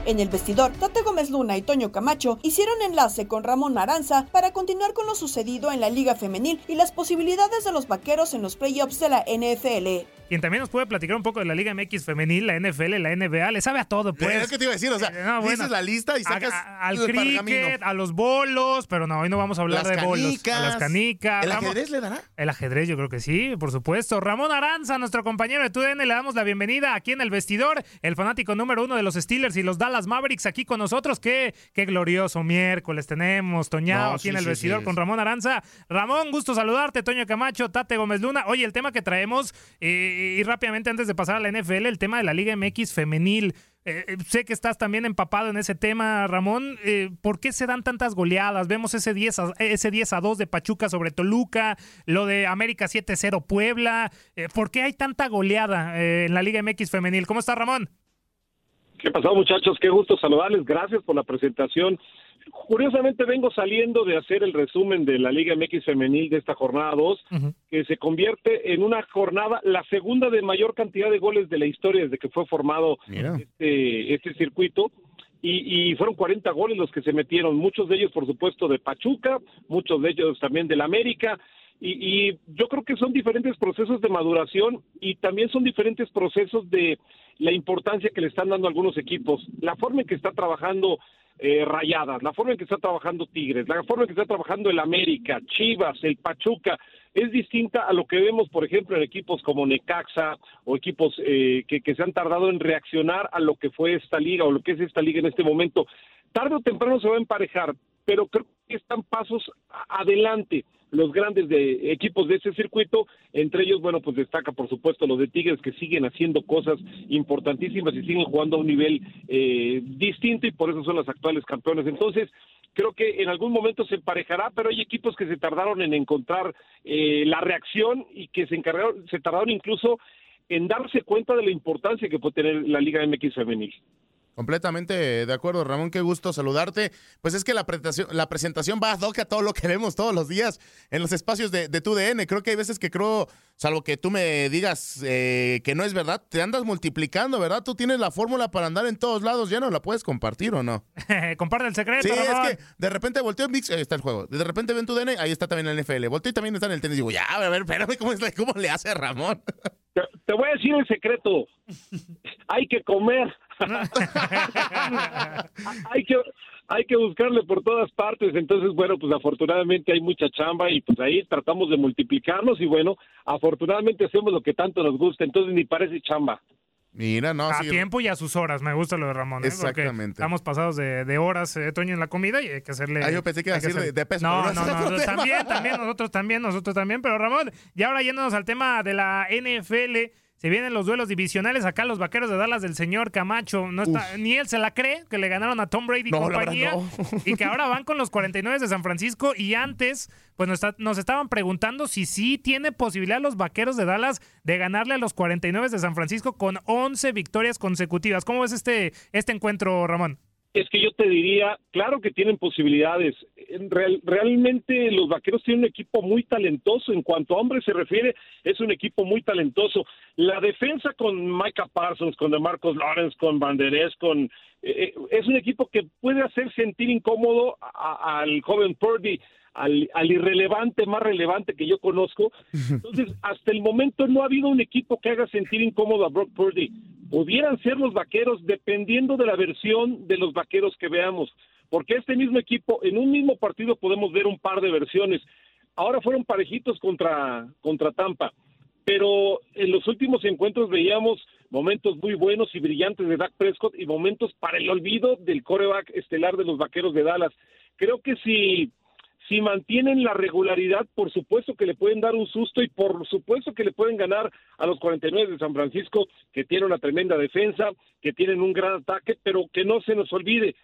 En 0.10 0.20
el 0.20 0.28
vestidor, 0.28 0.72
Tate 0.72 1.03
Gómez 1.03 1.30
Luna 1.30 1.55
y 1.55 1.62
Toño 1.62 1.91
Camacho 1.91 2.39
hicieron 2.41 2.82
enlace 2.82 3.28
con 3.28 3.43
Ramón 3.43 3.78
Aranza 3.78 4.26
para 4.32 4.53
continuar 4.53 4.95
con 4.95 5.05
lo 5.05 5.14
sucedido 5.14 5.72
en 5.72 5.80
la 5.80 5.91
Liga 5.91 6.16
Femenil 6.16 6.60
y 6.68 6.74
las 6.74 6.91
posibilidades 6.91 7.64
de 7.64 7.72
los 7.72 7.88
vaqueros 7.88 8.34
en 8.34 8.41
los 8.41 8.55
playoffs 8.55 8.99
de 8.99 9.10
la 9.10 9.24
NFL. 9.24 10.18
Quien 10.30 10.39
también 10.39 10.61
nos 10.61 10.69
puede 10.69 10.86
platicar 10.86 11.15
un 11.17 11.23
poco 11.23 11.39
de 11.39 11.45
la 11.45 11.55
Liga 11.55 11.73
MX 11.73 12.05
femenil, 12.05 12.47
la 12.47 12.55
NFL, 12.59 12.99
la 12.99 13.09
NBA, 13.15 13.51
le 13.51 13.59
sabe 13.61 13.80
a 13.80 13.86
todo, 13.86 14.13
pues. 14.13 14.43
Es 14.43 14.49
que 14.49 14.57
te 14.57 14.63
iba 14.63 14.71
a 14.71 14.75
decir, 14.75 14.91
o 14.91 14.99
sea, 14.99 15.09
Eh, 15.09 15.23
no, 15.25 15.41
bueno. 15.41 15.49
dices 15.57 15.69
la 15.69 15.82
lista 15.82 16.17
y 16.17 16.23
sacas 16.23 16.53
a- 16.53 16.88
al 16.88 16.97
cricket, 17.03 17.82
a 17.84 17.93
los 17.93 18.13
bolos, 18.13 18.88
pero 18.88 19.07
no, 19.07 19.19
hoy 19.19 19.30
no 19.30 19.38
vamos 19.38 19.59
a 19.59 19.63
hablar 19.63 19.84
Las 19.86 19.97
de 19.97 20.05
bolos. 20.05 20.19
A 20.19 20.27
canicas. 20.27 20.61
las 20.61 20.75
canicas. 20.77 21.43
¿El 21.43 21.49
Ramón- 21.51 21.65
ajedrez 21.71 21.89
le 21.89 21.99
dará? 22.01 22.21
El 22.38 22.49
ajedrez, 22.49 22.88
yo 22.88 22.95
creo 22.95 23.09
que 23.09 23.19
sí, 23.19 23.55
por 23.59 23.71
supuesto. 23.71 24.19
Ramón 24.19 24.51
Aranza, 24.51 24.97
nuestro 24.97 25.23
compañero 25.23 25.63
de 25.63 25.69
TUDN, 25.69 26.05
le 26.05 26.13
damos 26.13 26.36
la 26.36 26.43
bienvenida 26.43 26.95
aquí 26.95 27.11
en 27.11 27.21
el 27.21 27.30
vestidor. 27.30 27.84
El 28.01 28.15
fanático 28.15 28.55
número 28.55 28.84
uno 28.84 28.95
de 28.95 29.03
los 29.03 29.15
Steelers 29.15 29.57
y 29.57 29.63
los 29.63 29.77
Dallas 29.77 30.07
Mavericks 30.07 30.45
aquí 30.45 30.63
con 30.63 30.80
nosotros. 30.80 31.19
Qué, 31.19 31.53
qué 31.73 31.86
glorioso 31.86 32.43
miércoles 32.43 33.07
tenemos, 33.07 33.69
Toñado, 33.69 34.09
No, 34.09 34.13
aquí 34.15 34.23
sí, 34.23 34.30
en 34.30 34.36
el 34.38 34.43
sí, 34.43 34.49
vestidor 34.49 34.80
sí. 34.80 34.86
con 34.86 34.95
Ramón 34.95 35.19
Aranza. 35.19 35.63
Ramón, 35.89 36.30
gusto 36.32 36.53
saludarte. 36.53 37.03
Toño 37.03 37.25
Camacho, 37.25 37.69
Tate 37.71 37.97
Gómez 37.97 38.21
Luna. 38.21 38.43
Oye, 38.47 38.63
el 38.65 38.73
tema 38.73 38.91
que 38.91 39.01
traemos, 39.01 39.53
eh, 39.82 40.18
y 40.20 40.43
rápidamente 40.43 40.89
antes 40.89 41.07
de 41.07 41.15
pasar 41.15 41.36
a 41.36 41.39
la 41.39 41.51
NFL, 41.51 41.86
el 41.86 41.97
tema 41.97 42.17
de 42.17 42.24
la 42.24 42.34
Liga 42.34 42.55
MX 42.55 42.93
femenil. 42.93 43.53
eh, 43.86 44.05
eh, 44.07 44.17
sé 44.26 44.45
que 44.45 44.53
estás 44.53 44.78
también 44.78 45.05
empapado 45.05 45.49
en 45.49 45.57
ese 45.57 45.74
tema, 45.76 46.28
Ramón. 46.28 46.78
Eh, 46.84 47.09
¿Por 47.22 47.39
qué 47.39 47.51
se 47.51 47.65
dan 47.65 47.84
tantas 47.84 48.13
goleadas? 48.13 48.67
Vemos 48.67 48.93
ese 48.93 49.13
10, 49.13 49.39
a, 49.39 49.53
ese 49.59 49.89
10 49.89 50.13
a 50.13 50.22
2 50.22 50.38
de 50.38 50.47
Pachuca 50.47 50.89
sobre 50.89 51.11
Toluca, 51.11 51.78
lo 52.05 52.26
de 52.26 52.45
América 52.45 52.86
7-0 52.86 53.45
Puebla. 53.47 54.11
¿Por 54.53 54.72
qué 54.72 54.84
hay 54.84 54.93
tanta 54.93 55.28
goleada 55.28 55.99
en 55.99 56.34
la 56.34 56.43
Liga 56.43 56.61
MX 56.61 56.91
femenil? 56.91 57.26
¿Cómo 57.26 57.39
está, 57.39 57.55
Ramón? 57.55 57.89
¿Qué 58.99 59.11
pasó, 59.11 59.34
muchachos? 59.34 59.78
Qué 59.80 59.89
gusto 59.89 60.17
saludarles. 60.17 60.65
Gracias 60.65 61.01
por 61.03 61.15
la 61.15 61.24
presentación. 61.24 61.97
Curiosamente 62.51 63.25
vengo 63.25 63.51
saliendo 63.51 64.05
de 64.05 64.17
hacer 64.17 64.43
el 64.43 64.53
resumen 64.53 65.05
de 65.05 65.19
la 65.19 65.31
Liga 65.31 65.55
MX 65.55 65.85
femenil 65.85 66.29
de 66.29 66.37
esta 66.37 66.53
jornada 66.53 66.95
2, 66.95 67.25
que 67.69 67.85
se 67.85 67.97
convierte 67.97 68.73
en 68.73 68.83
una 68.83 69.01
jornada, 69.03 69.59
la 69.63 69.83
segunda 69.85 70.29
de 70.29 70.41
mayor 70.41 70.73
cantidad 70.73 71.09
de 71.09 71.19
goles 71.19 71.49
de 71.49 71.59
la 71.59 71.65
historia 71.65 72.03
desde 72.03 72.17
que 72.17 72.29
fue 72.29 72.45
formado 72.45 72.97
este, 73.07 74.13
este 74.13 74.33
circuito. 74.35 74.91
Y, 75.41 75.91
y 75.91 75.95
fueron 75.95 76.15
40 76.15 76.51
goles 76.51 76.77
los 76.77 76.91
que 76.91 77.01
se 77.01 77.13
metieron, 77.13 77.55
muchos 77.55 77.87
de 77.87 77.95
ellos, 77.95 78.11
por 78.11 78.25
supuesto, 78.25 78.67
de 78.67 78.77
Pachuca, 78.77 79.39
muchos 79.69 80.01
de 80.01 80.09
ellos 80.09 80.37
también 80.39 80.67
del 80.67 80.81
América. 80.81 81.39
Y, 81.79 82.29
y 82.29 82.39
yo 82.47 82.67
creo 82.67 82.83
que 82.83 82.97
son 82.97 83.13
diferentes 83.13 83.55
procesos 83.57 84.01
de 84.01 84.09
maduración 84.09 84.83
y 84.99 85.15
también 85.15 85.47
son 85.49 85.63
diferentes 85.63 86.09
procesos 86.09 86.69
de 86.69 86.99
la 87.37 87.53
importancia 87.53 88.11
que 88.13 88.19
le 88.19 88.27
están 88.27 88.49
dando 88.49 88.67
algunos 88.67 88.97
equipos. 88.97 89.47
La 89.61 89.77
forma 89.77 90.01
en 90.01 90.07
que 90.07 90.15
está 90.15 90.31
trabajando 90.31 90.99
eh, 91.39 91.63
Rayadas, 91.65 92.21
la 92.21 92.33
forma 92.33 92.51
en 92.51 92.57
que 92.57 92.65
está 92.65 92.77
trabajando 92.77 93.25
Tigres, 93.25 93.67
la 93.67 93.83
forma 93.83 94.03
en 94.03 94.07
que 94.07 94.13
está 94.13 94.25
trabajando 94.25 94.69
el 94.69 94.79
América, 94.79 95.39
Chivas, 95.45 95.97
el 96.03 96.17
Pachuca, 96.17 96.77
es 97.13 97.31
distinta 97.31 97.87
a 97.87 97.93
lo 97.93 98.05
que 98.05 98.19
vemos, 98.19 98.49
por 98.49 98.65
ejemplo, 98.65 98.95
en 98.95 99.03
equipos 99.03 99.41
como 99.41 99.65
Necaxa 99.65 100.37
o 100.65 100.75
equipos 100.75 101.15
eh, 101.25 101.63
que, 101.67 101.81
que 101.81 101.95
se 101.95 102.03
han 102.03 102.13
tardado 102.13 102.49
en 102.49 102.59
reaccionar 102.59 103.29
a 103.31 103.39
lo 103.39 103.55
que 103.55 103.71
fue 103.71 103.95
esta 103.95 104.19
liga 104.19 104.43
o 104.43 104.51
lo 104.51 104.61
que 104.61 104.73
es 104.73 104.79
esta 104.81 105.01
liga 105.01 105.19
en 105.19 105.25
este 105.25 105.43
momento. 105.43 105.87
Tarde 106.31 106.55
o 106.55 106.59
temprano 106.59 106.99
se 106.99 107.07
va 107.07 107.15
a 107.15 107.19
emparejar, 107.19 107.73
pero 108.05 108.27
creo 108.27 108.45
que 108.67 108.75
están 108.75 109.03
pasos 109.03 109.49
adelante 109.87 110.65
los 110.91 111.11
grandes 111.11 111.47
de 111.49 111.91
equipos 111.91 112.27
de 112.27 112.35
ese 112.35 112.53
circuito, 112.53 113.07
entre 113.33 113.63
ellos, 113.63 113.81
bueno, 113.81 114.01
pues 114.01 114.15
destaca 114.15 114.51
por 114.51 114.67
supuesto 114.69 115.05
los 115.07 115.19
de 115.19 115.27
Tigres 115.27 115.61
que 115.61 115.73
siguen 115.73 116.05
haciendo 116.05 116.41
cosas 116.41 116.79
importantísimas 117.09 117.93
y 117.93 118.01
siguen 118.01 118.25
jugando 118.25 118.57
a 118.57 118.59
un 118.59 118.67
nivel 118.67 119.01
eh, 119.27 119.81
distinto 119.83 120.47
y 120.47 120.51
por 120.51 120.69
eso 120.69 120.83
son 120.83 120.95
las 120.95 121.09
actuales 121.09 121.45
campeones. 121.45 121.87
Entonces, 121.87 122.29
creo 122.73 122.93
que 122.93 123.21
en 123.21 123.29
algún 123.29 123.51
momento 123.51 123.85
se 123.85 123.95
emparejará, 123.95 124.51
pero 124.55 124.69
hay 124.69 124.81
equipos 124.81 125.15
que 125.15 125.27
se 125.27 125.37
tardaron 125.37 125.81
en 125.81 125.93
encontrar 125.93 126.55
eh, 126.83 127.23
la 127.25 127.41
reacción 127.41 128.05
y 128.13 128.27
que 128.29 128.47
se 128.47 128.55
encargaron, 128.55 129.07
se 129.09 129.19
tardaron 129.19 129.49
incluso 129.49 129.99
en 130.49 130.67
darse 130.67 131.01
cuenta 131.03 131.35
de 131.35 131.43
la 131.43 131.51
importancia 131.51 132.09
que 132.09 132.19
puede 132.19 132.33
tener 132.33 132.67
la 132.67 132.81
Liga 132.81 133.05
MX 133.05 133.35
femenil. 133.35 133.73
Completamente 134.39 135.25
de 135.25 135.33
acuerdo, 135.33 135.65
Ramón, 135.65 135.91
qué 135.91 135.99
gusto 135.99 136.31
saludarte. 136.31 136.93
Pues 137.19 137.33
es 137.33 137.43
que 137.43 137.53
la 137.53 137.65
presentación, 137.65 138.07
la 138.11 138.29
presentación 138.29 138.79
va 138.81 138.93
a 138.93 138.95
hoc 138.95 139.19
a 139.19 139.25
todo 139.25 139.41
lo 139.41 139.51
que 139.51 139.67
vemos 139.67 139.95
todos 139.97 140.15
los 140.15 140.29
días 140.29 140.61
en 140.91 141.01
los 141.01 141.11
espacios 141.11 141.51
de, 141.51 141.67
de 141.67 141.81
tu 141.81 141.93
DN. 141.93 142.25
Creo 142.25 142.41
que 142.41 142.51
hay 142.51 142.55
veces 142.55 142.79
que 142.79 142.89
creo, 142.89 143.27
salvo 143.57 143.83
que 143.83 143.97
tú 143.97 144.09
me 144.11 144.47
digas 144.47 145.03
eh, 145.05 145.59
que 145.65 145.75
no 145.75 145.83
es 145.83 145.93
verdad, 145.93 146.23
te 146.29 146.41
andas 146.41 146.63
multiplicando, 146.63 147.37
¿verdad? 147.37 147.63
Tú 147.65 147.75
tienes 147.75 147.99
la 147.99 148.11
fórmula 148.11 148.49
para 148.49 148.67
andar 148.67 148.85
en 148.85 148.95
todos 148.95 149.23
lados, 149.23 149.49
¿ya 149.49 149.59
no 149.59 149.69
la 149.71 149.81
puedes 149.81 150.05
compartir 150.05 150.53
o 150.53 150.63
no? 150.63 150.85
Comparte 151.37 151.67
el 151.67 151.75
secreto, 151.75 152.07
Sí, 152.07 152.13
Ramón. 152.15 152.45
es 152.45 152.55
que 152.57 152.63
de 152.77 152.89
repente 152.89 153.19
volteo 153.19 153.47
en 153.47 153.51
VIX, 153.51 153.71
ahí 153.71 153.81
está 153.81 153.95
el 153.95 154.01
juego. 154.01 154.25
De 154.27 154.41
repente 154.45 154.71
ven 154.73 154.85
tu 154.85 154.95
DN, 154.95 155.17
ahí 155.19 155.31
está 155.31 155.49
también 155.49 155.67
el 155.67 155.83
NFL. 155.83 156.07
Volteo 156.07 156.29
y 156.29 156.33
también 156.33 156.55
está 156.55 156.67
en 156.67 156.71
el 156.71 156.79
tenis. 156.79 156.95
Digo, 156.95 157.11
ya, 157.11 157.25
a 157.25 157.49
ver, 157.49 157.61
espérame, 157.63 157.97
¿cómo, 157.97 158.13
es 158.13 158.21
la- 158.21 158.31
cómo 158.31 158.53
le 158.55 158.69
hace 158.69 158.93
Ramón? 158.93 159.43
Te, 159.93 160.01
te 160.25 160.33
voy 160.33 160.47
a 160.47 160.53
decir 160.53 160.73
el 160.75 160.87
secreto. 160.87 161.45
Hay 162.47 162.65
que 162.69 162.81
comer. 162.85 163.27
hay 165.91 166.03
que 166.05 166.16
hay 166.72 166.86
que 166.86 166.95
buscarle 166.95 167.43
por 167.43 167.64
todas 167.64 167.91
partes. 167.91 168.36
Entonces, 168.36 168.72
bueno, 168.76 168.97
pues 168.99 169.12
afortunadamente 169.14 169.91
hay 169.91 170.01
mucha 170.01 170.30
chamba 170.30 170.70
y 170.70 170.82
pues 170.82 170.99
ahí 170.99 171.24
tratamos 171.26 171.70
de 171.72 171.78
multiplicarnos 171.78 172.62
y 172.62 172.66
bueno, 172.68 172.95
afortunadamente 173.26 174.05
hacemos 174.05 174.32
lo 174.32 174.41
que 174.41 174.53
tanto 174.53 174.84
nos 174.84 174.95
gusta. 174.97 175.24
Entonces 175.24 175.53
ni 175.53 175.66
parece 175.66 175.99
chamba. 176.01 176.41
Mira, 176.91 177.36
no, 177.36 177.49
a 177.49 177.53
sí. 177.55 177.70
tiempo 177.70 178.01
y 178.01 178.07
a 178.07 178.16
sus 178.16 178.36
horas, 178.36 178.64
me 178.64 178.74
gusta 178.74 178.97
lo 178.97 179.07
de 179.07 179.14
Ramón. 179.14 179.43
¿eh? 179.45 179.49
Porque 179.62 179.82
Exactamente. 179.82 180.14
Estamos 180.14 180.41
pasados 180.41 180.76
de, 180.76 181.05
de 181.05 181.18
horas, 181.20 181.55
eh, 181.55 181.72
Toño, 181.72 181.93
en 181.93 181.99
la 181.99 182.07
comida 182.07 182.41
y 182.41 182.47
hay 182.47 182.62
que 182.64 182.72
hacerle. 182.72 183.01
Ah, 183.03 183.12
yo 183.12 183.24
pensé 183.24 183.43
que 183.43 183.51
iba 183.51 183.57
a 183.57 183.60
decir 183.60 183.78
hacer- 183.78 183.93
de- 183.93 184.05
peso, 184.07 184.26
No, 184.28 184.51
no, 184.53 184.66
no, 184.66 184.89
tema. 184.97 185.05
también, 185.05 185.45
también, 185.47 185.78
nosotros 185.78 186.10
también, 186.12 186.41
nosotros 186.41 186.74
también. 186.76 187.01
Pero 187.03 187.18
Ramón, 187.20 187.51
y 187.76 187.84
ahora 187.84 188.01
yéndonos 188.01 188.34
al 188.34 188.43
tema 188.43 188.82
de 188.84 188.95
la 188.95 189.28
NFL. 189.30 190.12
Se 190.39 190.49
vienen 190.49 190.73
los 190.73 190.85
duelos 190.85 191.09
divisionales 191.09 191.65
acá, 191.65 191.83
los 191.83 191.99
vaqueros 191.99 192.29
de 192.29 192.37
Dallas 192.37 192.61
del 192.61 192.73
señor 192.73 193.11
Camacho. 193.11 193.71
No 193.71 193.83
está, 193.83 194.17
ni 194.17 194.37
él 194.37 194.47
se 194.47 194.57
la 194.57 194.73
cree 194.73 195.03
que 195.09 195.17
le 195.17 195.27
ganaron 195.27 195.59
a 195.59 195.67
Tom 195.67 195.85
Brady 195.85 196.07
y 196.07 196.11
No, 196.11 196.21
compañía. 196.21 196.71
no. 196.71 196.89
Y 197.25 197.35
que 197.35 197.43
ahora 197.43 197.67
van 197.67 197.83
con 197.83 197.97
los 197.97 198.09
49 198.09 198.57
de 198.57 198.67
San 198.69 198.81
Francisco. 198.81 199.33
Y 199.35 199.53
antes, 199.55 200.09
pues 200.37 200.47
nos, 200.47 200.55
está- 200.63 200.75
nos 200.77 200.97
estaban 200.97 201.27
preguntando 201.27 201.87
si 201.89 202.05
sí 202.05 202.37
tiene 202.37 202.71
posibilidad 202.71 203.19
los 203.19 203.35
vaqueros 203.35 203.75
de 203.75 203.83
Dallas 203.83 204.21
de 204.45 204.57
ganarle 204.57 204.93
a 204.93 204.97
los 204.97 205.13
49 205.13 205.67
de 205.69 205.77
San 205.79 205.93
Francisco 205.93 206.33
con 206.37 206.59
11 206.63 207.11
victorias 207.11 207.59
consecutivas. 207.59 208.23
¿Cómo 208.23 208.39
ves 208.41 208.53
este, 208.53 208.93
este 209.11 209.33
encuentro, 209.33 209.87
Ramón? 209.87 210.19
Es 210.51 210.67
que 210.69 210.81
yo 210.81 210.91
te 210.93 211.07
diría, 211.07 211.59
claro 211.71 212.01
que 212.01 212.09
tienen 212.09 212.37
posibilidades. 212.37 213.15
Real- 213.69 214.01
realmente 214.03 214.89
los 214.91 215.07
vaqueros 215.07 215.43
tienen 215.43 215.59
un 215.63 215.69
equipo 215.69 216.01
muy 216.01 216.23
talentoso. 216.23 216.91
En 216.91 217.03
cuanto 217.03 217.35
a 217.35 217.39
hombres 217.41 217.63
se 217.63 217.71
refiere, 217.73 218.15
es 218.43 218.59
un 218.59 218.71
equipo 218.71 219.05
muy 219.05 219.21
talentoso. 219.21 219.85
La 220.15 220.39
defensa 220.41 220.91
con 220.97 221.23
Micah 221.37 221.67
Parsons, 221.71 222.15
con 222.17 222.31
DeMarcus 222.31 222.75
Lawrence, 222.75 223.15
con 223.19 223.37
Banderés, 223.37 223.95
con 223.97 224.29
eh, 224.63 224.93
es 225.11 225.27
un 225.27 225.35
equipo 225.35 225.67
que 225.67 225.83
puede 226.01 226.21
hacer 226.21 226.51
sentir 226.53 226.89
incómodo 226.89 227.57
a- 227.61 228.19
al 228.21 228.41
joven 228.41 228.73
Purdy, 228.75 229.19
al, 229.53 229.89
al 229.93 230.11
irrelevante 230.11 230.85
más 230.87 231.01
relevante 231.01 231.53
que 231.53 231.67
yo 231.67 231.77
conozco. 231.77 232.31
Entonces, 232.71 233.09
hasta 233.21 233.51
el 233.51 233.61
momento 233.61 234.07
no 234.07 234.23
ha 234.23 234.25
habido 234.25 234.47
un 234.47 234.61
equipo 234.61 234.99
que 234.99 235.09
haga 235.09 235.27
sentir 235.27 235.61
incómodo 235.61 236.05
a 236.05 236.09
Brock 236.09 236.31
Purdy. 236.33 236.71
Pudieran 237.10 237.57
ser 237.60 237.78
los 237.78 237.93
vaqueros 237.93 238.45
dependiendo 238.45 239.18
de 239.18 239.26
la 239.26 239.36
versión 239.36 240.07
de 240.07 240.18
los 240.18 240.34
vaqueros 240.34 240.76
que 240.78 240.89
veamos. 240.89 241.34
Porque 241.70 241.95
este 241.95 242.16
mismo 242.16 242.39
equipo, 242.39 242.80
en 242.84 242.97
un 242.97 243.12
mismo 243.12 243.36
partido 243.38 243.76
podemos 243.76 244.12
ver 244.12 244.28
un 244.28 244.39
par 244.39 244.62
de 244.62 244.72
versiones. 244.72 245.22
Ahora 245.76 246.01
fueron 246.01 246.26
parejitos 246.26 246.80
contra, 246.80 247.47
contra 247.62 247.91
Tampa. 247.91 248.32
Pero 248.86 249.39
en 249.53 249.72
los 249.72 249.88
últimos 249.88 250.24
encuentros 250.26 250.70
veíamos 250.70 251.24
momentos 251.49 251.97
muy 251.97 252.14
buenos 252.16 252.53
y 252.53 252.60
brillantes 252.60 253.07
de 253.07 253.18
Dak 253.18 253.34
Prescott 253.38 253.74
y 253.78 253.86
momentos 253.86 254.34
para 254.39 254.57
el 254.57 254.70
olvido 254.70 255.16
del 255.16 255.43
coreback 255.43 255.91
estelar 255.95 256.38
de 256.38 256.45
los 256.45 256.57
vaqueros 256.57 256.93
de 256.93 257.03
Dallas. 257.03 257.34
Creo 257.76 258.01
que 258.01 258.16
si 258.18 258.72
si 259.30 259.41
mantienen 259.41 260.03
la 260.03 260.13
regularidad, 260.13 260.88
por 260.95 261.11
supuesto 261.11 261.53
que 261.53 261.67
le 261.67 261.75
pueden 261.75 262.01
dar 262.01 262.15
un 262.15 262.27
susto 262.27 262.63
y 262.63 262.67
por 262.67 263.07
supuesto 263.07 263.53
que 263.53 263.63
le 263.63 263.71
pueden 263.71 263.95
ganar 263.95 264.32
a 264.57 264.65
los 264.65 264.80
49 264.80 265.34
de 265.34 265.38
San 265.38 265.53
Francisco, 265.53 266.07
que 266.34 266.43
tienen 266.43 266.65
una 266.65 266.80
tremenda 266.80 267.15
defensa, 267.15 267.69
que 268.01 268.11
tienen 268.11 268.41
un 268.41 268.51
gran 268.51 268.82
ataque, 268.82 269.17
pero 269.21 269.45
que 269.53 269.63
no 269.63 269.82
se 269.82 269.95
nos 269.95 270.11
olvide, 270.11 270.55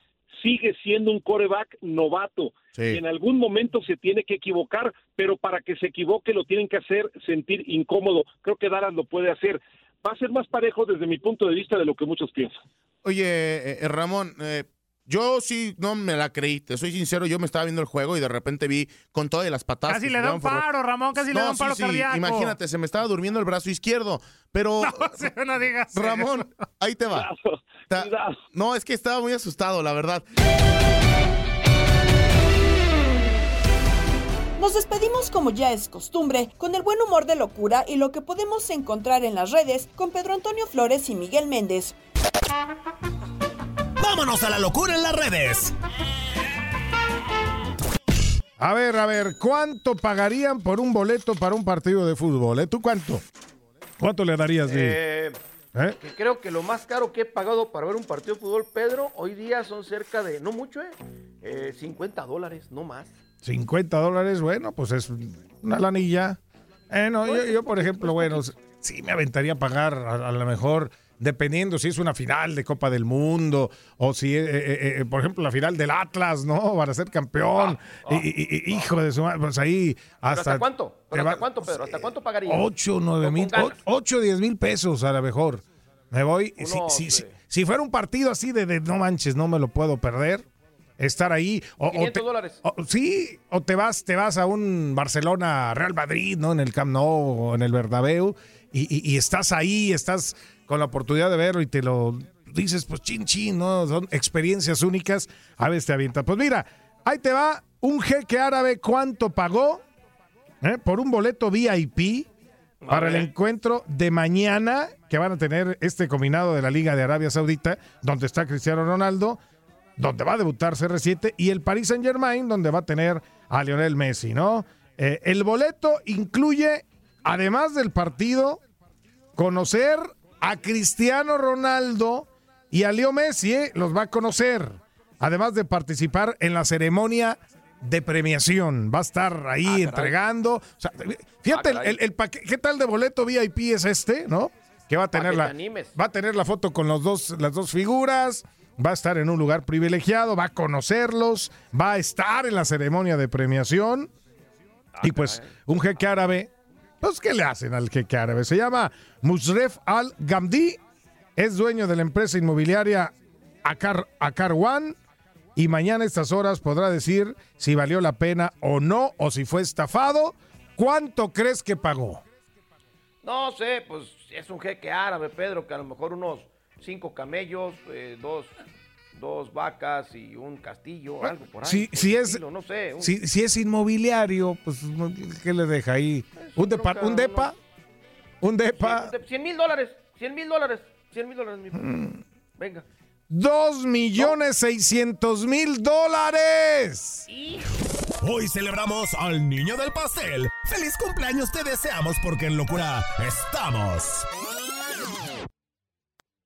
sigue 0.42 0.76
siendo 0.84 1.12
un 1.12 1.20
coreback 1.20 1.78
novato. 1.82 2.54
En 2.78 3.06
algún 3.06 3.38
momento 3.38 3.82
se 3.84 3.96
tiene 3.96 4.24
que 4.24 4.34
equivocar, 4.34 4.94
pero 5.16 5.38
para 5.38 5.62
que 5.62 5.78
se 5.78 5.88
equivoque 5.88 6.34
lo 6.34 6.44
tienen 6.44 6.68
que 6.68 6.78
hacer 6.78 7.10
sentir 7.26 7.64
incómodo. 7.68 8.26
Creo 8.42 8.58
que 8.58 8.70
Dallas 8.70 8.94
lo 8.94 9.06
puede 9.06 9.32
hacer. 9.32 9.62
Va 10.06 10.12
a 10.12 10.18
ser 10.18 10.30
más 10.30 10.48
parejo 10.48 10.86
desde 10.86 11.08
mi 11.08 11.18
punto 11.18 11.48
de 11.48 11.56
vista 11.56 11.78
de 11.78 11.86
lo 11.86 11.96
que 11.96 12.06
muchos 12.06 12.32
piensan. 12.32 12.64
Oye, 13.04 13.24
eh, 13.24 13.78
eh, 13.82 13.88
Ramón, 13.88 14.34
eh, 14.42 14.64
yo 15.06 15.40
sí 15.42 15.76
no 15.78 15.94
me 15.96 16.16
la 16.16 16.32
creí, 16.34 16.60
te 16.62 16.78
soy 16.78 16.92
sincero, 16.92 17.26
yo 17.26 17.38
me 17.40 17.46
estaba 17.46 17.66
viendo 17.66 17.82
el 17.82 17.88
juego 17.88 18.18
y 18.18 18.20
de 18.20 18.28
repente 18.28 18.68
vi 18.68 18.90
con 19.12 19.30
todas 19.30 19.50
las 19.52 19.64
patadas. 19.64 19.98
Casi 19.98 20.10
le 20.10 20.20
da 20.22 20.34
un 20.34 20.42
por- 20.42 20.52
paro, 20.52 20.82
Ramón, 20.84 21.14
casi 21.14 21.28
le 21.28 21.34
No, 21.36 21.42
da 21.46 21.50
un 21.52 21.56
sí, 21.56 21.60
paro 21.64 21.76
sí, 21.76 21.84
cardíaco. 21.84 22.18
Imagínate, 22.18 22.68
se 22.68 22.78
me 22.78 22.86
estaba 22.86 23.08
durmiendo 23.08 23.40
el 23.40 23.46
brazo 23.46 23.70
izquierdo, 23.70 24.22
pero 24.52 24.82
No, 25.36 25.46
no 25.46 25.60
digas 25.60 25.92
eso. 25.92 26.02
Ramón, 26.02 26.54
ahí 26.80 26.96
te 26.96 27.06
va. 27.06 27.30
Ta- 27.88 28.06
No, 28.54 28.76
es 28.76 28.84
que 28.84 28.94
estaba 28.94 29.22
muy 29.22 29.34
asustado, 29.34 29.84
la 29.84 29.94
verdad. 29.94 30.24
Nos 34.60 34.74
despedimos 34.74 35.30
como 35.30 35.52
ya 35.52 35.72
es 35.74 35.90
costumbre, 35.90 36.50
con 36.58 36.74
el 36.74 36.82
buen 36.82 37.00
humor 37.00 37.28
de 37.28 37.36
locura 37.36 37.86
y 37.88 37.98
lo 37.98 38.12
que 38.12 38.22
podemos 38.22 38.68
encontrar 38.72 39.24
en 39.24 39.36
las 39.36 39.52
redes 39.52 39.90
con 39.96 40.10
Pedro 40.10 40.34
Antonio 40.34 40.66
Flores 40.66 41.08
y 41.10 41.16
Miguel 41.16 41.46
Méndez. 41.46 41.94
Vámonos 44.18 44.44
a 44.44 44.50
la 44.50 44.60
locura 44.60 44.96
en 44.96 45.04
las 45.04 45.14
redes. 45.14 45.74
A 48.58 48.74
ver, 48.74 48.96
a 48.96 49.06
ver, 49.06 49.36
¿cuánto 49.38 49.94
pagarían 49.98 50.62
por 50.62 50.80
un 50.80 50.94
boleto 50.94 51.36
para 51.36 51.54
un 51.54 51.66
partido 51.66 52.08
de 52.08 52.16
fútbol? 52.16 52.60
eh? 52.60 52.68
¿Tú 52.68 52.82
cuánto? 52.82 53.20
¿Cuánto 54.00 54.24
le 54.24 54.38
darías? 54.38 54.72
Di? 54.72 54.78
Eh, 54.80 55.32
¿Eh? 55.74 55.98
que 56.00 56.16
creo 56.16 56.40
que 56.40 56.50
lo 56.50 56.64
más 56.64 56.86
caro 56.86 57.12
que 57.12 57.22
he 57.22 57.26
pagado 57.26 57.74
para 57.74 57.88
ver 57.88 57.98
un 57.98 58.06
partido 58.06 58.36
de 58.36 58.40
fútbol, 58.40 58.66
Pedro, 58.74 59.12
hoy 59.16 59.34
día 59.36 59.66
son 59.66 59.84
cerca 59.84 60.24
de, 60.24 60.40
no 60.40 60.54
mucho, 60.54 60.82
eh, 60.82 60.92
eh 61.42 61.74
50 61.78 62.26
dólares, 62.26 62.72
no 62.72 62.86
más. 62.86 63.10
50 63.42 64.00
dólares, 64.00 64.40
bueno, 64.40 64.72
pues 64.72 64.94
es 64.94 65.12
una 65.62 65.78
lanilla. 65.78 66.40
Eh, 66.90 67.10
no, 67.12 67.28
yo, 67.28 67.44
yo, 67.44 67.64
por 67.64 67.80
ejemplo, 67.80 68.14
bueno, 68.14 68.40
sí 68.80 69.04
me 69.04 69.12
aventaría 69.12 69.52
a 69.52 69.60
pagar 69.60 69.94
a, 69.94 70.30
a 70.30 70.32
lo 70.32 70.46
mejor 70.46 70.90
dependiendo 71.20 71.78
si 71.80 71.88
es 71.88 71.98
una 71.98 72.14
final 72.14 72.56
de 72.56 72.64
Copa 72.64 72.90
del 72.90 73.06
Mundo 73.06 73.70
o 73.98 74.14
si, 74.14 74.36
eh, 74.36 74.44
eh, 74.46 74.96
eh, 75.00 75.06
por 75.06 75.22
ejemplo, 75.22 75.44
la 75.44 75.52
final 75.52 75.78
del 75.78 75.92
Atlas, 75.92 76.46
¿no? 76.46 76.76
Para 76.76 76.94
ser 76.94 77.10
campeón. 77.10 77.78
Y- 78.12 78.70
y- 78.72 78.74
hijo 78.76 79.02
de 79.02 79.12
su 79.12 79.24
madre, 79.24 79.40
pues 79.40 79.58
ahí 79.58 79.94
¿Pero 79.96 80.08
hasta... 80.22 80.60
cuánto? 80.60 80.90
te 80.90 81.06
¿Pero 81.12 81.24
va- 81.24 81.32
hasta 81.32 81.40
cuánto, 81.40 81.62
Pedro? 81.62 81.84
¿Hasta 81.86 82.00
cuánto 82.00 82.22
pagaría? 82.22 82.52
8, 82.54 83.00
9 83.02 83.32
mil, 83.32 83.50
Con 83.52 83.64
ganas. 83.70 83.78
8, 83.86 84.20
10 84.20 84.40
mil 84.40 84.58
pesos 84.58 85.04
a 85.04 85.12
lo 85.14 85.22
mejor. 85.22 85.62
Me 86.10 86.24
voy. 86.24 86.54
Si, 86.66 86.78
Unos, 86.78 86.96
si- 86.96 87.12
si- 87.12 87.26
si 87.48 87.66
fuera 87.66 87.82
un 87.82 87.92
partido 87.92 88.32
así 88.32 88.52
de, 88.52 88.66
de 88.66 88.80
no 88.82 88.98
manches, 88.98 89.36
no 89.36 89.48
me 89.48 89.60
lo 89.60 89.68
puedo 89.70 89.98
perder. 89.98 90.46
Estar 90.98 91.34
ahí. 91.34 91.62
O, 91.78 91.88
o 91.88 91.92
500 91.92 92.14
te- 92.14 92.26
dólares. 92.26 92.60
o- 92.64 92.74
sí, 92.88 93.38
o 93.50 93.62
te 93.62 93.76
vas, 93.76 94.06
te 94.06 94.16
vas 94.16 94.38
a 94.38 94.46
un 94.46 94.94
Barcelona 94.96 95.74
Real 95.74 95.94
Madrid, 95.94 96.38
¿no? 96.38 96.54
En 96.54 96.62
el 96.62 96.72
Camp 96.72 96.92
Nou 96.92 97.04
o 97.50 97.56
en 97.56 97.62
el 97.64 97.74
Bernabéu 97.74 98.34
y, 98.72 98.84
y- 98.84 99.02
y 99.14 99.18
estás 99.18 99.52
ahí, 99.52 99.92
estás 99.92 100.38
con 100.66 100.80
la 100.80 100.86
oportunidad 100.86 101.30
de 101.30 101.38
verlo 101.38 101.62
y 101.62 101.68
te 101.68 101.82
lo 101.82 102.18
dices, 102.54 102.86
pues 102.86 103.02
chin 103.02 103.26
chin, 103.26 103.58
¿no? 103.58 103.86
Son 103.88 104.08
experiencias 104.12 104.82
únicas. 104.82 105.28
A 105.58 105.70
veces 105.70 105.86
te 105.86 105.94
avienta. 105.94 106.24
Pues 106.24 106.38
mira, 106.38 106.66
ahí 107.04 107.20
te 107.20 107.32
va 107.32 107.64
un 107.82 108.02
jeque 108.02 108.40
árabe, 108.40 108.80
¿cuánto 108.80 109.30
pagó? 109.30 109.82
¿eh? 110.62 110.78
Por 110.84 111.00
un 111.00 111.12
boleto 111.12 111.52
VIP 111.52 112.28
para 112.88 113.10
el 113.10 113.16
encuentro 113.16 113.84
de 113.88 114.12
mañana 114.12 114.90
que 115.10 115.18
van 115.18 115.32
a 115.32 115.38
tener 115.38 115.78
este 115.82 116.08
combinado 116.08 116.56
de 116.56 116.62
la 116.62 116.72
Liga 116.72 116.96
de 116.96 117.04
Arabia 117.04 117.30
Saudita, 117.30 117.78
donde 118.02 118.26
está 118.26 118.46
Cristiano 118.46 118.86
Ronaldo, 118.86 119.40
donde 119.98 120.24
va 120.24 120.34
a 120.34 120.38
debutar 120.38 120.74
CR7, 120.74 121.34
y 121.38 121.50
el 121.50 121.62
Paris 121.62 121.88
Saint 121.88 122.04
Germain, 122.04 122.48
donde 122.48 122.70
va 122.70 122.80
a 122.80 122.86
tener 122.86 123.22
a 123.50 123.64
Lionel 123.64 123.96
Messi, 123.96 124.34
¿no? 124.34 124.66
Eh, 124.98 125.20
el 125.24 125.44
boleto 125.44 126.00
incluye, 126.06 126.86
además 127.24 127.74
del 127.76 127.92
partido, 127.92 128.60
conocer 129.36 130.00
a 130.50 130.58
Cristiano 130.58 131.38
Ronaldo 131.38 132.28
y 132.70 132.84
a 132.84 132.92
Leo 132.92 133.12
Messi, 133.14 133.54
¿eh? 133.54 133.72
los 133.76 133.96
va 133.96 134.04
a 134.04 134.08
conocer, 134.08 134.70
además 135.20 135.54
de 135.54 135.66
participar 135.66 136.36
en 136.40 136.54
la 136.54 136.66
ceremonia 136.66 137.38
de 137.82 138.02
premiación. 138.02 138.92
Va 138.94 139.00
a 139.00 139.02
estar 139.02 139.48
ahí 139.48 139.84
entregando. 139.84 140.56
o 140.56 140.62
sea, 140.78 140.92
fíjate, 141.42 141.70
Ah, 141.78 141.84
el, 141.84 141.98
el- 142.00 142.16
¿qué 142.16 142.58
tal 142.58 142.78
de 142.78 142.86
boleto 142.86 143.26
VIP 143.26 143.74
es 143.74 143.86
este, 143.86 144.26
no? 144.28 144.52
Que 144.90 144.98
va 144.98 145.06
a 145.06 145.08
tener 145.12 145.36
la, 145.36 145.54
va 146.00 146.06
a 146.06 146.12
tener 146.12 146.36
la 146.36 146.46
foto 146.46 146.72
con 146.72 146.88
los 146.88 147.02
dos, 147.04 147.36
las 147.40 147.54
dos 147.54 147.72
figuras, 147.72 148.44
va 148.84 148.92
a 148.92 148.94
estar 148.94 149.18
en 149.18 149.30
un 149.30 149.40
lugar 149.40 149.66
privilegiado, 149.66 150.36
va 150.36 150.46
a 150.46 150.50
conocerlos, 150.50 151.52
va 151.80 151.94
a 151.94 151.98
estar 151.98 152.46
en 152.46 152.56
la 152.56 152.66
ceremonia 152.66 153.18
de 153.18 153.28
premiación. 153.28 154.10
y 155.04 155.12
pues 155.12 155.42
un 155.66 155.80
jeque 155.80 156.06
árabe, 156.08 156.50
pues 157.06 157.20
¿qué 157.20 157.36
le 157.36 157.44
hacen 157.44 157.76
al 157.76 157.92
jeque 157.92 158.18
árabe? 158.18 158.44
Se 158.46 158.58
llama 158.58 158.92
Musref 159.22 159.78
Al 159.86 160.16
Gamdi, 160.18 160.76
es 161.36 161.56
dueño 161.56 161.86
de 161.86 161.96
la 161.96 162.02
empresa 162.02 162.40
inmobiliaria 162.40 163.14
Akar, 163.64 164.08
Akar 164.20 164.54
One 164.54 164.96
y 165.56 165.68
mañana 165.68 166.04
a 166.04 166.08
estas 166.08 166.32
horas 166.32 166.62
podrá 166.62 166.90
decir 166.90 167.36
si 167.58 167.76
valió 167.76 168.02
la 168.02 168.14
pena 168.14 168.54
o 168.60 168.80
no, 168.80 169.12
o 169.18 169.30
si 169.30 169.46
fue 169.46 169.62
estafado. 169.62 170.34
¿Cuánto 170.76 171.32
crees 171.32 171.62
que 171.62 171.78
pagó? 171.78 172.24
No 173.22 173.52
sé, 173.52 173.84
pues 173.88 174.12
es 174.32 174.50
un 174.50 174.60
jeque 174.60 174.92
árabe, 174.92 175.30
Pedro, 175.30 175.68
que 175.68 175.76
a 175.76 175.78
lo 175.78 175.84
mejor 175.84 176.12
unos 176.12 176.40
cinco 176.82 177.14
camellos, 177.14 177.76
eh, 177.90 178.18
dos, 178.20 178.48
dos 179.20 179.52
vacas 179.54 180.14
y 180.16 180.36
un 180.36 180.58
castillo, 180.58 181.24
algo 181.26 181.46
por 181.46 181.64
ahí. 181.64 181.70
Si, 181.70 181.88
por 181.88 181.98
si 181.98 182.16
el 182.16 182.22
es, 182.22 182.28
estilo, 182.30 182.52
no 182.52 182.62
sé. 182.62 182.94
un- 182.94 183.02
si, 183.02 183.28
si 183.28 183.44
es 183.44 183.58
inmobiliario, 183.58 184.58
pues 184.64 184.80
¿qué 185.44 185.54
le 185.54 185.66
deja 185.66 185.94
ahí? 185.94 186.24
¿Un, 186.56 186.70
depa- 186.70 187.02
un 187.02 187.16
depa? 187.16 187.54
¿Un 188.42 188.58
depa? 188.58 189.10
Cien 189.28 189.44
mil 189.44 189.58
dólares, 189.58 189.90
cien 190.18 190.36
mil 190.36 190.48
dólares, 190.48 190.80
cien 191.14 191.28
mil 191.28 191.38
dólares. 191.38 191.72
Mm. 191.74 192.08
Venga. 192.56 192.84
Dos 193.28 193.86
millones 193.86 194.58
seiscientos 194.58 195.48
mil 195.48 195.82
dólares. 195.82 197.26
Hoy 198.22 198.48
celebramos 198.48 199.14
al 199.16 199.50
niño 199.50 199.76
del 199.78 199.92
pastel. 199.92 200.48
¡Feliz 200.70 200.96
cumpleaños 200.98 201.52
te 201.52 201.64
deseamos 201.64 202.16
porque 202.24 202.46
en 202.48 202.58
locura 202.58 203.04
estamos! 203.28 204.26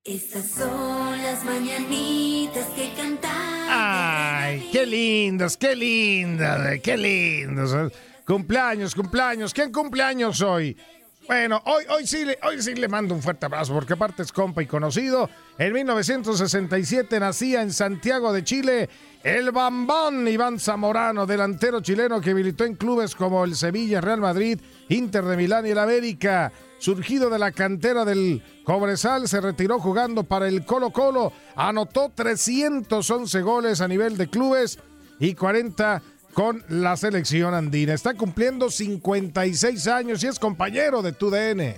Estas 0.09 0.47
son 0.47 1.21
las 1.21 1.45
mañanitas 1.45 2.65
que 2.75 2.91
cantan. 2.97 3.31
Ay, 3.69 4.67
qué 4.71 4.83
lindos, 4.83 5.55
qué 5.55 5.75
lindas, 5.75 6.79
qué 6.81 6.97
lindos. 6.97 7.93
Cumpleaños, 8.25 8.95
cumpleaños. 8.95 9.53
¿Quién 9.53 9.71
cumpleaños 9.71 10.41
hoy? 10.41 10.75
Bueno, 11.27 11.61
hoy, 11.65 11.83
hoy, 11.91 12.07
sí, 12.07 12.25
le, 12.25 12.39
hoy 12.41 12.59
sí 12.59 12.73
le 12.73 12.87
mando 12.87 13.13
un 13.13 13.21
fuerte 13.21 13.45
abrazo 13.45 13.71
porque 13.71 13.93
aparte 13.93 14.23
es 14.23 14.31
compa 14.31 14.63
y 14.63 14.65
conocido. 14.65 15.29
En 15.59 15.73
1967 15.73 17.19
nacía 17.19 17.61
en 17.61 17.71
Santiago 17.71 18.33
de 18.33 18.43
Chile 18.43 18.89
el 19.21 19.51
Bambán 19.51 20.27
Iván 20.27 20.59
Zamorano, 20.59 21.27
delantero 21.27 21.81
chileno 21.81 22.19
que 22.19 22.33
militó 22.33 22.63
en 22.63 22.73
clubes 22.73 23.13
como 23.13 23.43
el 23.43 23.55
Sevilla, 23.55 24.01
Real 24.01 24.21
Madrid, 24.21 24.59
Inter 24.87 25.23
de 25.25 25.37
Milán 25.37 25.67
y 25.67 25.69
el 25.69 25.77
América. 25.77 26.51
Surgido 26.79 27.29
de 27.29 27.37
la 27.37 27.51
cantera 27.51 28.05
del 28.05 28.41
Cobresal, 28.63 29.27
se 29.27 29.41
retiró 29.41 29.79
jugando 29.79 30.23
para 30.23 30.47
el 30.47 30.65
Colo 30.65 30.91
Colo, 30.91 31.33
anotó 31.55 32.09
311 32.15 33.41
goles 33.41 33.81
a 33.81 33.87
nivel 33.87 34.17
de 34.17 34.29
clubes 34.29 34.79
y 35.19 35.35
40 35.35 36.01
con 36.33 36.63
la 36.69 36.95
selección 36.95 37.53
andina. 37.53 37.93
Está 37.93 38.13
cumpliendo 38.13 38.69
56 38.69 39.87
años 39.87 40.23
y 40.23 40.27
es 40.27 40.39
compañero 40.39 41.01
de 41.01 41.11
TUDN. 41.11 41.75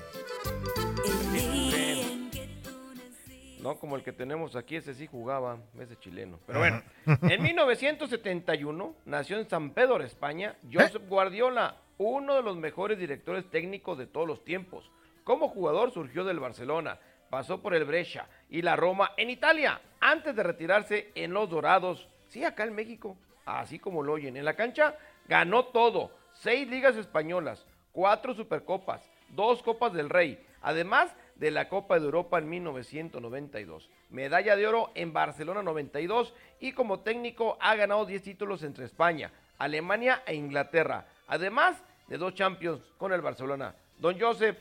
No 3.62 3.76
como 3.78 3.96
el 3.96 4.04
que 4.04 4.12
tenemos 4.12 4.56
aquí, 4.56 4.76
ese 4.76 4.94
sí 4.94 5.08
jugaba, 5.08 5.58
ese 5.80 5.96
chileno. 5.98 6.40
Pero 6.46 6.60
bueno, 6.60 6.82
en 7.06 7.42
1971 7.42 8.96
nació 9.06 9.40
en 9.40 9.50
San 9.50 9.72
Pedro, 9.72 10.04
España, 10.04 10.56
Josep 10.72 11.08
Guardiola, 11.08 11.78
uno 12.02 12.34
de 12.34 12.42
los 12.42 12.58
mejores 12.58 12.98
directores 12.98 13.46
técnicos 13.52 13.98
de 13.98 14.08
todos 14.08 14.28
los 14.28 14.44
tiempos. 14.44 14.90
Como 15.24 15.50
jugador 15.50 15.92
surgió 15.92 16.24
del 16.24 16.40
Barcelona, 16.40 17.00
pasó 17.30 17.62
por 17.62 17.76
el 17.76 17.86
Brescia 17.86 18.28
y 18.50 18.64
la 18.64 18.76
Roma 18.76 19.12
en 19.18 19.30
Italia, 19.30 19.80
antes 20.00 20.36
de 20.36 20.42
retirarse 20.42 21.12
en 21.14 21.32
los 21.32 21.50
Dorados, 21.50 22.08
sí, 22.28 22.44
acá 22.44 22.64
en 22.64 22.74
México, 22.74 23.18
así 23.46 23.78
como 23.78 24.02
lo 24.02 24.14
oyen. 24.14 24.36
En 24.36 24.46
la 24.46 24.56
cancha 24.56 24.96
ganó 25.28 25.66
todo, 25.66 26.10
seis 26.34 26.68
ligas 26.68 26.96
españolas, 26.96 27.68
cuatro 27.92 28.34
supercopas, 28.34 29.08
dos 29.30 29.62
copas 29.62 29.94
del 29.94 30.10
Rey, 30.10 30.44
además 30.64 31.16
de 31.36 31.52
la 31.52 31.70
Copa 31.70 32.00
de 32.00 32.06
Europa 32.06 32.40
en 32.40 32.50
1992. 32.50 33.92
Medalla 34.10 34.56
de 34.56 34.68
oro 34.68 34.90
en 34.96 35.14
Barcelona 35.14 35.62
92 35.62 36.34
y 36.60 36.72
como 36.72 37.02
técnico 37.02 37.60
ha 37.62 37.76
ganado 37.76 38.08
10 38.08 38.24
títulos 38.24 38.64
entre 38.64 38.86
España, 38.86 39.32
Alemania 39.60 40.24
e 40.26 40.34
Inglaterra, 40.34 41.06
además 41.28 41.84
de 42.12 42.18
dos 42.18 42.36
Champions 42.36 42.82
con 42.98 43.14
el 43.14 43.22
Barcelona. 43.22 43.74
Don 43.98 44.20
Joseph, 44.20 44.58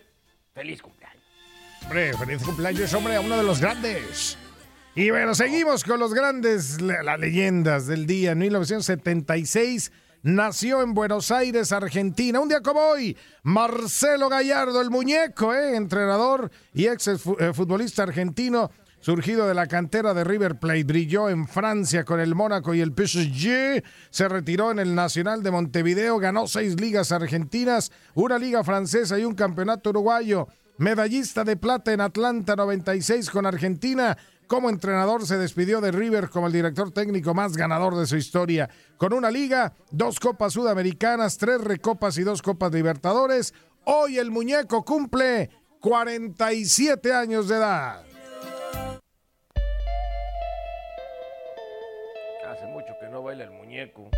feliz 0.55 0.80
cumpleaños. 0.80 1.24
Hombre, 1.82 2.16
feliz 2.16 2.44
cumpleaños, 2.44 2.94
hombre, 2.94 3.16
a 3.16 3.20
uno 3.20 3.36
de 3.38 3.42
los 3.42 3.61
grandes. 3.61 4.38
Y 4.94 5.11
bueno, 5.11 5.34
seguimos 5.34 5.82
con 5.82 5.98
los 5.98 6.14
grandes, 6.14 6.80
las 6.80 7.18
leyendas 7.18 7.88
del 7.88 8.07
día. 8.07 8.32
En 8.32 8.38
1976 8.38 9.90
nació 10.22 10.82
en 10.82 10.94
Buenos 10.94 11.32
Aires, 11.32 11.72
Argentina. 11.72 12.38
Un 12.38 12.51
día 12.51 12.61
como 12.61 12.82
hoy, 12.82 13.16
Marcelo 13.42 14.28
Gallardo, 14.28 14.80
el 14.80 14.90
muñeco, 14.90 15.53
¿eh? 15.53 15.74
entrenador 15.74 16.53
y 16.72 16.86
ex 16.86 17.09
eh, 17.09 17.18
futbolista 17.53 18.05
argentino, 18.05 18.70
surgido 19.01 19.48
de 19.48 19.55
la 19.55 19.66
cantera 19.66 20.14
de 20.14 20.24
River 20.24 20.59
Plate. 20.59 20.84
Brilló 20.84 21.28
en 21.28 21.48
Francia 21.48 22.05
con 22.05 22.20
el 22.20 22.34
Mónaco 22.34 22.74
y 22.74 22.80
el 22.80 22.92
PSG. 22.92 23.82
Se 24.11 24.28
retiró 24.28 24.70
en 24.70 24.78
el 24.78 24.94
Nacional 24.94 25.42
de 25.42 25.51
Montevideo. 25.51 26.18
Ganó 26.18 26.46
seis 26.46 26.80
ligas 26.80 27.12
argentinas, 27.12 27.90
una 28.14 28.38
liga 28.38 28.62
francesa 28.62 29.18
y 29.18 29.24
un 29.24 29.34
campeonato 29.34 29.90
uruguayo. 29.90 30.48
Medallista 30.78 31.44
de 31.44 31.57
plata 31.57 31.92
en 31.92 32.01
Atlanta 32.01 32.57
96 32.57 33.30
con 33.30 33.46
Argentina. 33.46 34.16
Como 34.46 34.68
entrenador 34.68 35.26
se 35.26 35.38
despidió 35.38 35.80
de 35.80 35.92
River 35.92 36.28
como 36.28 36.48
el 36.48 36.53
director 36.53 36.90
técnico 36.90 37.34
más 37.34 37.57
ganador 37.57 37.96
de 37.96 38.07
su 38.07 38.16
historia. 38.16 38.68
Con 38.96 39.12
una 39.12 39.30
liga, 39.30 39.74
dos 39.92 40.18
copas 40.18 40.55
sudamericanas, 40.55 41.38
tres 41.38 41.61
recopas 41.61 42.18
y 42.18 42.24
dos 42.24 42.42
copas 42.42 42.72
libertadores. 42.72 43.55
Hoy 43.84 44.18
el 44.18 44.30
muñeco 44.30 44.84
cumple 44.84 45.51
47 45.80 47.12
años 47.12 47.48
de 47.48 47.57
edad. 47.57 48.10
El 53.41 53.51
muñeco. 53.51 54.11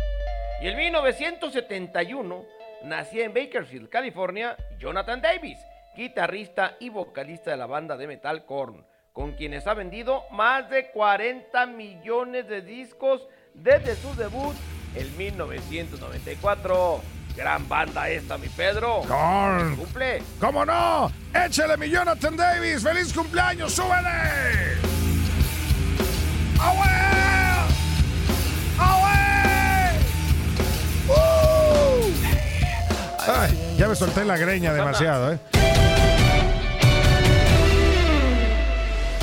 Y 0.61 0.67
en 0.69 0.77
1971 0.77 2.45
nacía 2.83 3.25
en 3.25 3.33
Bakersfield, 3.33 3.89
California, 3.89 4.55
Jonathan 4.79 5.21
Davis, 5.21 5.57
guitarrista 5.95 6.75
y 6.79 6.89
vocalista 6.89 7.51
de 7.51 7.57
la 7.57 7.65
banda 7.65 7.97
de 7.97 8.07
metal 8.07 8.45
Korn, 8.45 8.85
con 9.11 9.33
quienes 9.33 9.67
ha 9.67 9.73
vendido 9.73 10.23
más 10.31 10.69
de 10.69 10.89
40 10.91 11.65
millones 11.67 12.47
de 12.47 12.61
discos 12.61 13.27
desde 13.53 13.95
su 13.95 14.15
debut 14.15 14.55
en 14.95 15.15
1994. 15.17 17.01
Gran 17.35 17.67
banda 17.67 18.09
esta, 18.09 18.37
mi 18.37 18.47
Pedro. 18.47 19.01
Con- 19.07 19.75
Cumple. 19.75 20.21
¿Cómo 20.39 20.63
no? 20.65 21.11
¡Échale 21.33 21.77
mi 21.77 21.89
Jonathan 21.89 22.37
Davis! 22.37 22.83
¡Feliz 22.83 23.11
cumpleaños! 23.11 23.73
¡Súbele! 23.73 24.77
¡Away! 26.61 27.12
Ay, 33.27 33.75
ya 33.77 33.87
me 33.87 33.95
solté 33.95 34.25
la 34.25 34.37
greña 34.37 34.73
demasiado, 34.73 35.33
¿eh? 35.33 35.39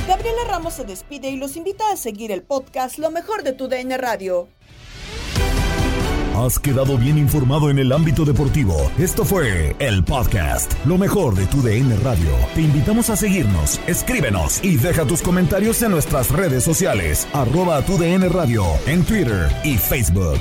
Gabriela 0.08 0.42
Ramos 0.48 0.74
se 0.74 0.84
despide 0.84 1.30
y 1.30 1.36
los 1.36 1.56
invita 1.56 1.84
a 1.92 1.96
seguir 1.96 2.32
el 2.32 2.42
podcast 2.42 2.98
Lo 2.98 3.10
mejor 3.10 3.42
de 3.42 3.52
tu 3.52 3.68
DN 3.68 3.96
Radio. 3.98 4.48
Has 6.36 6.58
quedado 6.58 6.96
bien 6.96 7.18
informado 7.18 7.68
en 7.68 7.78
el 7.78 7.92
ámbito 7.92 8.24
deportivo. 8.24 8.90
Esto 8.98 9.26
fue 9.26 9.76
el 9.78 10.02
podcast, 10.04 10.72
lo 10.86 10.96
mejor 10.96 11.34
de 11.34 11.44
tu 11.46 11.60
DN 11.60 11.94
Radio. 11.96 12.30
Te 12.54 12.62
invitamos 12.62 13.10
a 13.10 13.16
seguirnos, 13.16 13.78
escríbenos 13.86 14.64
y 14.64 14.76
deja 14.76 15.04
tus 15.04 15.20
comentarios 15.20 15.82
en 15.82 15.90
nuestras 15.90 16.30
redes 16.30 16.64
sociales, 16.64 17.28
arroba 17.34 17.82
tu 17.82 17.98
DN 17.98 18.26
Radio, 18.30 18.64
en 18.86 19.04
Twitter 19.04 19.50
y 19.64 19.76
Facebook. 19.76 20.40